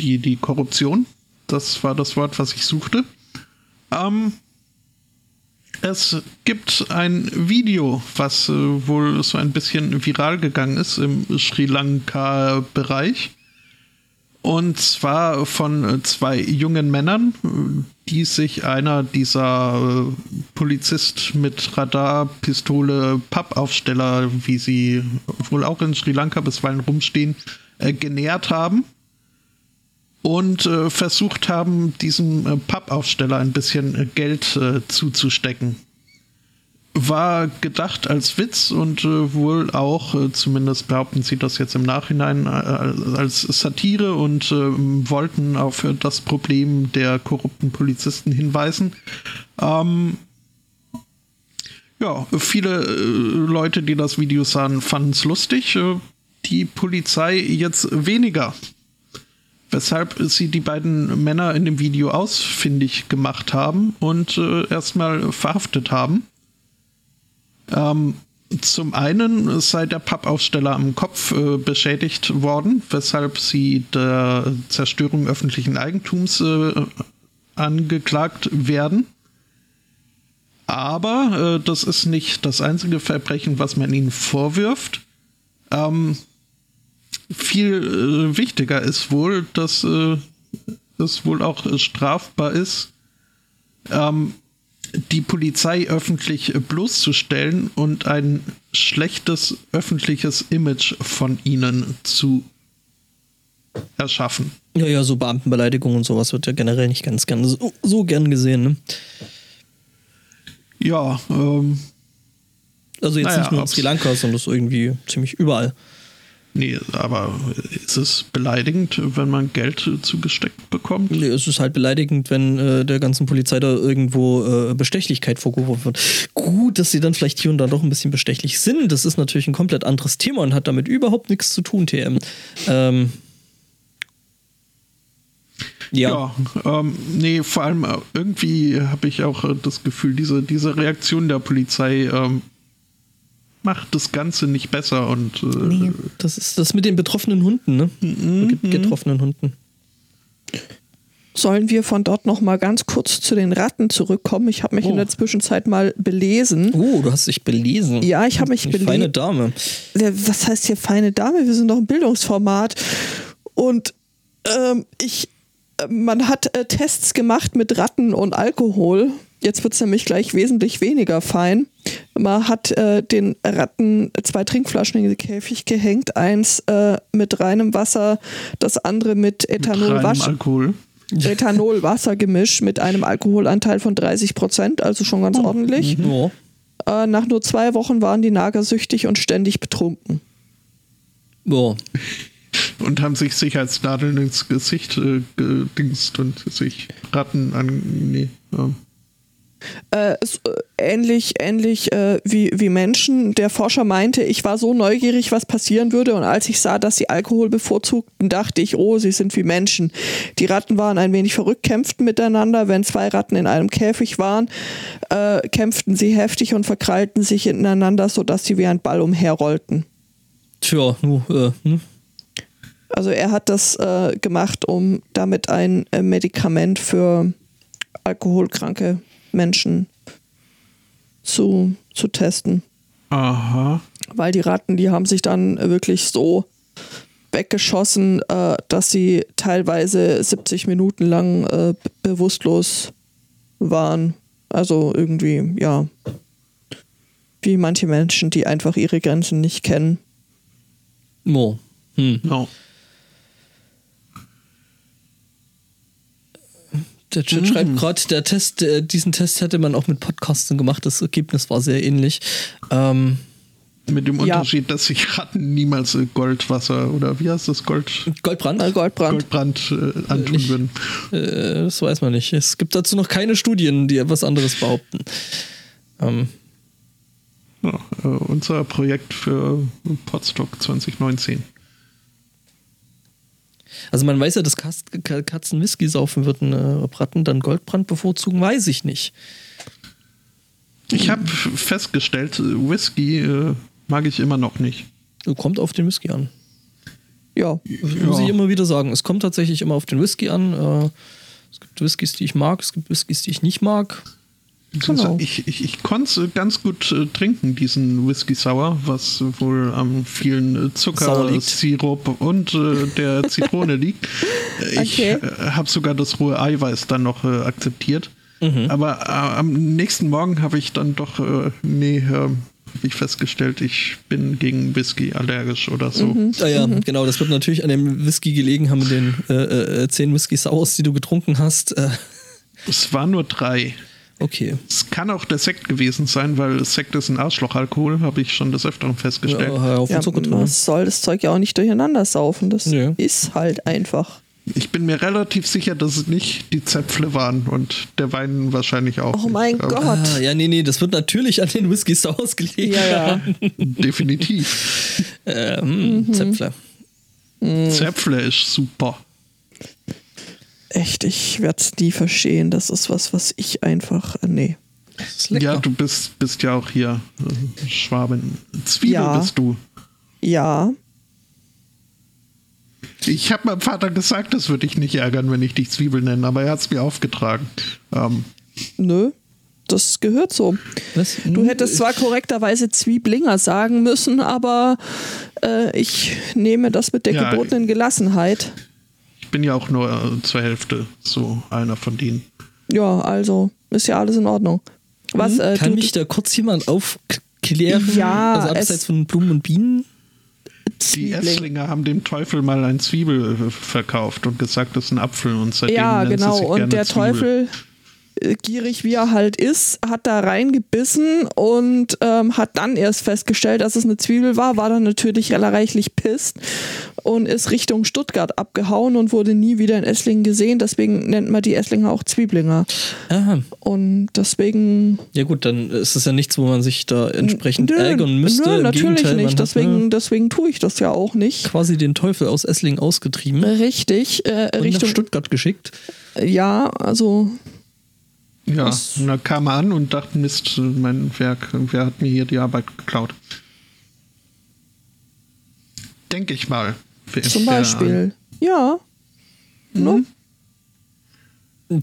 [0.00, 1.06] die, die Korruption.
[1.46, 3.04] Das war das Wort, was ich suchte.
[3.92, 4.32] Ähm,
[5.86, 11.66] es gibt ein Video, was äh, wohl so ein bisschen viral gegangen ist im Sri
[11.66, 13.30] Lanka-Bereich.
[14.42, 17.34] Und zwar von zwei jungen Männern,
[18.08, 20.12] die sich einer dieser äh,
[20.54, 25.02] Polizist mit Radar, Pistole, Pappaufsteller, wie sie
[25.50, 27.34] wohl auch in Sri Lanka bisweilen rumstehen,
[27.78, 28.84] äh, genähert haben
[30.26, 35.76] und äh, versucht haben, diesem äh, Pappaufsteller ein bisschen äh, Geld äh, zuzustecken.
[36.94, 41.84] War gedacht als Witz und äh, wohl auch, äh, zumindest behaupten sie das jetzt im
[41.84, 48.94] Nachhinein, äh, als Satire und äh, wollten auf das Problem der korrupten Polizisten hinweisen.
[49.62, 50.16] Ähm,
[52.00, 55.78] ja, viele Leute, die das Video sahen, fanden es lustig.
[56.46, 58.54] Die Polizei jetzt weniger
[59.70, 65.90] weshalb sie die beiden Männer in dem Video ausfindig gemacht haben und äh, erstmal verhaftet
[65.90, 66.26] haben.
[67.74, 68.14] Ähm,
[68.60, 75.76] zum einen sei der Pappaufsteller am Kopf äh, beschädigt worden, weshalb sie der Zerstörung öffentlichen
[75.76, 76.72] Eigentums äh,
[77.56, 79.06] angeklagt werden.
[80.68, 85.00] Aber äh, das ist nicht das einzige Verbrechen, was man ihnen vorwirft.
[85.70, 86.16] Ähm,
[87.30, 90.16] viel äh, wichtiger ist wohl, dass äh,
[90.98, 92.92] es wohl auch äh, strafbar ist,
[93.90, 94.34] ähm,
[95.10, 98.40] die Polizei öffentlich äh, bloßzustellen und ein
[98.72, 102.44] schlechtes öffentliches Image von ihnen zu
[103.98, 104.52] erschaffen.
[104.76, 108.30] Ja, ja, so Beamtenbeleidigung und sowas wird ja generell nicht ganz gern, so, so gern
[108.30, 108.76] gesehen, ne?
[110.78, 111.78] Ja, ähm,
[113.00, 115.74] Also jetzt Naja, nicht nur in Sri Lanka, sondern das irgendwie ziemlich überall.
[116.56, 117.38] Nee, aber
[117.84, 121.10] ist es beleidigend, wenn man Geld zugesteckt bekommt?
[121.10, 125.84] Nee, Es ist halt beleidigend, wenn äh, der ganzen Polizei da irgendwo äh, Bestechlichkeit vorgeworfen
[125.86, 126.28] wird.
[126.34, 128.90] Gut, dass sie dann vielleicht hier und da doch ein bisschen bestechlich sind.
[128.92, 132.18] Das ist natürlich ein komplett anderes Thema und hat damit überhaupt nichts zu tun, TM.
[132.66, 133.12] Ähm,
[135.92, 136.10] ja.
[136.64, 140.76] Ja, ähm, nee, vor allem äh, irgendwie habe ich auch äh, das Gefühl, diese, diese
[140.76, 142.42] Reaktion der Polizei ähm,
[143.66, 147.76] macht das Ganze nicht besser und äh, Nee, das ist das mit den betroffenen Hunden,
[147.76, 147.90] ne?
[148.00, 149.52] Get- Getroffenen Hunden.
[151.34, 154.48] Sollen wir von dort noch mal ganz kurz zu den Ratten zurückkommen?
[154.48, 154.90] Ich habe mich Oh.
[154.90, 156.72] in der Zwischenzeit mal belesen.
[156.72, 158.02] Oh, du hast dich belesen.
[158.02, 158.86] Ja, ich habe mich belesen.
[158.86, 159.52] Feine Dame.
[159.94, 161.44] Was heißt hier feine Dame?
[161.44, 162.74] Wir sind doch ein Bildungsformat.
[163.52, 163.92] Und
[164.48, 165.28] ähm, ich,
[165.76, 169.10] äh, man hat äh, Tests gemacht mit Ratten und Alkohol.
[169.42, 171.66] Jetzt wird es nämlich gleich wesentlich weniger fein.
[172.18, 177.74] Man hat äh, den Ratten zwei Trinkflaschen in den Käfig gehängt, eins äh, mit reinem
[177.74, 178.18] Wasser,
[178.58, 180.74] das andere mit Ethanol, Wasch, Alkohol.
[181.12, 185.96] Ethanol-Wasser-Gemisch mit einem Alkoholanteil von 30 Prozent, also schon ganz ordentlich.
[185.98, 186.30] Ja.
[186.86, 190.20] Äh, nach nur zwei Wochen waren die nagersüchtig und ständig betrunken.
[191.44, 191.76] Ja.
[192.78, 197.82] Und haben sich Sicherheitsnadeln ins Gesicht äh, gedingst und sich Ratten an.
[198.10, 198.74] Nee, ähm,
[199.90, 200.16] Äh, äh,
[200.78, 203.32] ähnlich ähnlich äh, wie, wie Menschen.
[203.32, 206.14] Der Forscher meinte, ich war so neugierig, was passieren würde.
[206.14, 209.92] Und als ich sah, dass sie Alkohol bevorzugten, dachte ich, oh, sie sind wie Menschen.
[210.38, 212.68] Die Ratten waren ein wenig verrückt, kämpften miteinander.
[212.68, 214.50] Wenn zwei Ratten in einem Käfig waren,
[215.08, 219.86] äh, kämpften sie heftig und verkrallten sich ineinander, sodass sie wie ein Ball umherrollten.
[220.60, 221.80] Tja, nu, äh, hm.
[222.88, 227.32] Also er hat das äh, gemacht, um damit ein äh, Medikament für
[228.04, 229.00] alkoholkranke
[229.36, 229.86] Menschen
[231.22, 232.62] zu, zu testen.
[233.10, 233.80] aha.
[234.14, 236.44] Weil die Ratten, die haben sich dann wirklich so
[237.32, 242.92] weggeschossen, äh, dass sie teilweise 70 Minuten lang äh, be- bewusstlos
[243.58, 244.14] waren.
[244.48, 245.88] Also irgendwie, ja,
[247.42, 249.98] wie manche Menschen, die einfach ihre Grenzen nicht kennen.
[251.24, 251.58] Mo.
[251.96, 252.20] Hm.
[252.22, 252.46] No.
[257.14, 257.46] Der Chat Mhm.
[257.46, 260.84] schreibt gerade, der Test, äh, diesen Test hätte man auch mit Podcasten gemacht.
[260.84, 262.20] Das Ergebnis war sehr ähnlich.
[262.70, 263.18] Ähm,
[263.88, 264.38] Mit dem Ja.
[264.38, 267.88] Unterschied, dass sich Ratten niemals äh, Goldwasser oder wie heißt das Gold,
[268.24, 268.60] Goldbrand?
[268.60, 269.12] Äh, Goldbrand.
[269.12, 270.48] Goldbrand äh, antun nicht.
[270.48, 270.70] würden.
[271.12, 272.32] Äh, das weiß man nicht.
[272.32, 274.98] Es gibt dazu noch keine Studien, die etwas anderes behaupten.
[276.00, 276.28] Ähm,
[277.62, 279.62] Ja, äh, unser Projekt für
[280.06, 281.42] Podstock 2019.
[283.90, 286.52] also man weiß ja, dass Katzen Whisky saufen würden.
[286.52, 289.12] Äh, ob Ratten dann Goldbrand bevorzugen, weiß ich nicht.
[290.90, 293.54] Ich habe festgestellt, Whisky äh,
[293.88, 294.86] mag ich immer noch nicht.
[295.36, 296.28] Kommt auf den Whisky an.
[297.36, 297.60] Ja.
[298.04, 298.92] Muss ich immer wieder sagen.
[298.92, 300.52] Es kommt tatsächlich immer auf den Whisky an.
[300.52, 300.90] Äh,
[301.50, 304.02] es gibt Whiskys, die ich mag, es gibt Whiskys, die ich nicht mag.
[304.80, 305.16] Genau.
[305.20, 310.04] Ich, ich, ich konnte es ganz gut äh, trinken, diesen Whisky Sour, was wohl am
[310.04, 311.42] vielen äh, Zucker, Sauer liegt.
[311.44, 314.06] Sirup und äh, der Zitrone liegt.
[314.60, 315.12] Äh, Ich Okay.
[315.22, 318.10] äh, habe sogar das rohe Eiweiß dann noch äh, akzeptiert.
[318.40, 318.66] Mhm.
[318.70, 322.32] Aber äh, am nächsten Morgen habe ich dann doch, äh, nee, äh, habe
[322.82, 326.14] ich festgestellt, ich bin gegen Whisky allergisch oder so.
[326.42, 330.12] Ah ja, genau, das wird natürlich an dem Whisky gelegen haben, den äh, äh, 10
[330.12, 331.72] Whisky Sours, die du getrunken hast.
[331.78, 331.88] Äh,
[332.66, 333.74] Es waren nur drei.
[334.20, 334.56] Okay.
[334.68, 338.52] Es kann auch der Sekt gewesen sein, weil Sekt ist ein Arschlochalkohol, habe ich schon
[338.52, 339.52] des Öfteren festgestellt.
[339.54, 342.50] Ja, auf Ja, man soll das Zeug ja auch nicht durcheinander saufen.
[342.50, 342.92] Das Nö.
[342.96, 344.20] ist halt einfach.
[344.54, 349.00] Ich bin mir relativ sicher, dass es nicht die Zäpfle waren und der Wein wahrscheinlich
[349.00, 349.14] auch.
[349.16, 349.32] Oh nicht.
[349.32, 350.08] mein Aber Gott.
[350.14, 352.74] Ah, ja, nee, nee, das wird natürlich an den Whisky Sours gelegen.
[352.74, 353.20] Ja, ja.
[353.58, 355.02] Definitiv.
[355.24, 356.52] Äh, hm, Zäpfle.
[357.40, 358.98] Zäpfle ist super.
[360.76, 362.50] Echt, ich werde es nie verstehen.
[362.50, 364.16] Das ist was, was ich einfach.
[364.22, 364.56] äh, Nee.
[365.30, 368.36] Ja, du bist, bist ja auch hier äh, Schwaben.
[368.66, 369.18] Zwiebel Ja.
[369.18, 369.56] bist du.
[370.20, 370.72] Ja.
[373.06, 376.26] Ich habe meinem Vater gesagt, das würde ich nicht ärgern, wenn ich dich Zwiebel nenne,
[376.26, 377.46] aber er hat es mir aufgetragen.
[377.92, 378.24] Ähm,
[378.76, 379.12] Nö.
[379.68, 380.56] Das gehört so.
[380.94, 381.16] Was?
[381.24, 384.76] Du hättest zwar korrekterweise Zwieblinger sagen müssen, aber
[385.42, 387.30] äh, ich nehme das mit der Ja.
[387.30, 388.52] gebotenen Gelassenheit.
[389.26, 392.24] Ich bin ja auch nur äh, zur Hälfte so einer von denen.
[392.72, 394.60] Ja, also ist ja alles in Ordnung.
[395.12, 397.88] Was äh, Kann mich da kurz jemand aufklären?
[397.94, 399.84] Ja, Also es- abseits von Blumen und Bienen?
[400.94, 401.12] Die.
[401.12, 405.34] Esslinger haben dem Teufel mal ein Zwiebel äh, verkauft und gesagt, das ist ein Apfel
[405.34, 406.32] und seitdem Ja, genau.
[406.32, 407.12] sie sich Und gerne der Zwiebel.
[407.12, 407.48] Teufel,
[408.42, 413.76] gierig wie er halt ist, hat da reingebissen und ähm, hat dann erst festgestellt, dass
[413.76, 416.38] es eine Zwiebel war, war dann natürlich reichlich pisst
[417.02, 420.58] und ist Richtung Stuttgart abgehauen und wurde nie wieder in Esslingen gesehen.
[420.58, 422.64] Deswegen nennt man die Esslinger auch Zwieblinger.
[423.10, 423.42] Aha.
[423.60, 424.98] Und deswegen.
[425.12, 428.48] Ja gut, dann ist es ja nichts, wo man sich da entsprechend Nö, ärgern müsste.
[428.48, 429.38] Nö, Im natürlich Gegenteil, nicht.
[429.38, 431.50] Deswegen, ne, deswegen tue ich das ja auch nicht.
[431.50, 434.88] quasi den Teufel aus Esslingen ausgetrieben Richtig, äh, und nach Richtung.
[434.88, 435.72] Stuttgart geschickt.
[436.20, 437.30] Ja, also
[438.46, 442.08] Ja, Was- und da kam er an und dachte, Mist, mein Werk, wer hat mir
[442.08, 443.12] hier die Arbeit geklaut?
[446.12, 446.74] Denke ich mal.
[447.28, 448.14] Zum Beispiel.
[448.40, 448.78] Ja.
[449.72, 450.04] Ne?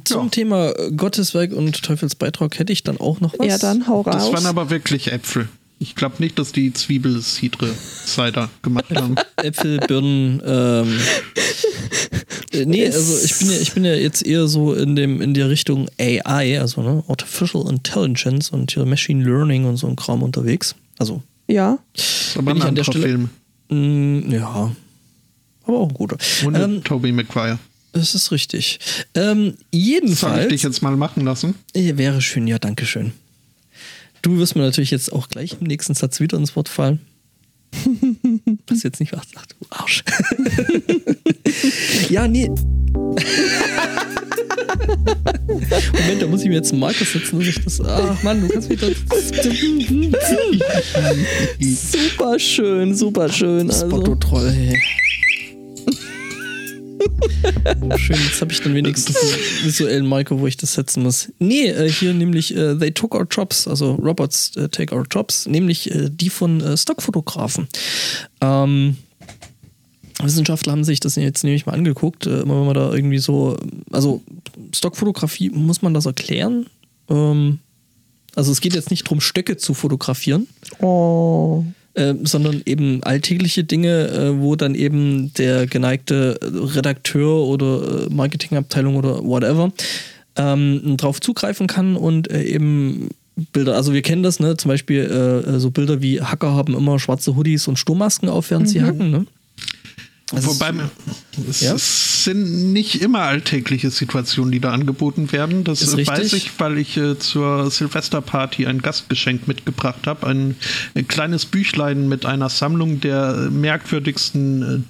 [0.06, 0.30] Zum Ja.
[0.30, 3.48] Thema äh, Gotteswerk und Teufelsbeitrag hätte ich dann auch noch was.
[3.48, 4.16] Ja, dann hau raus.
[4.16, 5.50] Das waren aber wirklich Äpfel.
[5.80, 7.74] Ich glaube nicht, dass die Zwiebelcidre
[8.06, 9.16] Cider gemacht haben.
[9.38, 10.98] Äpfel, Birnen, ähm.
[12.54, 15.34] äh, Nee, also ich bin ja, ich bin ja jetzt eher so in dem, in
[15.34, 20.24] der Richtung AI, also ne, Artificial Intelligence und hier Machine Learning und so ein Kram
[20.24, 20.76] unterwegs.
[21.00, 21.80] Also, Ja.
[22.36, 23.30] Aber Bin ein ich an der anderer Stelle-
[23.70, 24.26] Film.
[24.30, 24.76] mh, ja.
[25.66, 26.18] Aber auch ein guter.
[26.46, 27.58] Ohne Ähm, Tobey Maguire.
[27.94, 28.80] das ist richtig.
[29.16, 30.48] Ähm, Soll ich jedenfalls.
[30.50, 31.56] dich jetzt mal machen lassen?
[31.76, 33.12] Ja, wäre schön, ja, danke schön.
[34.22, 37.00] Du wirst mir natürlich jetzt auch gleich im nächsten Satz wieder ins Wort fallen.
[38.68, 40.04] Was jetzt nicht was sagt, du Arsch.
[42.10, 42.50] ja, nee.
[45.48, 47.82] Moment, da muss ich mir jetzt einen Marker setzen, dass ich das.
[47.82, 48.88] Ach Mann, du kannst wieder.
[51.60, 53.70] Super schön, super schön.
[53.70, 53.88] Also.
[53.88, 54.82] Spotto-Troll, hey.
[57.98, 61.32] Schön, jetzt habe ich dann wenigstens einen visuellen Marker, wo ich das setzen muss.
[61.40, 65.46] Nee, äh, hier nämlich äh, They Took Our Jobs, also Robots äh, Take Our Jobs,
[65.48, 67.68] nämlich äh, die von äh, Stockfotografen.
[68.42, 68.98] Ähm,
[70.22, 73.58] Wissenschaftler haben sich das jetzt nämlich mal angeguckt, äh, immer wenn man da irgendwie so,
[73.92, 74.22] also
[74.74, 76.68] Stockfotografie, muss man das erklären?
[77.10, 77.60] Ähm,
[78.36, 80.48] also es geht jetzt nicht darum, Stöcke zu fotografieren,
[80.80, 81.64] Oh.
[81.96, 88.96] Äh, sondern eben alltägliche Dinge, äh, wo dann eben der geneigte Redakteur oder äh, Marketingabteilung
[88.96, 89.72] oder whatever
[90.36, 93.10] ähm, drauf zugreifen kann und äh, eben
[93.52, 93.76] Bilder.
[93.76, 94.58] Also wir kennen das, ne?
[94.58, 98.70] Zum Beispiel äh, so Bilder wie Hacker haben immer schwarze Hoodies und Sturmmasken auf, während
[98.70, 99.26] sie hacken, ne?
[100.34, 100.74] Also Wobei
[101.48, 101.74] es, ja?
[101.76, 105.64] es, sind nicht immer alltägliche Situationen, die da angeboten werden.
[105.64, 106.46] Das Ist weiß richtig.
[106.46, 110.26] ich, weil ich äh, zur Silvesterparty ein Gastgeschenk mitgebracht habe.
[110.28, 110.56] Ein,
[110.96, 114.88] ein, kleines Büchlein mit einer Sammlung der merkwürdigsten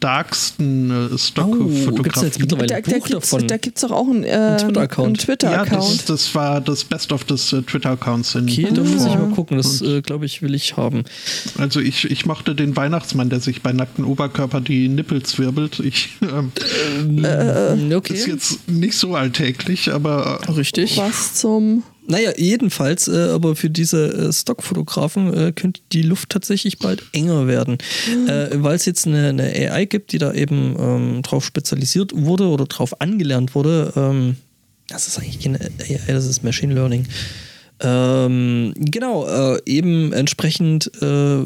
[0.00, 1.88] äh, darksten äh, Stockfotografien.
[1.98, 3.48] Oh, gibt's jetzt mittlerweile Da, ein da Buch gibt's, davon?
[3.48, 5.30] da gibt es auch einen, äh, Ein Twitter-Account.
[5.30, 8.34] einen ja, das, das war das Best of des äh, Twitter-Accounts.
[8.34, 9.56] in Okay, da muss ich mal gucken.
[9.56, 11.04] Das, äh, glaube ich, will ich haben.
[11.58, 15.80] Also ich, ich mochte den Weihnachtsmann, der sich bei nacktem Oberkörper die Nippel zwirbelt.
[15.80, 16.52] Ich, ähm,
[17.22, 20.96] Ähm, Ist okay, jetzt nicht so alltäglich, aber äh, richtig.
[20.96, 21.82] Was zum.
[22.10, 27.46] Naja, jedenfalls, äh, aber für diese äh, Stockfotografen äh, könnte die Luft tatsächlich bald enger
[27.46, 27.78] werden.
[28.26, 32.48] Äh, Weil es jetzt eine, eine AI gibt, die da eben ähm, drauf spezialisiert wurde
[32.48, 33.92] oder drauf angelernt wurde.
[33.94, 34.36] Ähm,
[34.88, 37.06] das ist eigentlich keine AI, das ist Machine Learning.
[37.78, 41.44] Ähm, genau, äh, eben entsprechend äh,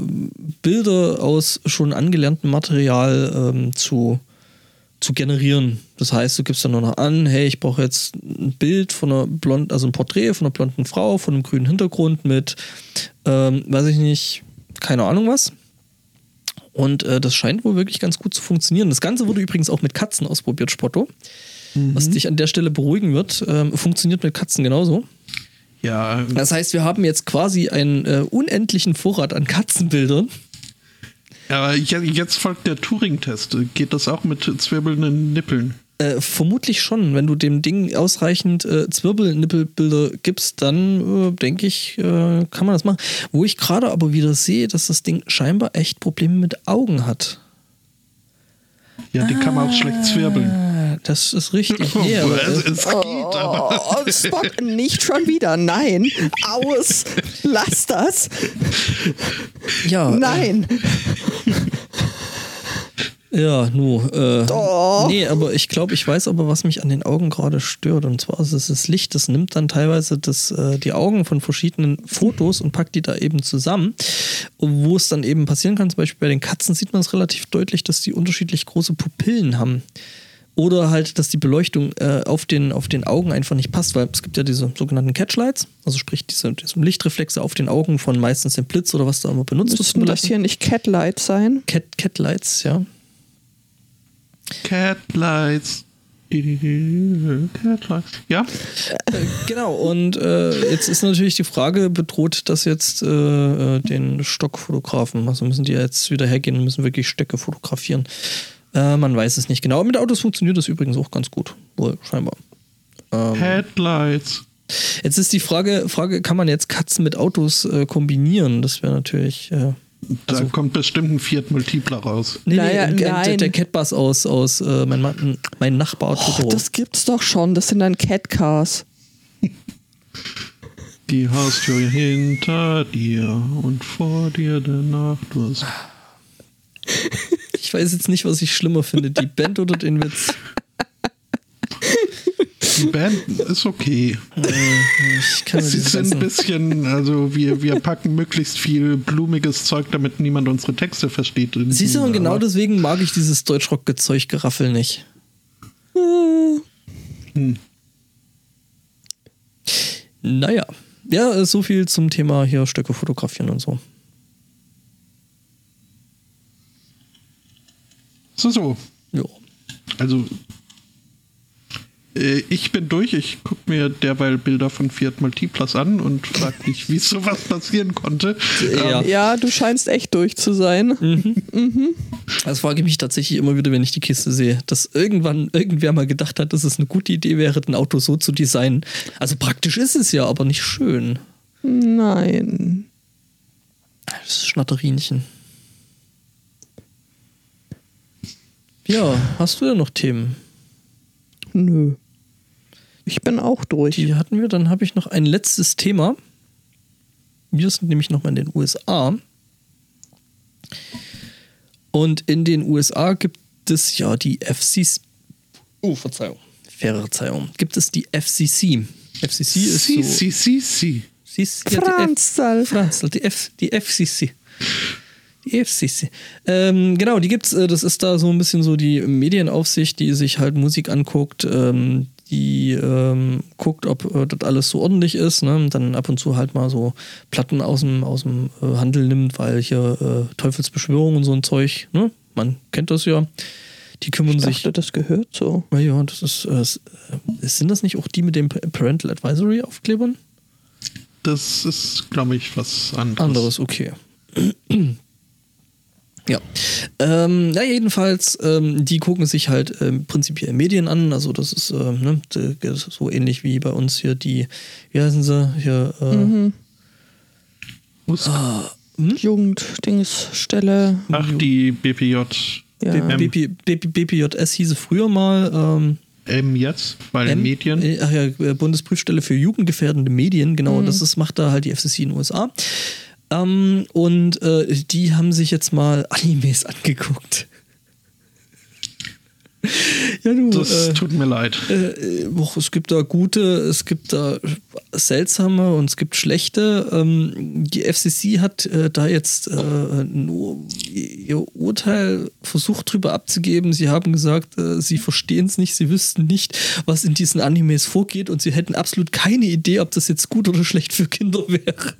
[0.62, 4.18] Bilder aus schon angelerntem Material ähm, zu
[5.05, 5.81] zu generieren.
[5.98, 9.12] Das heißt, du gibst dann nur noch an, hey, ich brauche jetzt ein Bild von
[9.12, 12.56] einer blonden, also ein Porträt von einer blonden Frau, von einem grünen Hintergrund mit,
[13.24, 14.43] ähm, weiß ich nicht,
[14.81, 15.52] keine Ahnung was.
[16.72, 18.89] Und äh, das scheint wohl wirklich ganz gut zu funktionieren.
[18.89, 21.09] Das Ganze wurde übrigens auch mit Katzen ausprobiert, Spotto.
[21.76, 25.02] Was dich an der Stelle beruhigen wird, ähm, funktioniert mit Katzen genauso.
[25.82, 30.28] ja, Das heißt, wir haben jetzt quasi einen äh, unendlichen Vorrat an Katzenbildern.
[31.48, 33.56] Aber je- jetzt folgt der Turing-Test.
[33.74, 35.74] Geht das auch mit zwirbelnden Nippeln?
[35.98, 37.14] Äh, vermutlich schon.
[37.14, 42.02] Wenn du dem Ding ausreichend äh, Zwirbelnippelbilder gibst, dann äh, denke ich, äh,
[42.50, 42.96] kann man das machen.
[43.30, 47.38] Wo ich gerade aber wieder sehe, dass das Ding scheinbar echt Probleme mit Augen hat.
[49.12, 50.50] Ja, die kann man auch schlecht zwirbeln.
[51.02, 51.94] Das ist richtig.
[51.94, 53.80] Nee, aber, es, äh, es geht, aber.
[54.06, 55.56] Oh, Spock, nicht schon wieder.
[55.56, 56.08] Nein.
[56.42, 57.04] Aus.
[57.42, 58.28] Lass das.
[59.86, 60.66] ja, Nein.
[63.30, 64.00] Äh, ja, nu.
[64.12, 65.06] Äh, Oh.
[65.08, 68.04] Nee, aber ich glaube, ich weiß aber, was mich an den Augen gerade stört.
[68.04, 69.14] Und zwar ist es das Licht.
[69.14, 73.16] Das nimmt dann teilweise das, äh, die Augen von verschiedenen Fotos und packt die da
[73.16, 73.94] eben zusammen.
[74.58, 77.46] Wo es dann eben passieren kann, zum Beispiel bei den Katzen sieht man es relativ
[77.46, 79.82] deutlich, dass die unterschiedlich große Pupillen haben.
[80.56, 84.09] Oder halt, dass die Beleuchtung äh, auf, den, auf den Augen einfach nicht passt, weil
[84.12, 88.20] es gibt ja diese sogenannten Catchlights, also sprich diese, diese Lichtreflexe auf den Augen von
[88.20, 89.81] meistens dem Blitz oder was da immer benutzt wird.
[89.81, 91.64] Müssten das hier nicht Catlight sein?
[91.66, 92.85] Cat, Catlights, ja.
[94.62, 95.85] Catlights.
[97.62, 98.12] Catlights.
[98.28, 98.47] Ja,
[99.47, 105.28] Genau, und äh, jetzt ist natürlich die Frage, bedroht das jetzt äh, äh, den Stockfotografen?
[105.28, 108.05] Also müssen die jetzt wieder hergehen und müssen wirklich Stöcke fotografieren?
[108.74, 109.76] Äh, man weiß es nicht genau.
[109.76, 112.34] Aber mit Autos funktioniert das übrigens auch ganz gut, wohl scheinbar.
[113.12, 114.42] Ähm, Headlights.
[115.02, 118.62] jetzt ist die Frage, Frage, kann man jetzt Katzen mit Autos äh, kombinieren?
[118.62, 119.52] Das wäre natürlich...
[119.52, 119.74] Äh,
[120.26, 122.40] Da also- kommt bestimmt ein Fiat Multipler raus.
[122.44, 123.38] nee, Naja, nee, der, nein.
[123.38, 126.48] der Catbus aus, aus äh, mein, mein Nachbar Oh, Totoro.
[126.51, 127.55] das gibt's doch schon.
[127.55, 128.84] Das sind dann Catcars.
[131.10, 135.64] Die Haustür hinter dir und vor dir der Nachtdurst.
[137.74, 140.32] Ich weiß jetzt nicht, was ich schlimmer finde, die Band oder den Witz.
[142.78, 144.16] Die Band ist okay.
[144.36, 150.46] Mir Sie sind ein bisschen, also wir, wir packen möglichst viel blumiges Zeug, damit niemand
[150.46, 151.59] unsere Texte versteht.
[151.70, 155.05] Siehst du, und genau deswegen mag ich dieses Deutschrock-Gezeug-Geraffel nicht.
[157.34, 157.56] Hm.
[160.22, 160.64] Naja.
[161.10, 163.80] Ja, äh, so viel zum Thema hier Stöcke fotografieren und so.
[168.36, 168.77] So, so.
[169.12, 169.28] Jo.
[169.98, 170.24] Also,
[172.16, 173.12] äh, ich bin durch.
[173.12, 177.94] Ich gucke mir derweil Bilder von Fiat Multiplas an und frage mich, wie sowas passieren
[177.94, 178.36] konnte.
[178.73, 179.01] Ja.
[179.01, 180.97] Ähm, Ja, du scheinst echt durch zu sein.
[182.44, 185.93] Das frage ich mich tatsächlich immer wieder, wenn ich die Kiste sehe, dass irgendwann irgendwer
[185.93, 188.85] mal gedacht hat, dass es eine gute Idee wäre, ein Auto so zu designen.
[189.19, 191.19] Also praktisch ist es ja, aber nicht schön.
[191.62, 192.86] Nein.
[194.06, 195.24] Das ist Schnatterinchen.
[198.86, 200.36] Ja, hast du denn noch Themen?
[201.52, 201.94] Nö.
[203.05, 203.97] Ich bin auch durch.
[203.97, 206.16] Die hatten wir, dann habe ich noch ein letztes Thema.
[207.51, 209.16] Wir sind nämlich nochmal in den USA.
[211.90, 213.39] Und in den USA gibt
[213.70, 215.01] es ja die FCC.
[215.81, 216.39] Oh, Verzeihung.
[216.69, 217.51] Verzeihung.
[217.56, 218.85] Gibt es die FCC.
[219.20, 220.02] FCC ist so.
[220.02, 221.02] sie, sie, sie.
[221.24, 222.66] Sie ist- ja, die F- Franzl.
[222.66, 224.32] Franzl, die, F, die FCC.
[225.46, 226.10] FCC.
[226.46, 230.12] Ähm, genau, die gibt's, äh, das ist da so ein bisschen so die Medienaufsicht, die
[230.14, 235.42] sich halt Musik anguckt, ähm, die ähm, guckt, ob äh, das alles so ordentlich ist,
[235.42, 235.56] ne?
[235.56, 236.94] Und dann ab und zu halt mal so
[237.30, 239.98] Platten aus dem, aus dem äh, Handel nimmt, weil hier
[240.30, 242.10] äh, Teufelsbeschwörung und so ein Zeug, ne?
[242.34, 243.26] Man kennt das ja.
[244.02, 244.56] Die kümmern Ich sich.
[244.62, 245.64] dachte, das gehört so.
[245.72, 246.46] Ja, ja, das ist.
[246.46, 250.16] Äh, äh, sind das nicht auch die mit den Parental Advisory Aufklebern?
[251.22, 253.20] Das ist, glaube ich, was anderes.
[253.24, 253.92] Anderes, okay.
[256.28, 256.40] Ja.
[256.98, 261.12] Ähm, na, jedenfalls, ähm, die gucken sich halt ähm, prinzipiell Medien an.
[261.12, 262.20] Also, das ist ähm, ne,
[262.72, 264.46] so ähnlich wie bei uns hier die,
[264.92, 265.52] wie heißen sie?
[265.62, 266.52] Hier, äh, Mhm.
[268.06, 268.30] Muss-
[268.98, 270.98] Jugenddingsstelle.
[271.10, 272.22] Ach, die BPJ
[272.82, 273.16] Ja.
[273.16, 275.51] BP, BP, BPJS hieße früher mal.
[275.52, 277.82] Ähm, M jetzt, weil M- Medien.
[277.82, 282.05] äh, Ach ja, Bundesprüfstelle für jugendgefährdende Medien, genau, das ist, macht da halt die FCC
[282.05, 282.51] in den USA.
[283.43, 287.47] Ähm, und äh, die haben sich jetzt mal Animes angeguckt.
[290.24, 291.59] ja, du, Das äh, tut mir leid.
[291.70, 294.39] äh, och, es gibt da gute, es gibt da
[294.93, 296.89] seltsame und es gibt schlechte.
[296.93, 303.73] Ähm, die FCC hat äh, da jetzt äh, nur ihr Urteil versucht drüber abzugeben.
[303.73, 307.86] Sie haben gesagt, äh, sie verstehen es nicht, sie wüssten nicht, was in diesen Animes
[307.86, 311.44] vorgeht und sie hätten absolut keine Idee, ob das jetzt gut oder schlecht für Kinder
[311.48, 311.94] wäre.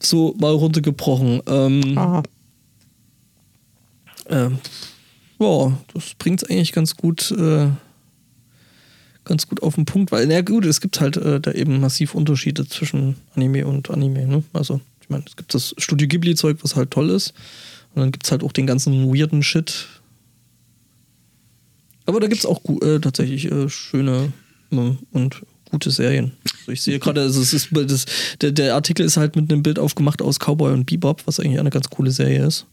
[0.00, 1.42] So mal runtergebrochen.
[1.46, 2.22] Ähm, Ah,
[4.28, 4.58] ähm,
[5.38, 7.68] ja, das bringt es eigentlich ganz gut, äh,
[9.24, 12.14] ganz gut auf den Punkt, weil, na gut, es gibt halt äh, da eben massiv
[12.14, 14.42] Unterschiede zwischen Anime und Anime, ne?
[14.52, 17.34] Also, ich meine, es gibt das Studio Ghibli-Zeug, was halt toll ist.
[17.94, 19.86] Und dann gibt es halt auch den ganzen weirden Shit.
[22.06, 24.32] Aber da gibt es auch äh, tatsächlich äh, schöne
[24.70, 26.32] äh, und gute Serien.
[26.60, 28.06] Also ich sehe gerade, also es ist das,
[28.40, 31.60] der, der Artikel ist halt mit einem Bild aufgemacht aus Cowboy und Bebop, was eigentlich
[31.60, 32.66] eine ganz coole Serie ist.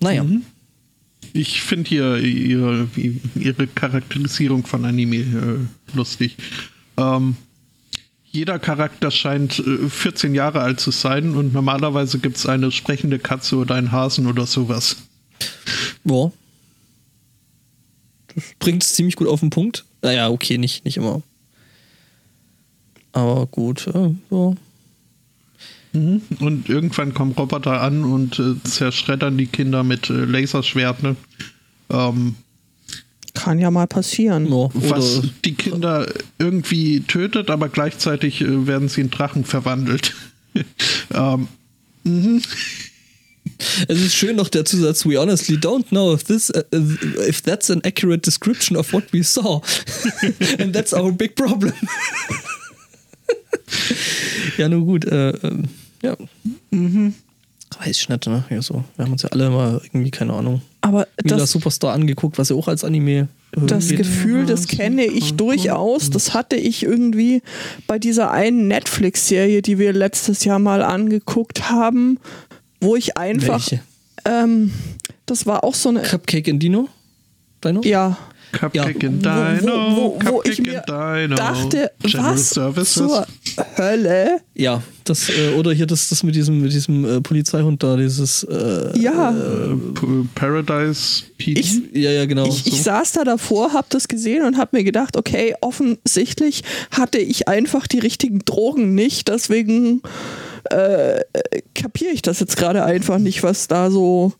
[0.00, 0.24] Naja.
[1.32, 2.88] Ich finde hier ihre,
[3.36, 6.36] ihre Charakterisierung von Anime äh, lustig.
[6.96, 7.36] Ähm,
[8.30, 13.18] jeder Charakter scheint äh, 14 Jahre alt zu sein und normalerweise gibt es eine sprechende
[13.18, 14.96] Katze oder einen Hasen oder sowas.
[16.04, 16.32] Ja.
[18.34, 19.84] Das bringt es ziemlich gut auf den Punkt.
[20.02, 21.22] Naja, okay, nicht, nicht immer.
[23.12, 24.54] Aber gut, äh, ja.
[25.94, 31.16] Und irgendwann kommen Roboter an und äh, zerschreddern die Kinder mit äh, Laserschwerten.
[31.90, 32.36] Ähm,
[33.34, 34.46] kann ja mal passieren.
[34.46, 34.68] ja.
[34.72, 36.06] was Oder, die Kinder
[36.38, 40.14] irgendwie tötet, aber gleichzeitig äh, werden sie in Drachen verwandelt.
[41.14, 41.48] ähm,
[43.88, 46.62] es ist schön noch der Zusatz, we honestly don't know if this uh,
[47.28, 49.60] if that's an accurate description of what we saw.
[50.58, 51.72] And that's our big problem.
[54.58, 55.64] ja, nur gut, äh, ähm,
[56.02, 56.16] ja.
[57.78, 58.44] Weiß ich nicht, ne?
[58.50, 58.84] Ja, so.
[58.96, 62.50] Wir haben uns ja alle mal irgendwie, keine Ahnung, Aber Mila das, Superstar angeguckt, was
[62.50, 63.98] ja auch als Anime äh, das geht.
[63.98, 66.10] Gefühl, das kenne ich durchaus.
[66.10, 67.42] Das hatte ich irgendwie
[67.86, 72.18] bei dieser einen Netflix-Serie, die wir letztes Jahr mal angeguckt haben,
[72.80, 73.70] wo ich einfach.
[73.70, 73.82] Welche?
[74.24, 74.72] Ähm,
[75.26, 76.02] das war auch so eine.
[76.02, 76.88] Cupcake in Dino?
[77.64, 77.80] Dino?
[77.84, 78.18] Ja,
[78.52, 79.08] Cupcake Ja.
[79.08, 81.36] and wo, Dino, wo, wo, wo Cupcake ich mir and Dino.
[81.36, 82.92] dachte, General was Services.
[82.94, 83.26] zur
[83.78, 84.40] Hölle?
[84.54, 88.44] Ja, das, äh, oder hier das, das mit diesem, mit diesem äh, Polizeihund da, dieses.
[88.44, 91.60] Äh, Ja, Äh, P- Paradise PD.
[91.60, 92.46] Ich- ja, ja, genau.
[92.46, 92.82] ich, ich so.
[92.84, 97.86] saß da davor, hab das gesehen und hab mir gedacht, okay, offensichtlich hatte ich einfach
[97.86, 100.02] die richtigen Drogen nicht, deswegen
[100.70, 101.20] äh,
[101.74, 104.32] kapiere ich das jetzt gerade einfach nicht, was da so.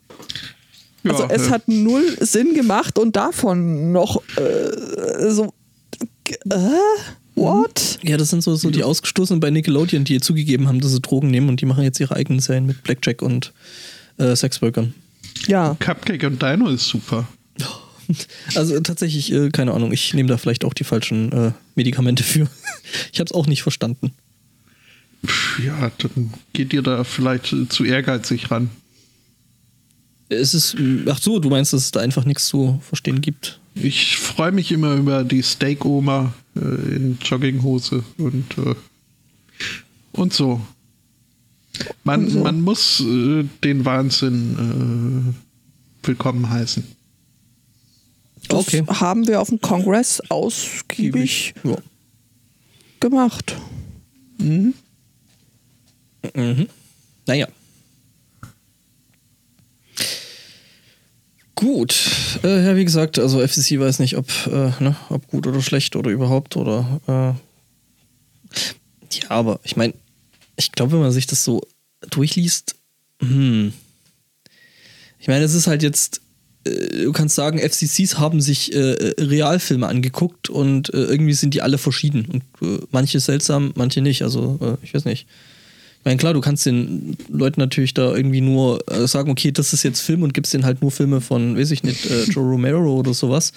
[1.05, 5.53] Also Ja, es äh, hat null Sinn gemacht und davon noch äh, so.
[6.49, 6.59] Äh,
[7.35, 7.99] what?
[8.03, 11.31] ja, das sind so, so die Ausgestoßenen bei Nickelodeon, die zugegeben haben, dass sie Drogen
[11.31, 13.53] nehmen und die machen jetzt ihre eigenen Serien mit Blackjack und
[14.19, 14.95] äh, Sexworkern.
[15.47, 17.27] Ja, Cupcake und Dino ist super.
[18.57, 22.49] Also tatsächlich, äh, keine Ahnung, ich nehme da vielleicht auch die falschen äh, Medikamente für.
[23.12, 24.12] ich habe es auch nicht verstanden.
[25.65, 28.70] Ja, dann geht ihr da vielleicht zu ehrgeizig ran.
[30.33, 30.77] Es ist,
[31.09, 33.61] ach so, du meinst, dass es da einfach nichts zu verstehen gibt.
[33.75, 38.75] Ich freue mich immer über die Steak-Oma äh, in Jogginghose und, äh,
[40.13, 40.61] und so.
[42.05, 42.41] Man, Und so.
[42.43, 45.35] man muss äh, den Wahnsinn
[46.05, 46.85] äh, willkommen heißen.
[48.49, 48.85] das Okay.
[48.87, 51.77] haben wir auf dem Kongress ausgiebig Ja.
[53.01, 53.57] gemacht.
[54.39, 54.75] Mhm.
[57.27, 57.49] Naja.
[61.63, 61.95] Gut.
[62.43, 65.95] Äh, ja, wie gesagt, also FCC weiß nicht, ob, äh, ne, ob gut oder schlecht
[65.95, 67.01] oder überhaupt oder.
[67.07, 68.59] Äh,
[69.21, 69.95] ja, aber ich meine,
[70.57, 71.63] ich glaube, wenn man sich das so
[72.11, 72.75] durchliest,
[73.21, 73.73] hm.
[75.23, 76.21] Ich meine, es ist halt jetzt,
[76.65, 81.63] äh, du kannst sagen, FCCs haben sich äh, Realfilme angeguckt und äh, irgendwie sind die
[81.63, 82.43] alle verschieden.
[82.61, 84.23] Und äh, manche seltsam, manche nicht.
[84.23, 85.29] Also, äh, ich weiß nicht.
[86.03, 89.73] Ich meine, klar, du kannst den Leuten natürlich da irgendwie nur äh, sagen, okay, das
[89.73, 92.43] ist jetzt Film und gibst denen halt nur Filme von, weiß ich nicht, äh, Joe
[92.43, 93.53] Romero oder sowas.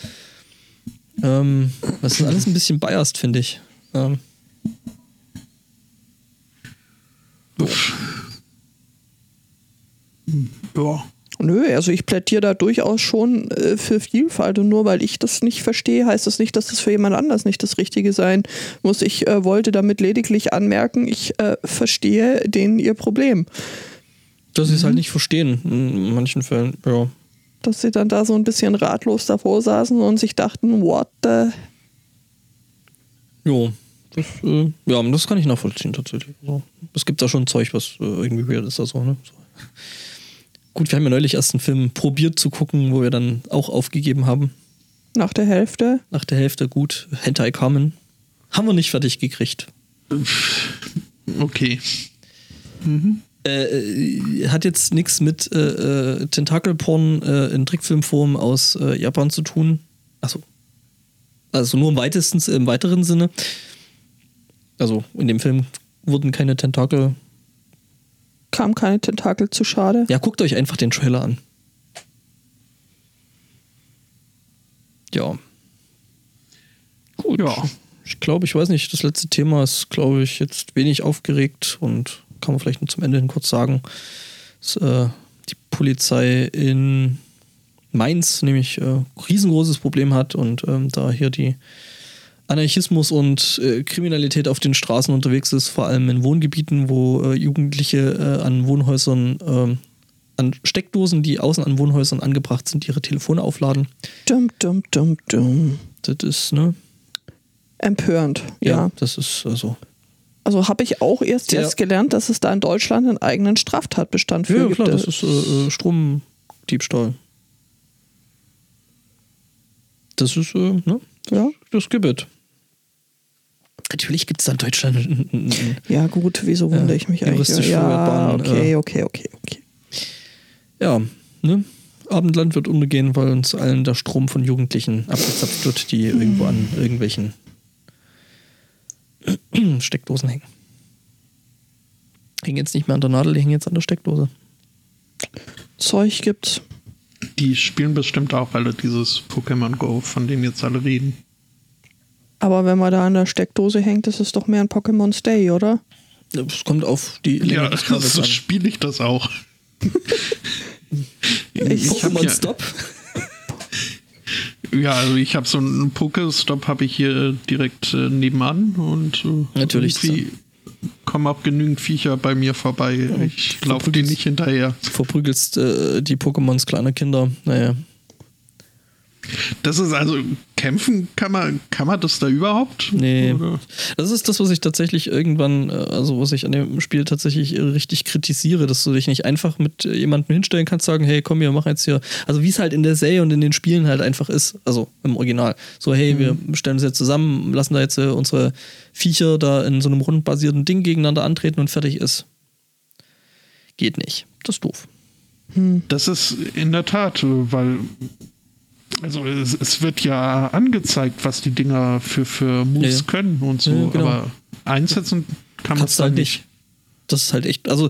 [1.23, 1.73] Ähm,
[2.03, 3.59] das ist alles ein bisschen biased, finde ich.
[3.95, 4.19] Ähm,
[10.75, 11.05] Ja.
[11.37, 15.41] Nö, also ich plädiere da durchaus schon äh, für Vielfalt und nur weil ich das
[15.41, 18.43] nicht verstehe, heißt das nicht, dass das für jemand anders nicht das Richtige sein
[18.83, 19.01] muss.
[19.01, 23.45] Ich äh, wollte damit lediglich anmerken, ich äh, verstehe denen ihr Problem.
[24.53, 26.77] dass sie es halt nicht verstehen in manchen Fällen.
[26.85, 27.07] Ja.
[27.61, 31.49] Dass sie dann da so ein bisschen ratlos davor saßen und sich dachten, what the...
[33.43, 33.71] Jo.
[34.15, 36.35] Das, äh, ja, das kann ich nachvollziehen tatsächlich.
[36.41, 36.61] Also,
[36.93, 38.79] es gibt da schon Zeug, was äh, irgendwie weird ist.
[38.79, 39.17] Also, ne?
[39.23, 39.33] so.
[40.75, 43.69] Gut, wir haben ja neulich erst einen Film probiert zu gucken, wo wir dann auch
[43.69, 44.51] aufgegeben haben.
[45.15, 46.01] Nach der Hälfte.
[46.11, 47.07] Nach der Hälfte gut.
[47.21, 47.93] Hentai Carmen.
[48.51, 49.67] Haben wir nicht fertig gekriegt.
[51.39, 51.79] Okay.
[53.47, 59.29] Äh, äh, hat jetzt nichts mit äh, äh, Tentakelporn äh, in Trickfilmform aus äh, Japan
[59.29, 59.79] zu tun.
[60.19, 60.43] Achso.
[61.53, 63.29] Also nur im weitesten, im weiteren Sinne.
[64.77, 65.65] Also in dem Film
[66.03, 67.15] wurden keine Tentakel.
[68.55, 70.05] Kam keine Tentakel zu schade.
[70.07, 71.37] Ja, guckt euch einfach den Trailer an.
[75.13, 75.37] Ja.
[77.17, 77.39] Gut.
[77.39, 77.63] Ja.
[78.05, 82.23] Ich glaube, ich weiß nicht, das letzte Thema ist, glaube ich, jetzt wenig aufgeregt und
[82.39, 83.81] kann man vielleicht nur zum Ende hin kurz sagen,
[84.61, 85.09] dass äh,
[85.49, 87.17] die Polizei in
[87.91, 91.55] Mainz nämlich äh, riesengroßes Problem hat und ähm, da hier die
[92.47, 97.33] Anarchismus und äh, Kriminalität auf den Straßen unterwegs ist, vor allem in Wohngebieten, wo äh,
[97.35, 97.97] Jugendliche
[98.39, 99.77] äh, an Wohnhäusern, ähm,
[100.37, 103.87] an Steckdosen, die außen an Wohnhäusern angebracht sind, ihre Telefone aufladen.
[104.27, 105.79] Dum, dum, dum, dum.
[106.03, 106.75] Das ist, ne?
[107.79, 108.91] Empörend, ja.
[108.97, 109.75] das ist also.
[110.43, 111.61] Also habe ich auch erst Ja.
[111.61, 114.75] jetzt gelernt, dass es da in Deutschland einen eigenen Straftatbestand für Ja, gibt.
[114.75, 117.15] klar, das ist äh, äh, Stromdiebstahl.
[120.15, 121.01] Das ist, äh, ne?
[121.31, 121.49] ja.
[121.71, 122.27] Das gibt es.
[123.91, 125.27] Natürlich gibt es da in Deutschland.
[125.87, 127.47] ja, gut, wieso wundere Ja, ich mich eigentlich?
[127.47, 129.63] juristisch Ja, okay, äh, okay, okay, okay.
[130.81, 131.01] Ja,
[131.41, 131.63] ne?
[132.09, 136.67] Abendland wird untergehen, weil uns allen der Strom von Jugendlichen abgezapft wird, die irgendwo an
[136.77, 137.33] irgendwelchen
[139.79, 140.43] Steckdosen hängen.
[142.43, 144.29] Hängen jetzt nicht mehr an der Nadel, die hängen jetzt an der Steckdose.
[145.77, 146.61] Zeug gibt's.
[147.39, 151.17] Die spielen bestimmt auch alle dieses Pokémon Go, von dem jetzt alle reden.
[152.45, 155.49] Aber wenn man da an der Steckdose hängt, ist es doch mehr ein Pokémon Stay,
[155.49, 155.79] oder?
[156.31, 159.31] Es kommt auf die Länge Ja, des Kabels so spiele ich das auch.
[161.55, 162.63] Ich- Pokémon hier- Stop?
[164.73, 169.59] Ja, also ich habe so einen Pokestop habe ich hier direkt äh, nebenan und äh,
[169.59, 170.31] Natürlich, irgendwie
[171.05, 173.09] kommen auch genügend Viecher bei mir vorbei.
[173.25, 174.75] Ich laufe denen nicht hinterher.
[174.81, 177.31] Verprügelst äh, die Pokémons kleiner Kinder.
[177.45, 177.73] Naja.
[179.63, 180.17] Das ist also
[180.55, 182.91] kämpfen kann man kann man das da überhaupt?
[182.93, 183.33] Nee.
[183.33, 183.59] Oder?
[183.97, 187.59] Das ist das, was ich tatsächlich irgendwann, äh, also was ich an dem Spiel tatsächlich
[187.59, 191.51] richtig kritisiere, dass du dich nicht einfach mit jemandem hinstellen kannst, sagen, hey, komm, wir
[191.51, 194.01] machen jetzt hier, also wie es halt in der Serie und in den Spielen halt
[194.01, 195.55] einfach ist, also im Original.
[195.79, 198.53] So, hey, wir stellen uns jetzt zusammen, lassen da jetzt äh, unsere
[198.93, 202.25] Viecher da in so einem rundenbasierten Ding gegeneinander antreten und fertig ist.
[203.77, 204.25] Geht nicht.
[204.43, 204.87] Das ist doof.
[205.87, 207.79] Das ist in der Tat, weil
[209.01, 213.03] also es, es wird ja angezeigt, was die Dinger für, für Moves Ja, ja.
[213.07, 214.07] können und so, Ja, genau.
[214.07, 214.31] aber
[214.65, 215.25] einsetzen
[215.63, 216.37] kann man es halt nicht.
[216.39, 216.43] nicht.
[217.07, 217.89] Das ist halt echt, also,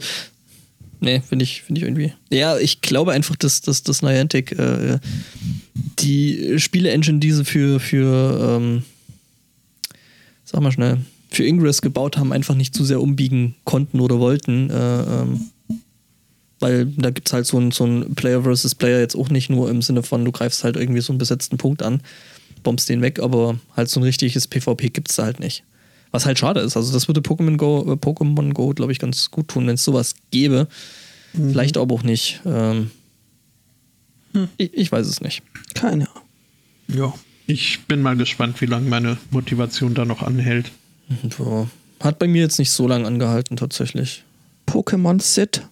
[0.99, 2.14] nee, finde ich, finde ich irgendwie.
[2.32, 4.99] Ja, ich glaube einfach, dass, dass, dass Niantic äh,
[5.99, 8.84] die Spiele-Engine, die sie für, für ähm,
[10.44, 10.98] sag mal schnell,
[11.30, 14.69] für Ingress gebaut haben, einfach nicht zu sehr umbiegen konnten oder wollten.
[14.69, 14.73] Äh,
[15.22, 15.41] ähm,
[16.60, 19.49] weil da gibt es halt so ein, so ein Player versus Player jetzt auch nicht
[19.49, 22.02] nur im Sinne von, du greifst halt irgendwie so einen besetzten Punkt an,
[22.64, 25.64] bombst den weg, aber halt so ein richtiges PvP gibt es da halt nicht.
[26.11, 26.77] Was halt schade ist.
[26.77, 29.84] Also das würde Pokémon Go, äh, Pokémon Go, glaube ich, ganz gut tun, wenn es
[29.84, 30.68] sowas gäbe.
[31.34, 32.40] Vielleicht aber auch nicht.
[32.45, 32.91] Ähm,
[34.57, 35.44] ich, ich weiß es nicht.
[35.73, 36.23] Keine Ahnung.
[36.88, 37.14] Ja.
[37.48, 40.72] Ich bin mal gespannt, wie lange meine Motivation da noch anhält.
[41.99, 44.23] Hat bei mir jetzt nicht so lange angehalten, tatsächlich.
[44.68, 45.68] Pokémon Sit.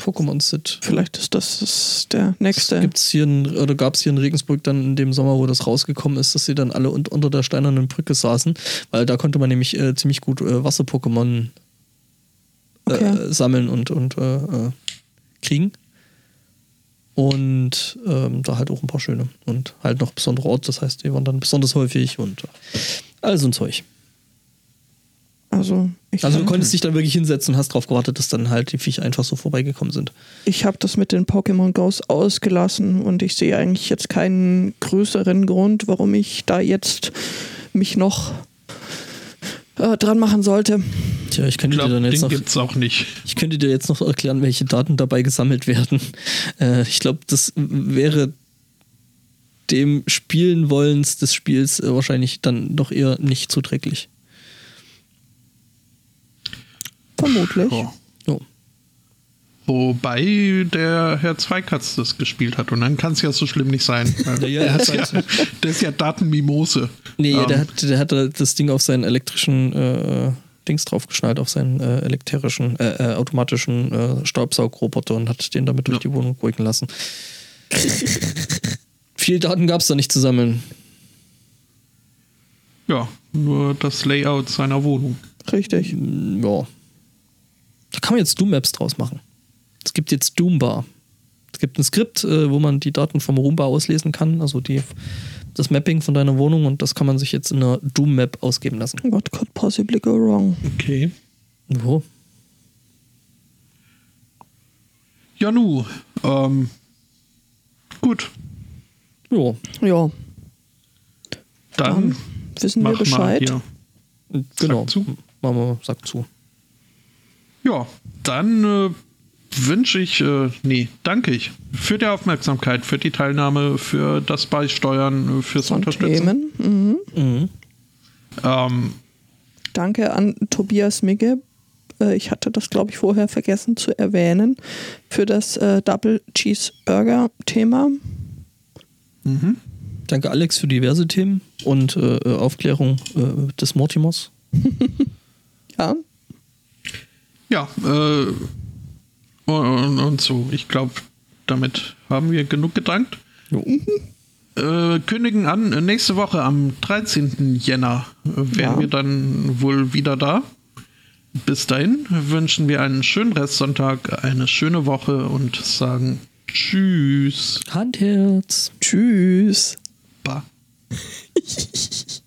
[0.00, 0.78] Pokémon Sit.
[0.82, 2.80] Vielleicht ist das das der nächste.
[2.80, 5.66] Gibt's hier in, oder gab es hier in Regensburg dann in dem Sommer, wo das
[5.66, 8.54] rausgekommen ist, dass sie dann alle un unter der steinernen Brücke saßen,
[8.90, 11.48] weil da konnte man nämlich äh, ziemlich gut äh, Wasser-Pokémon
[12.86, 13.04] Okay.
[13.04, 14.70] äh, sammeln und, und äh, äh,
[15.42, 15.72] kriegen.
[17.14, 19.28] Und ähm, da halt auch ein paar schöne.
[19.44, 22.78] Und halt noch besondere Orte, das heißt, die waren dann besonders häufig und äh,
[23.20, 23.84] all so ein Zeug.
[25.50, 28.50] Also ich, Also du konntest dich dann wirklich hinsetzen und hast drauf gewartet, dass dann
[28.50, 30.12] halt die Viecher einfach so vorbeigekommen sind.
[30.44, 35.46] ich habe das mit den Pokémon Go's ausgelassen und ich sehe eigentlich jetzt keinen größeren
[35.46, 37.10] Grund, warum ich da jetzt
[37.72, 38.32] mich noch
[39.76, 40.82] äh, dran machen sollte.
[41.30, 43.06] Tja, ich könnte Ich dir glaube, dann jetzt noch, gibt's auch nicht.
[43.24, 46.00] ich könnte dir jetzt noch erklären, welche Daten dabei gesammelt werden.
[46.60, 48.32] Äh, ich glaube, das wäre
[49.70, 54.08] dem Spielen wollens des Spiels äh, wahrscheinlich dann doch eher nicht zuträglich.
[57.20, 57.72] Vermutlich.
[57.72, 57.92] Ja.
[59.66, 62.72] Wobei der Herr Zweikatz das gespielt hat.
[62.72, 64.12] Und dann kann es ja so schlimm nicht sein.
[64.40, 65.22] Ja, er ist hat ja,
[65.62, 66.88] der ist ja Datenmimose.
[67.18, 68.10] Nee, Ähm, der, hat, der hat
[68.40, 70.32] das Ding auf seinen elektrischen äh,
[70.66, 75.86] Dings draufgeschnallt, auf seinen äh, elektrischen, äh, äh, automatischen äh, Staubsaugroboter und hat den damit
[75.86, 76.00] durch Ja.
[76.00, 76.88] die Wohnung ruhigen lassen.
[79.14, 80.62] Viel Daten gab es da nicht zu sammeln.
[82.88, 85.16] Ja, nur das Layout seiner Wohnung.
[85.52, 85.94] Richtig.
[86.42, 86.66] Ja.
[87.92, 89.20] Da kann man jetzt Doom-Maps draus machen.
[89.84, 90.84] Es gibt jetzt Doombar.
[91.52, 94.82] Es gibt ein Skript, äh, wo man die Daten vom Roombar auslesen kann, also die,
[95.54, 98.78] das Mapping von deiner Wohnung und das kann man sich jetzt in einer Doom-Map ausgeben
[98.78, 99.00] lassen.
[99.04, 100.56] What could possibly go wrong?
[100.74, 101.10] Okay.
[101.68, 102.02] Wo?
[105.38, 105.84] Ja, nu.
[106.22, 106.68] Ähm,
[108.00, 108.30] gut.
[109.30, 109.54] Ja.
[109.80, 110.10] Ja,
[111.76, 112.14] Dann
[112.60, 113.40] wissen wir Bescheid.
[113.40, 113.60] hier.
[114.58, 114.84] Genau.
[114.84, 115.04] zu.
[115.40, 116.26] Machen wir, Sack zu.
[117.62, 117.86] Ja,
[118.22, 118.90] dann äh,
[119.66, 125.40] wünsche ich, äh, nee, danke ich für die Aufmerksamkeit, für die Teilnahme, für das Beisteuern,
[125.40, 126.52] äh, fürs Von Unterstützen.
[126.58, 126.96] Themen.
[127.16, 127.22] Mhm.
[127.22, 127.48] Mhm.
[128.44, 128.92] Ähm,
[129.72, 131.38] Danke an Tobias Migge.
[132.00, 134.56] Äh, Ich hatte das, glaube ich, vorher vergessen zu erwähnen.
[135.08, 137.88] Für das äh, Double Cheeseburger-Thema.
[139.24, 139.56] mhm.
[140.06, 144.30] Danke Alex für diverse Themen und Aufklärung äh, des Mortimers.
[145.78, 145.94] Ja,
[147.50, 148.26] Ja, äh,
[149.50, 150.48] und, und so.
[150.52, 150.92] Ich glaube,
[151.46, 153.18] damit haben wir genug gedankt.
[153.50, 153.64] Jo.
[154.56, 157.56] Äh, kündigen an, nächste Woche am 13.
[157.56, 158.78] Jänner wären Ja.
[158.78, 160.42] wir dann wohl wieder da.
[161.46, 167.60] Bis dahin wünschen wir einen schönen Restsonntag, eine schöne Woche und sagen Tschüss.
[167.70, 168.72] Handherz.
[168.80, 169.76] tschüss.
[170.24, 170.42] Ba.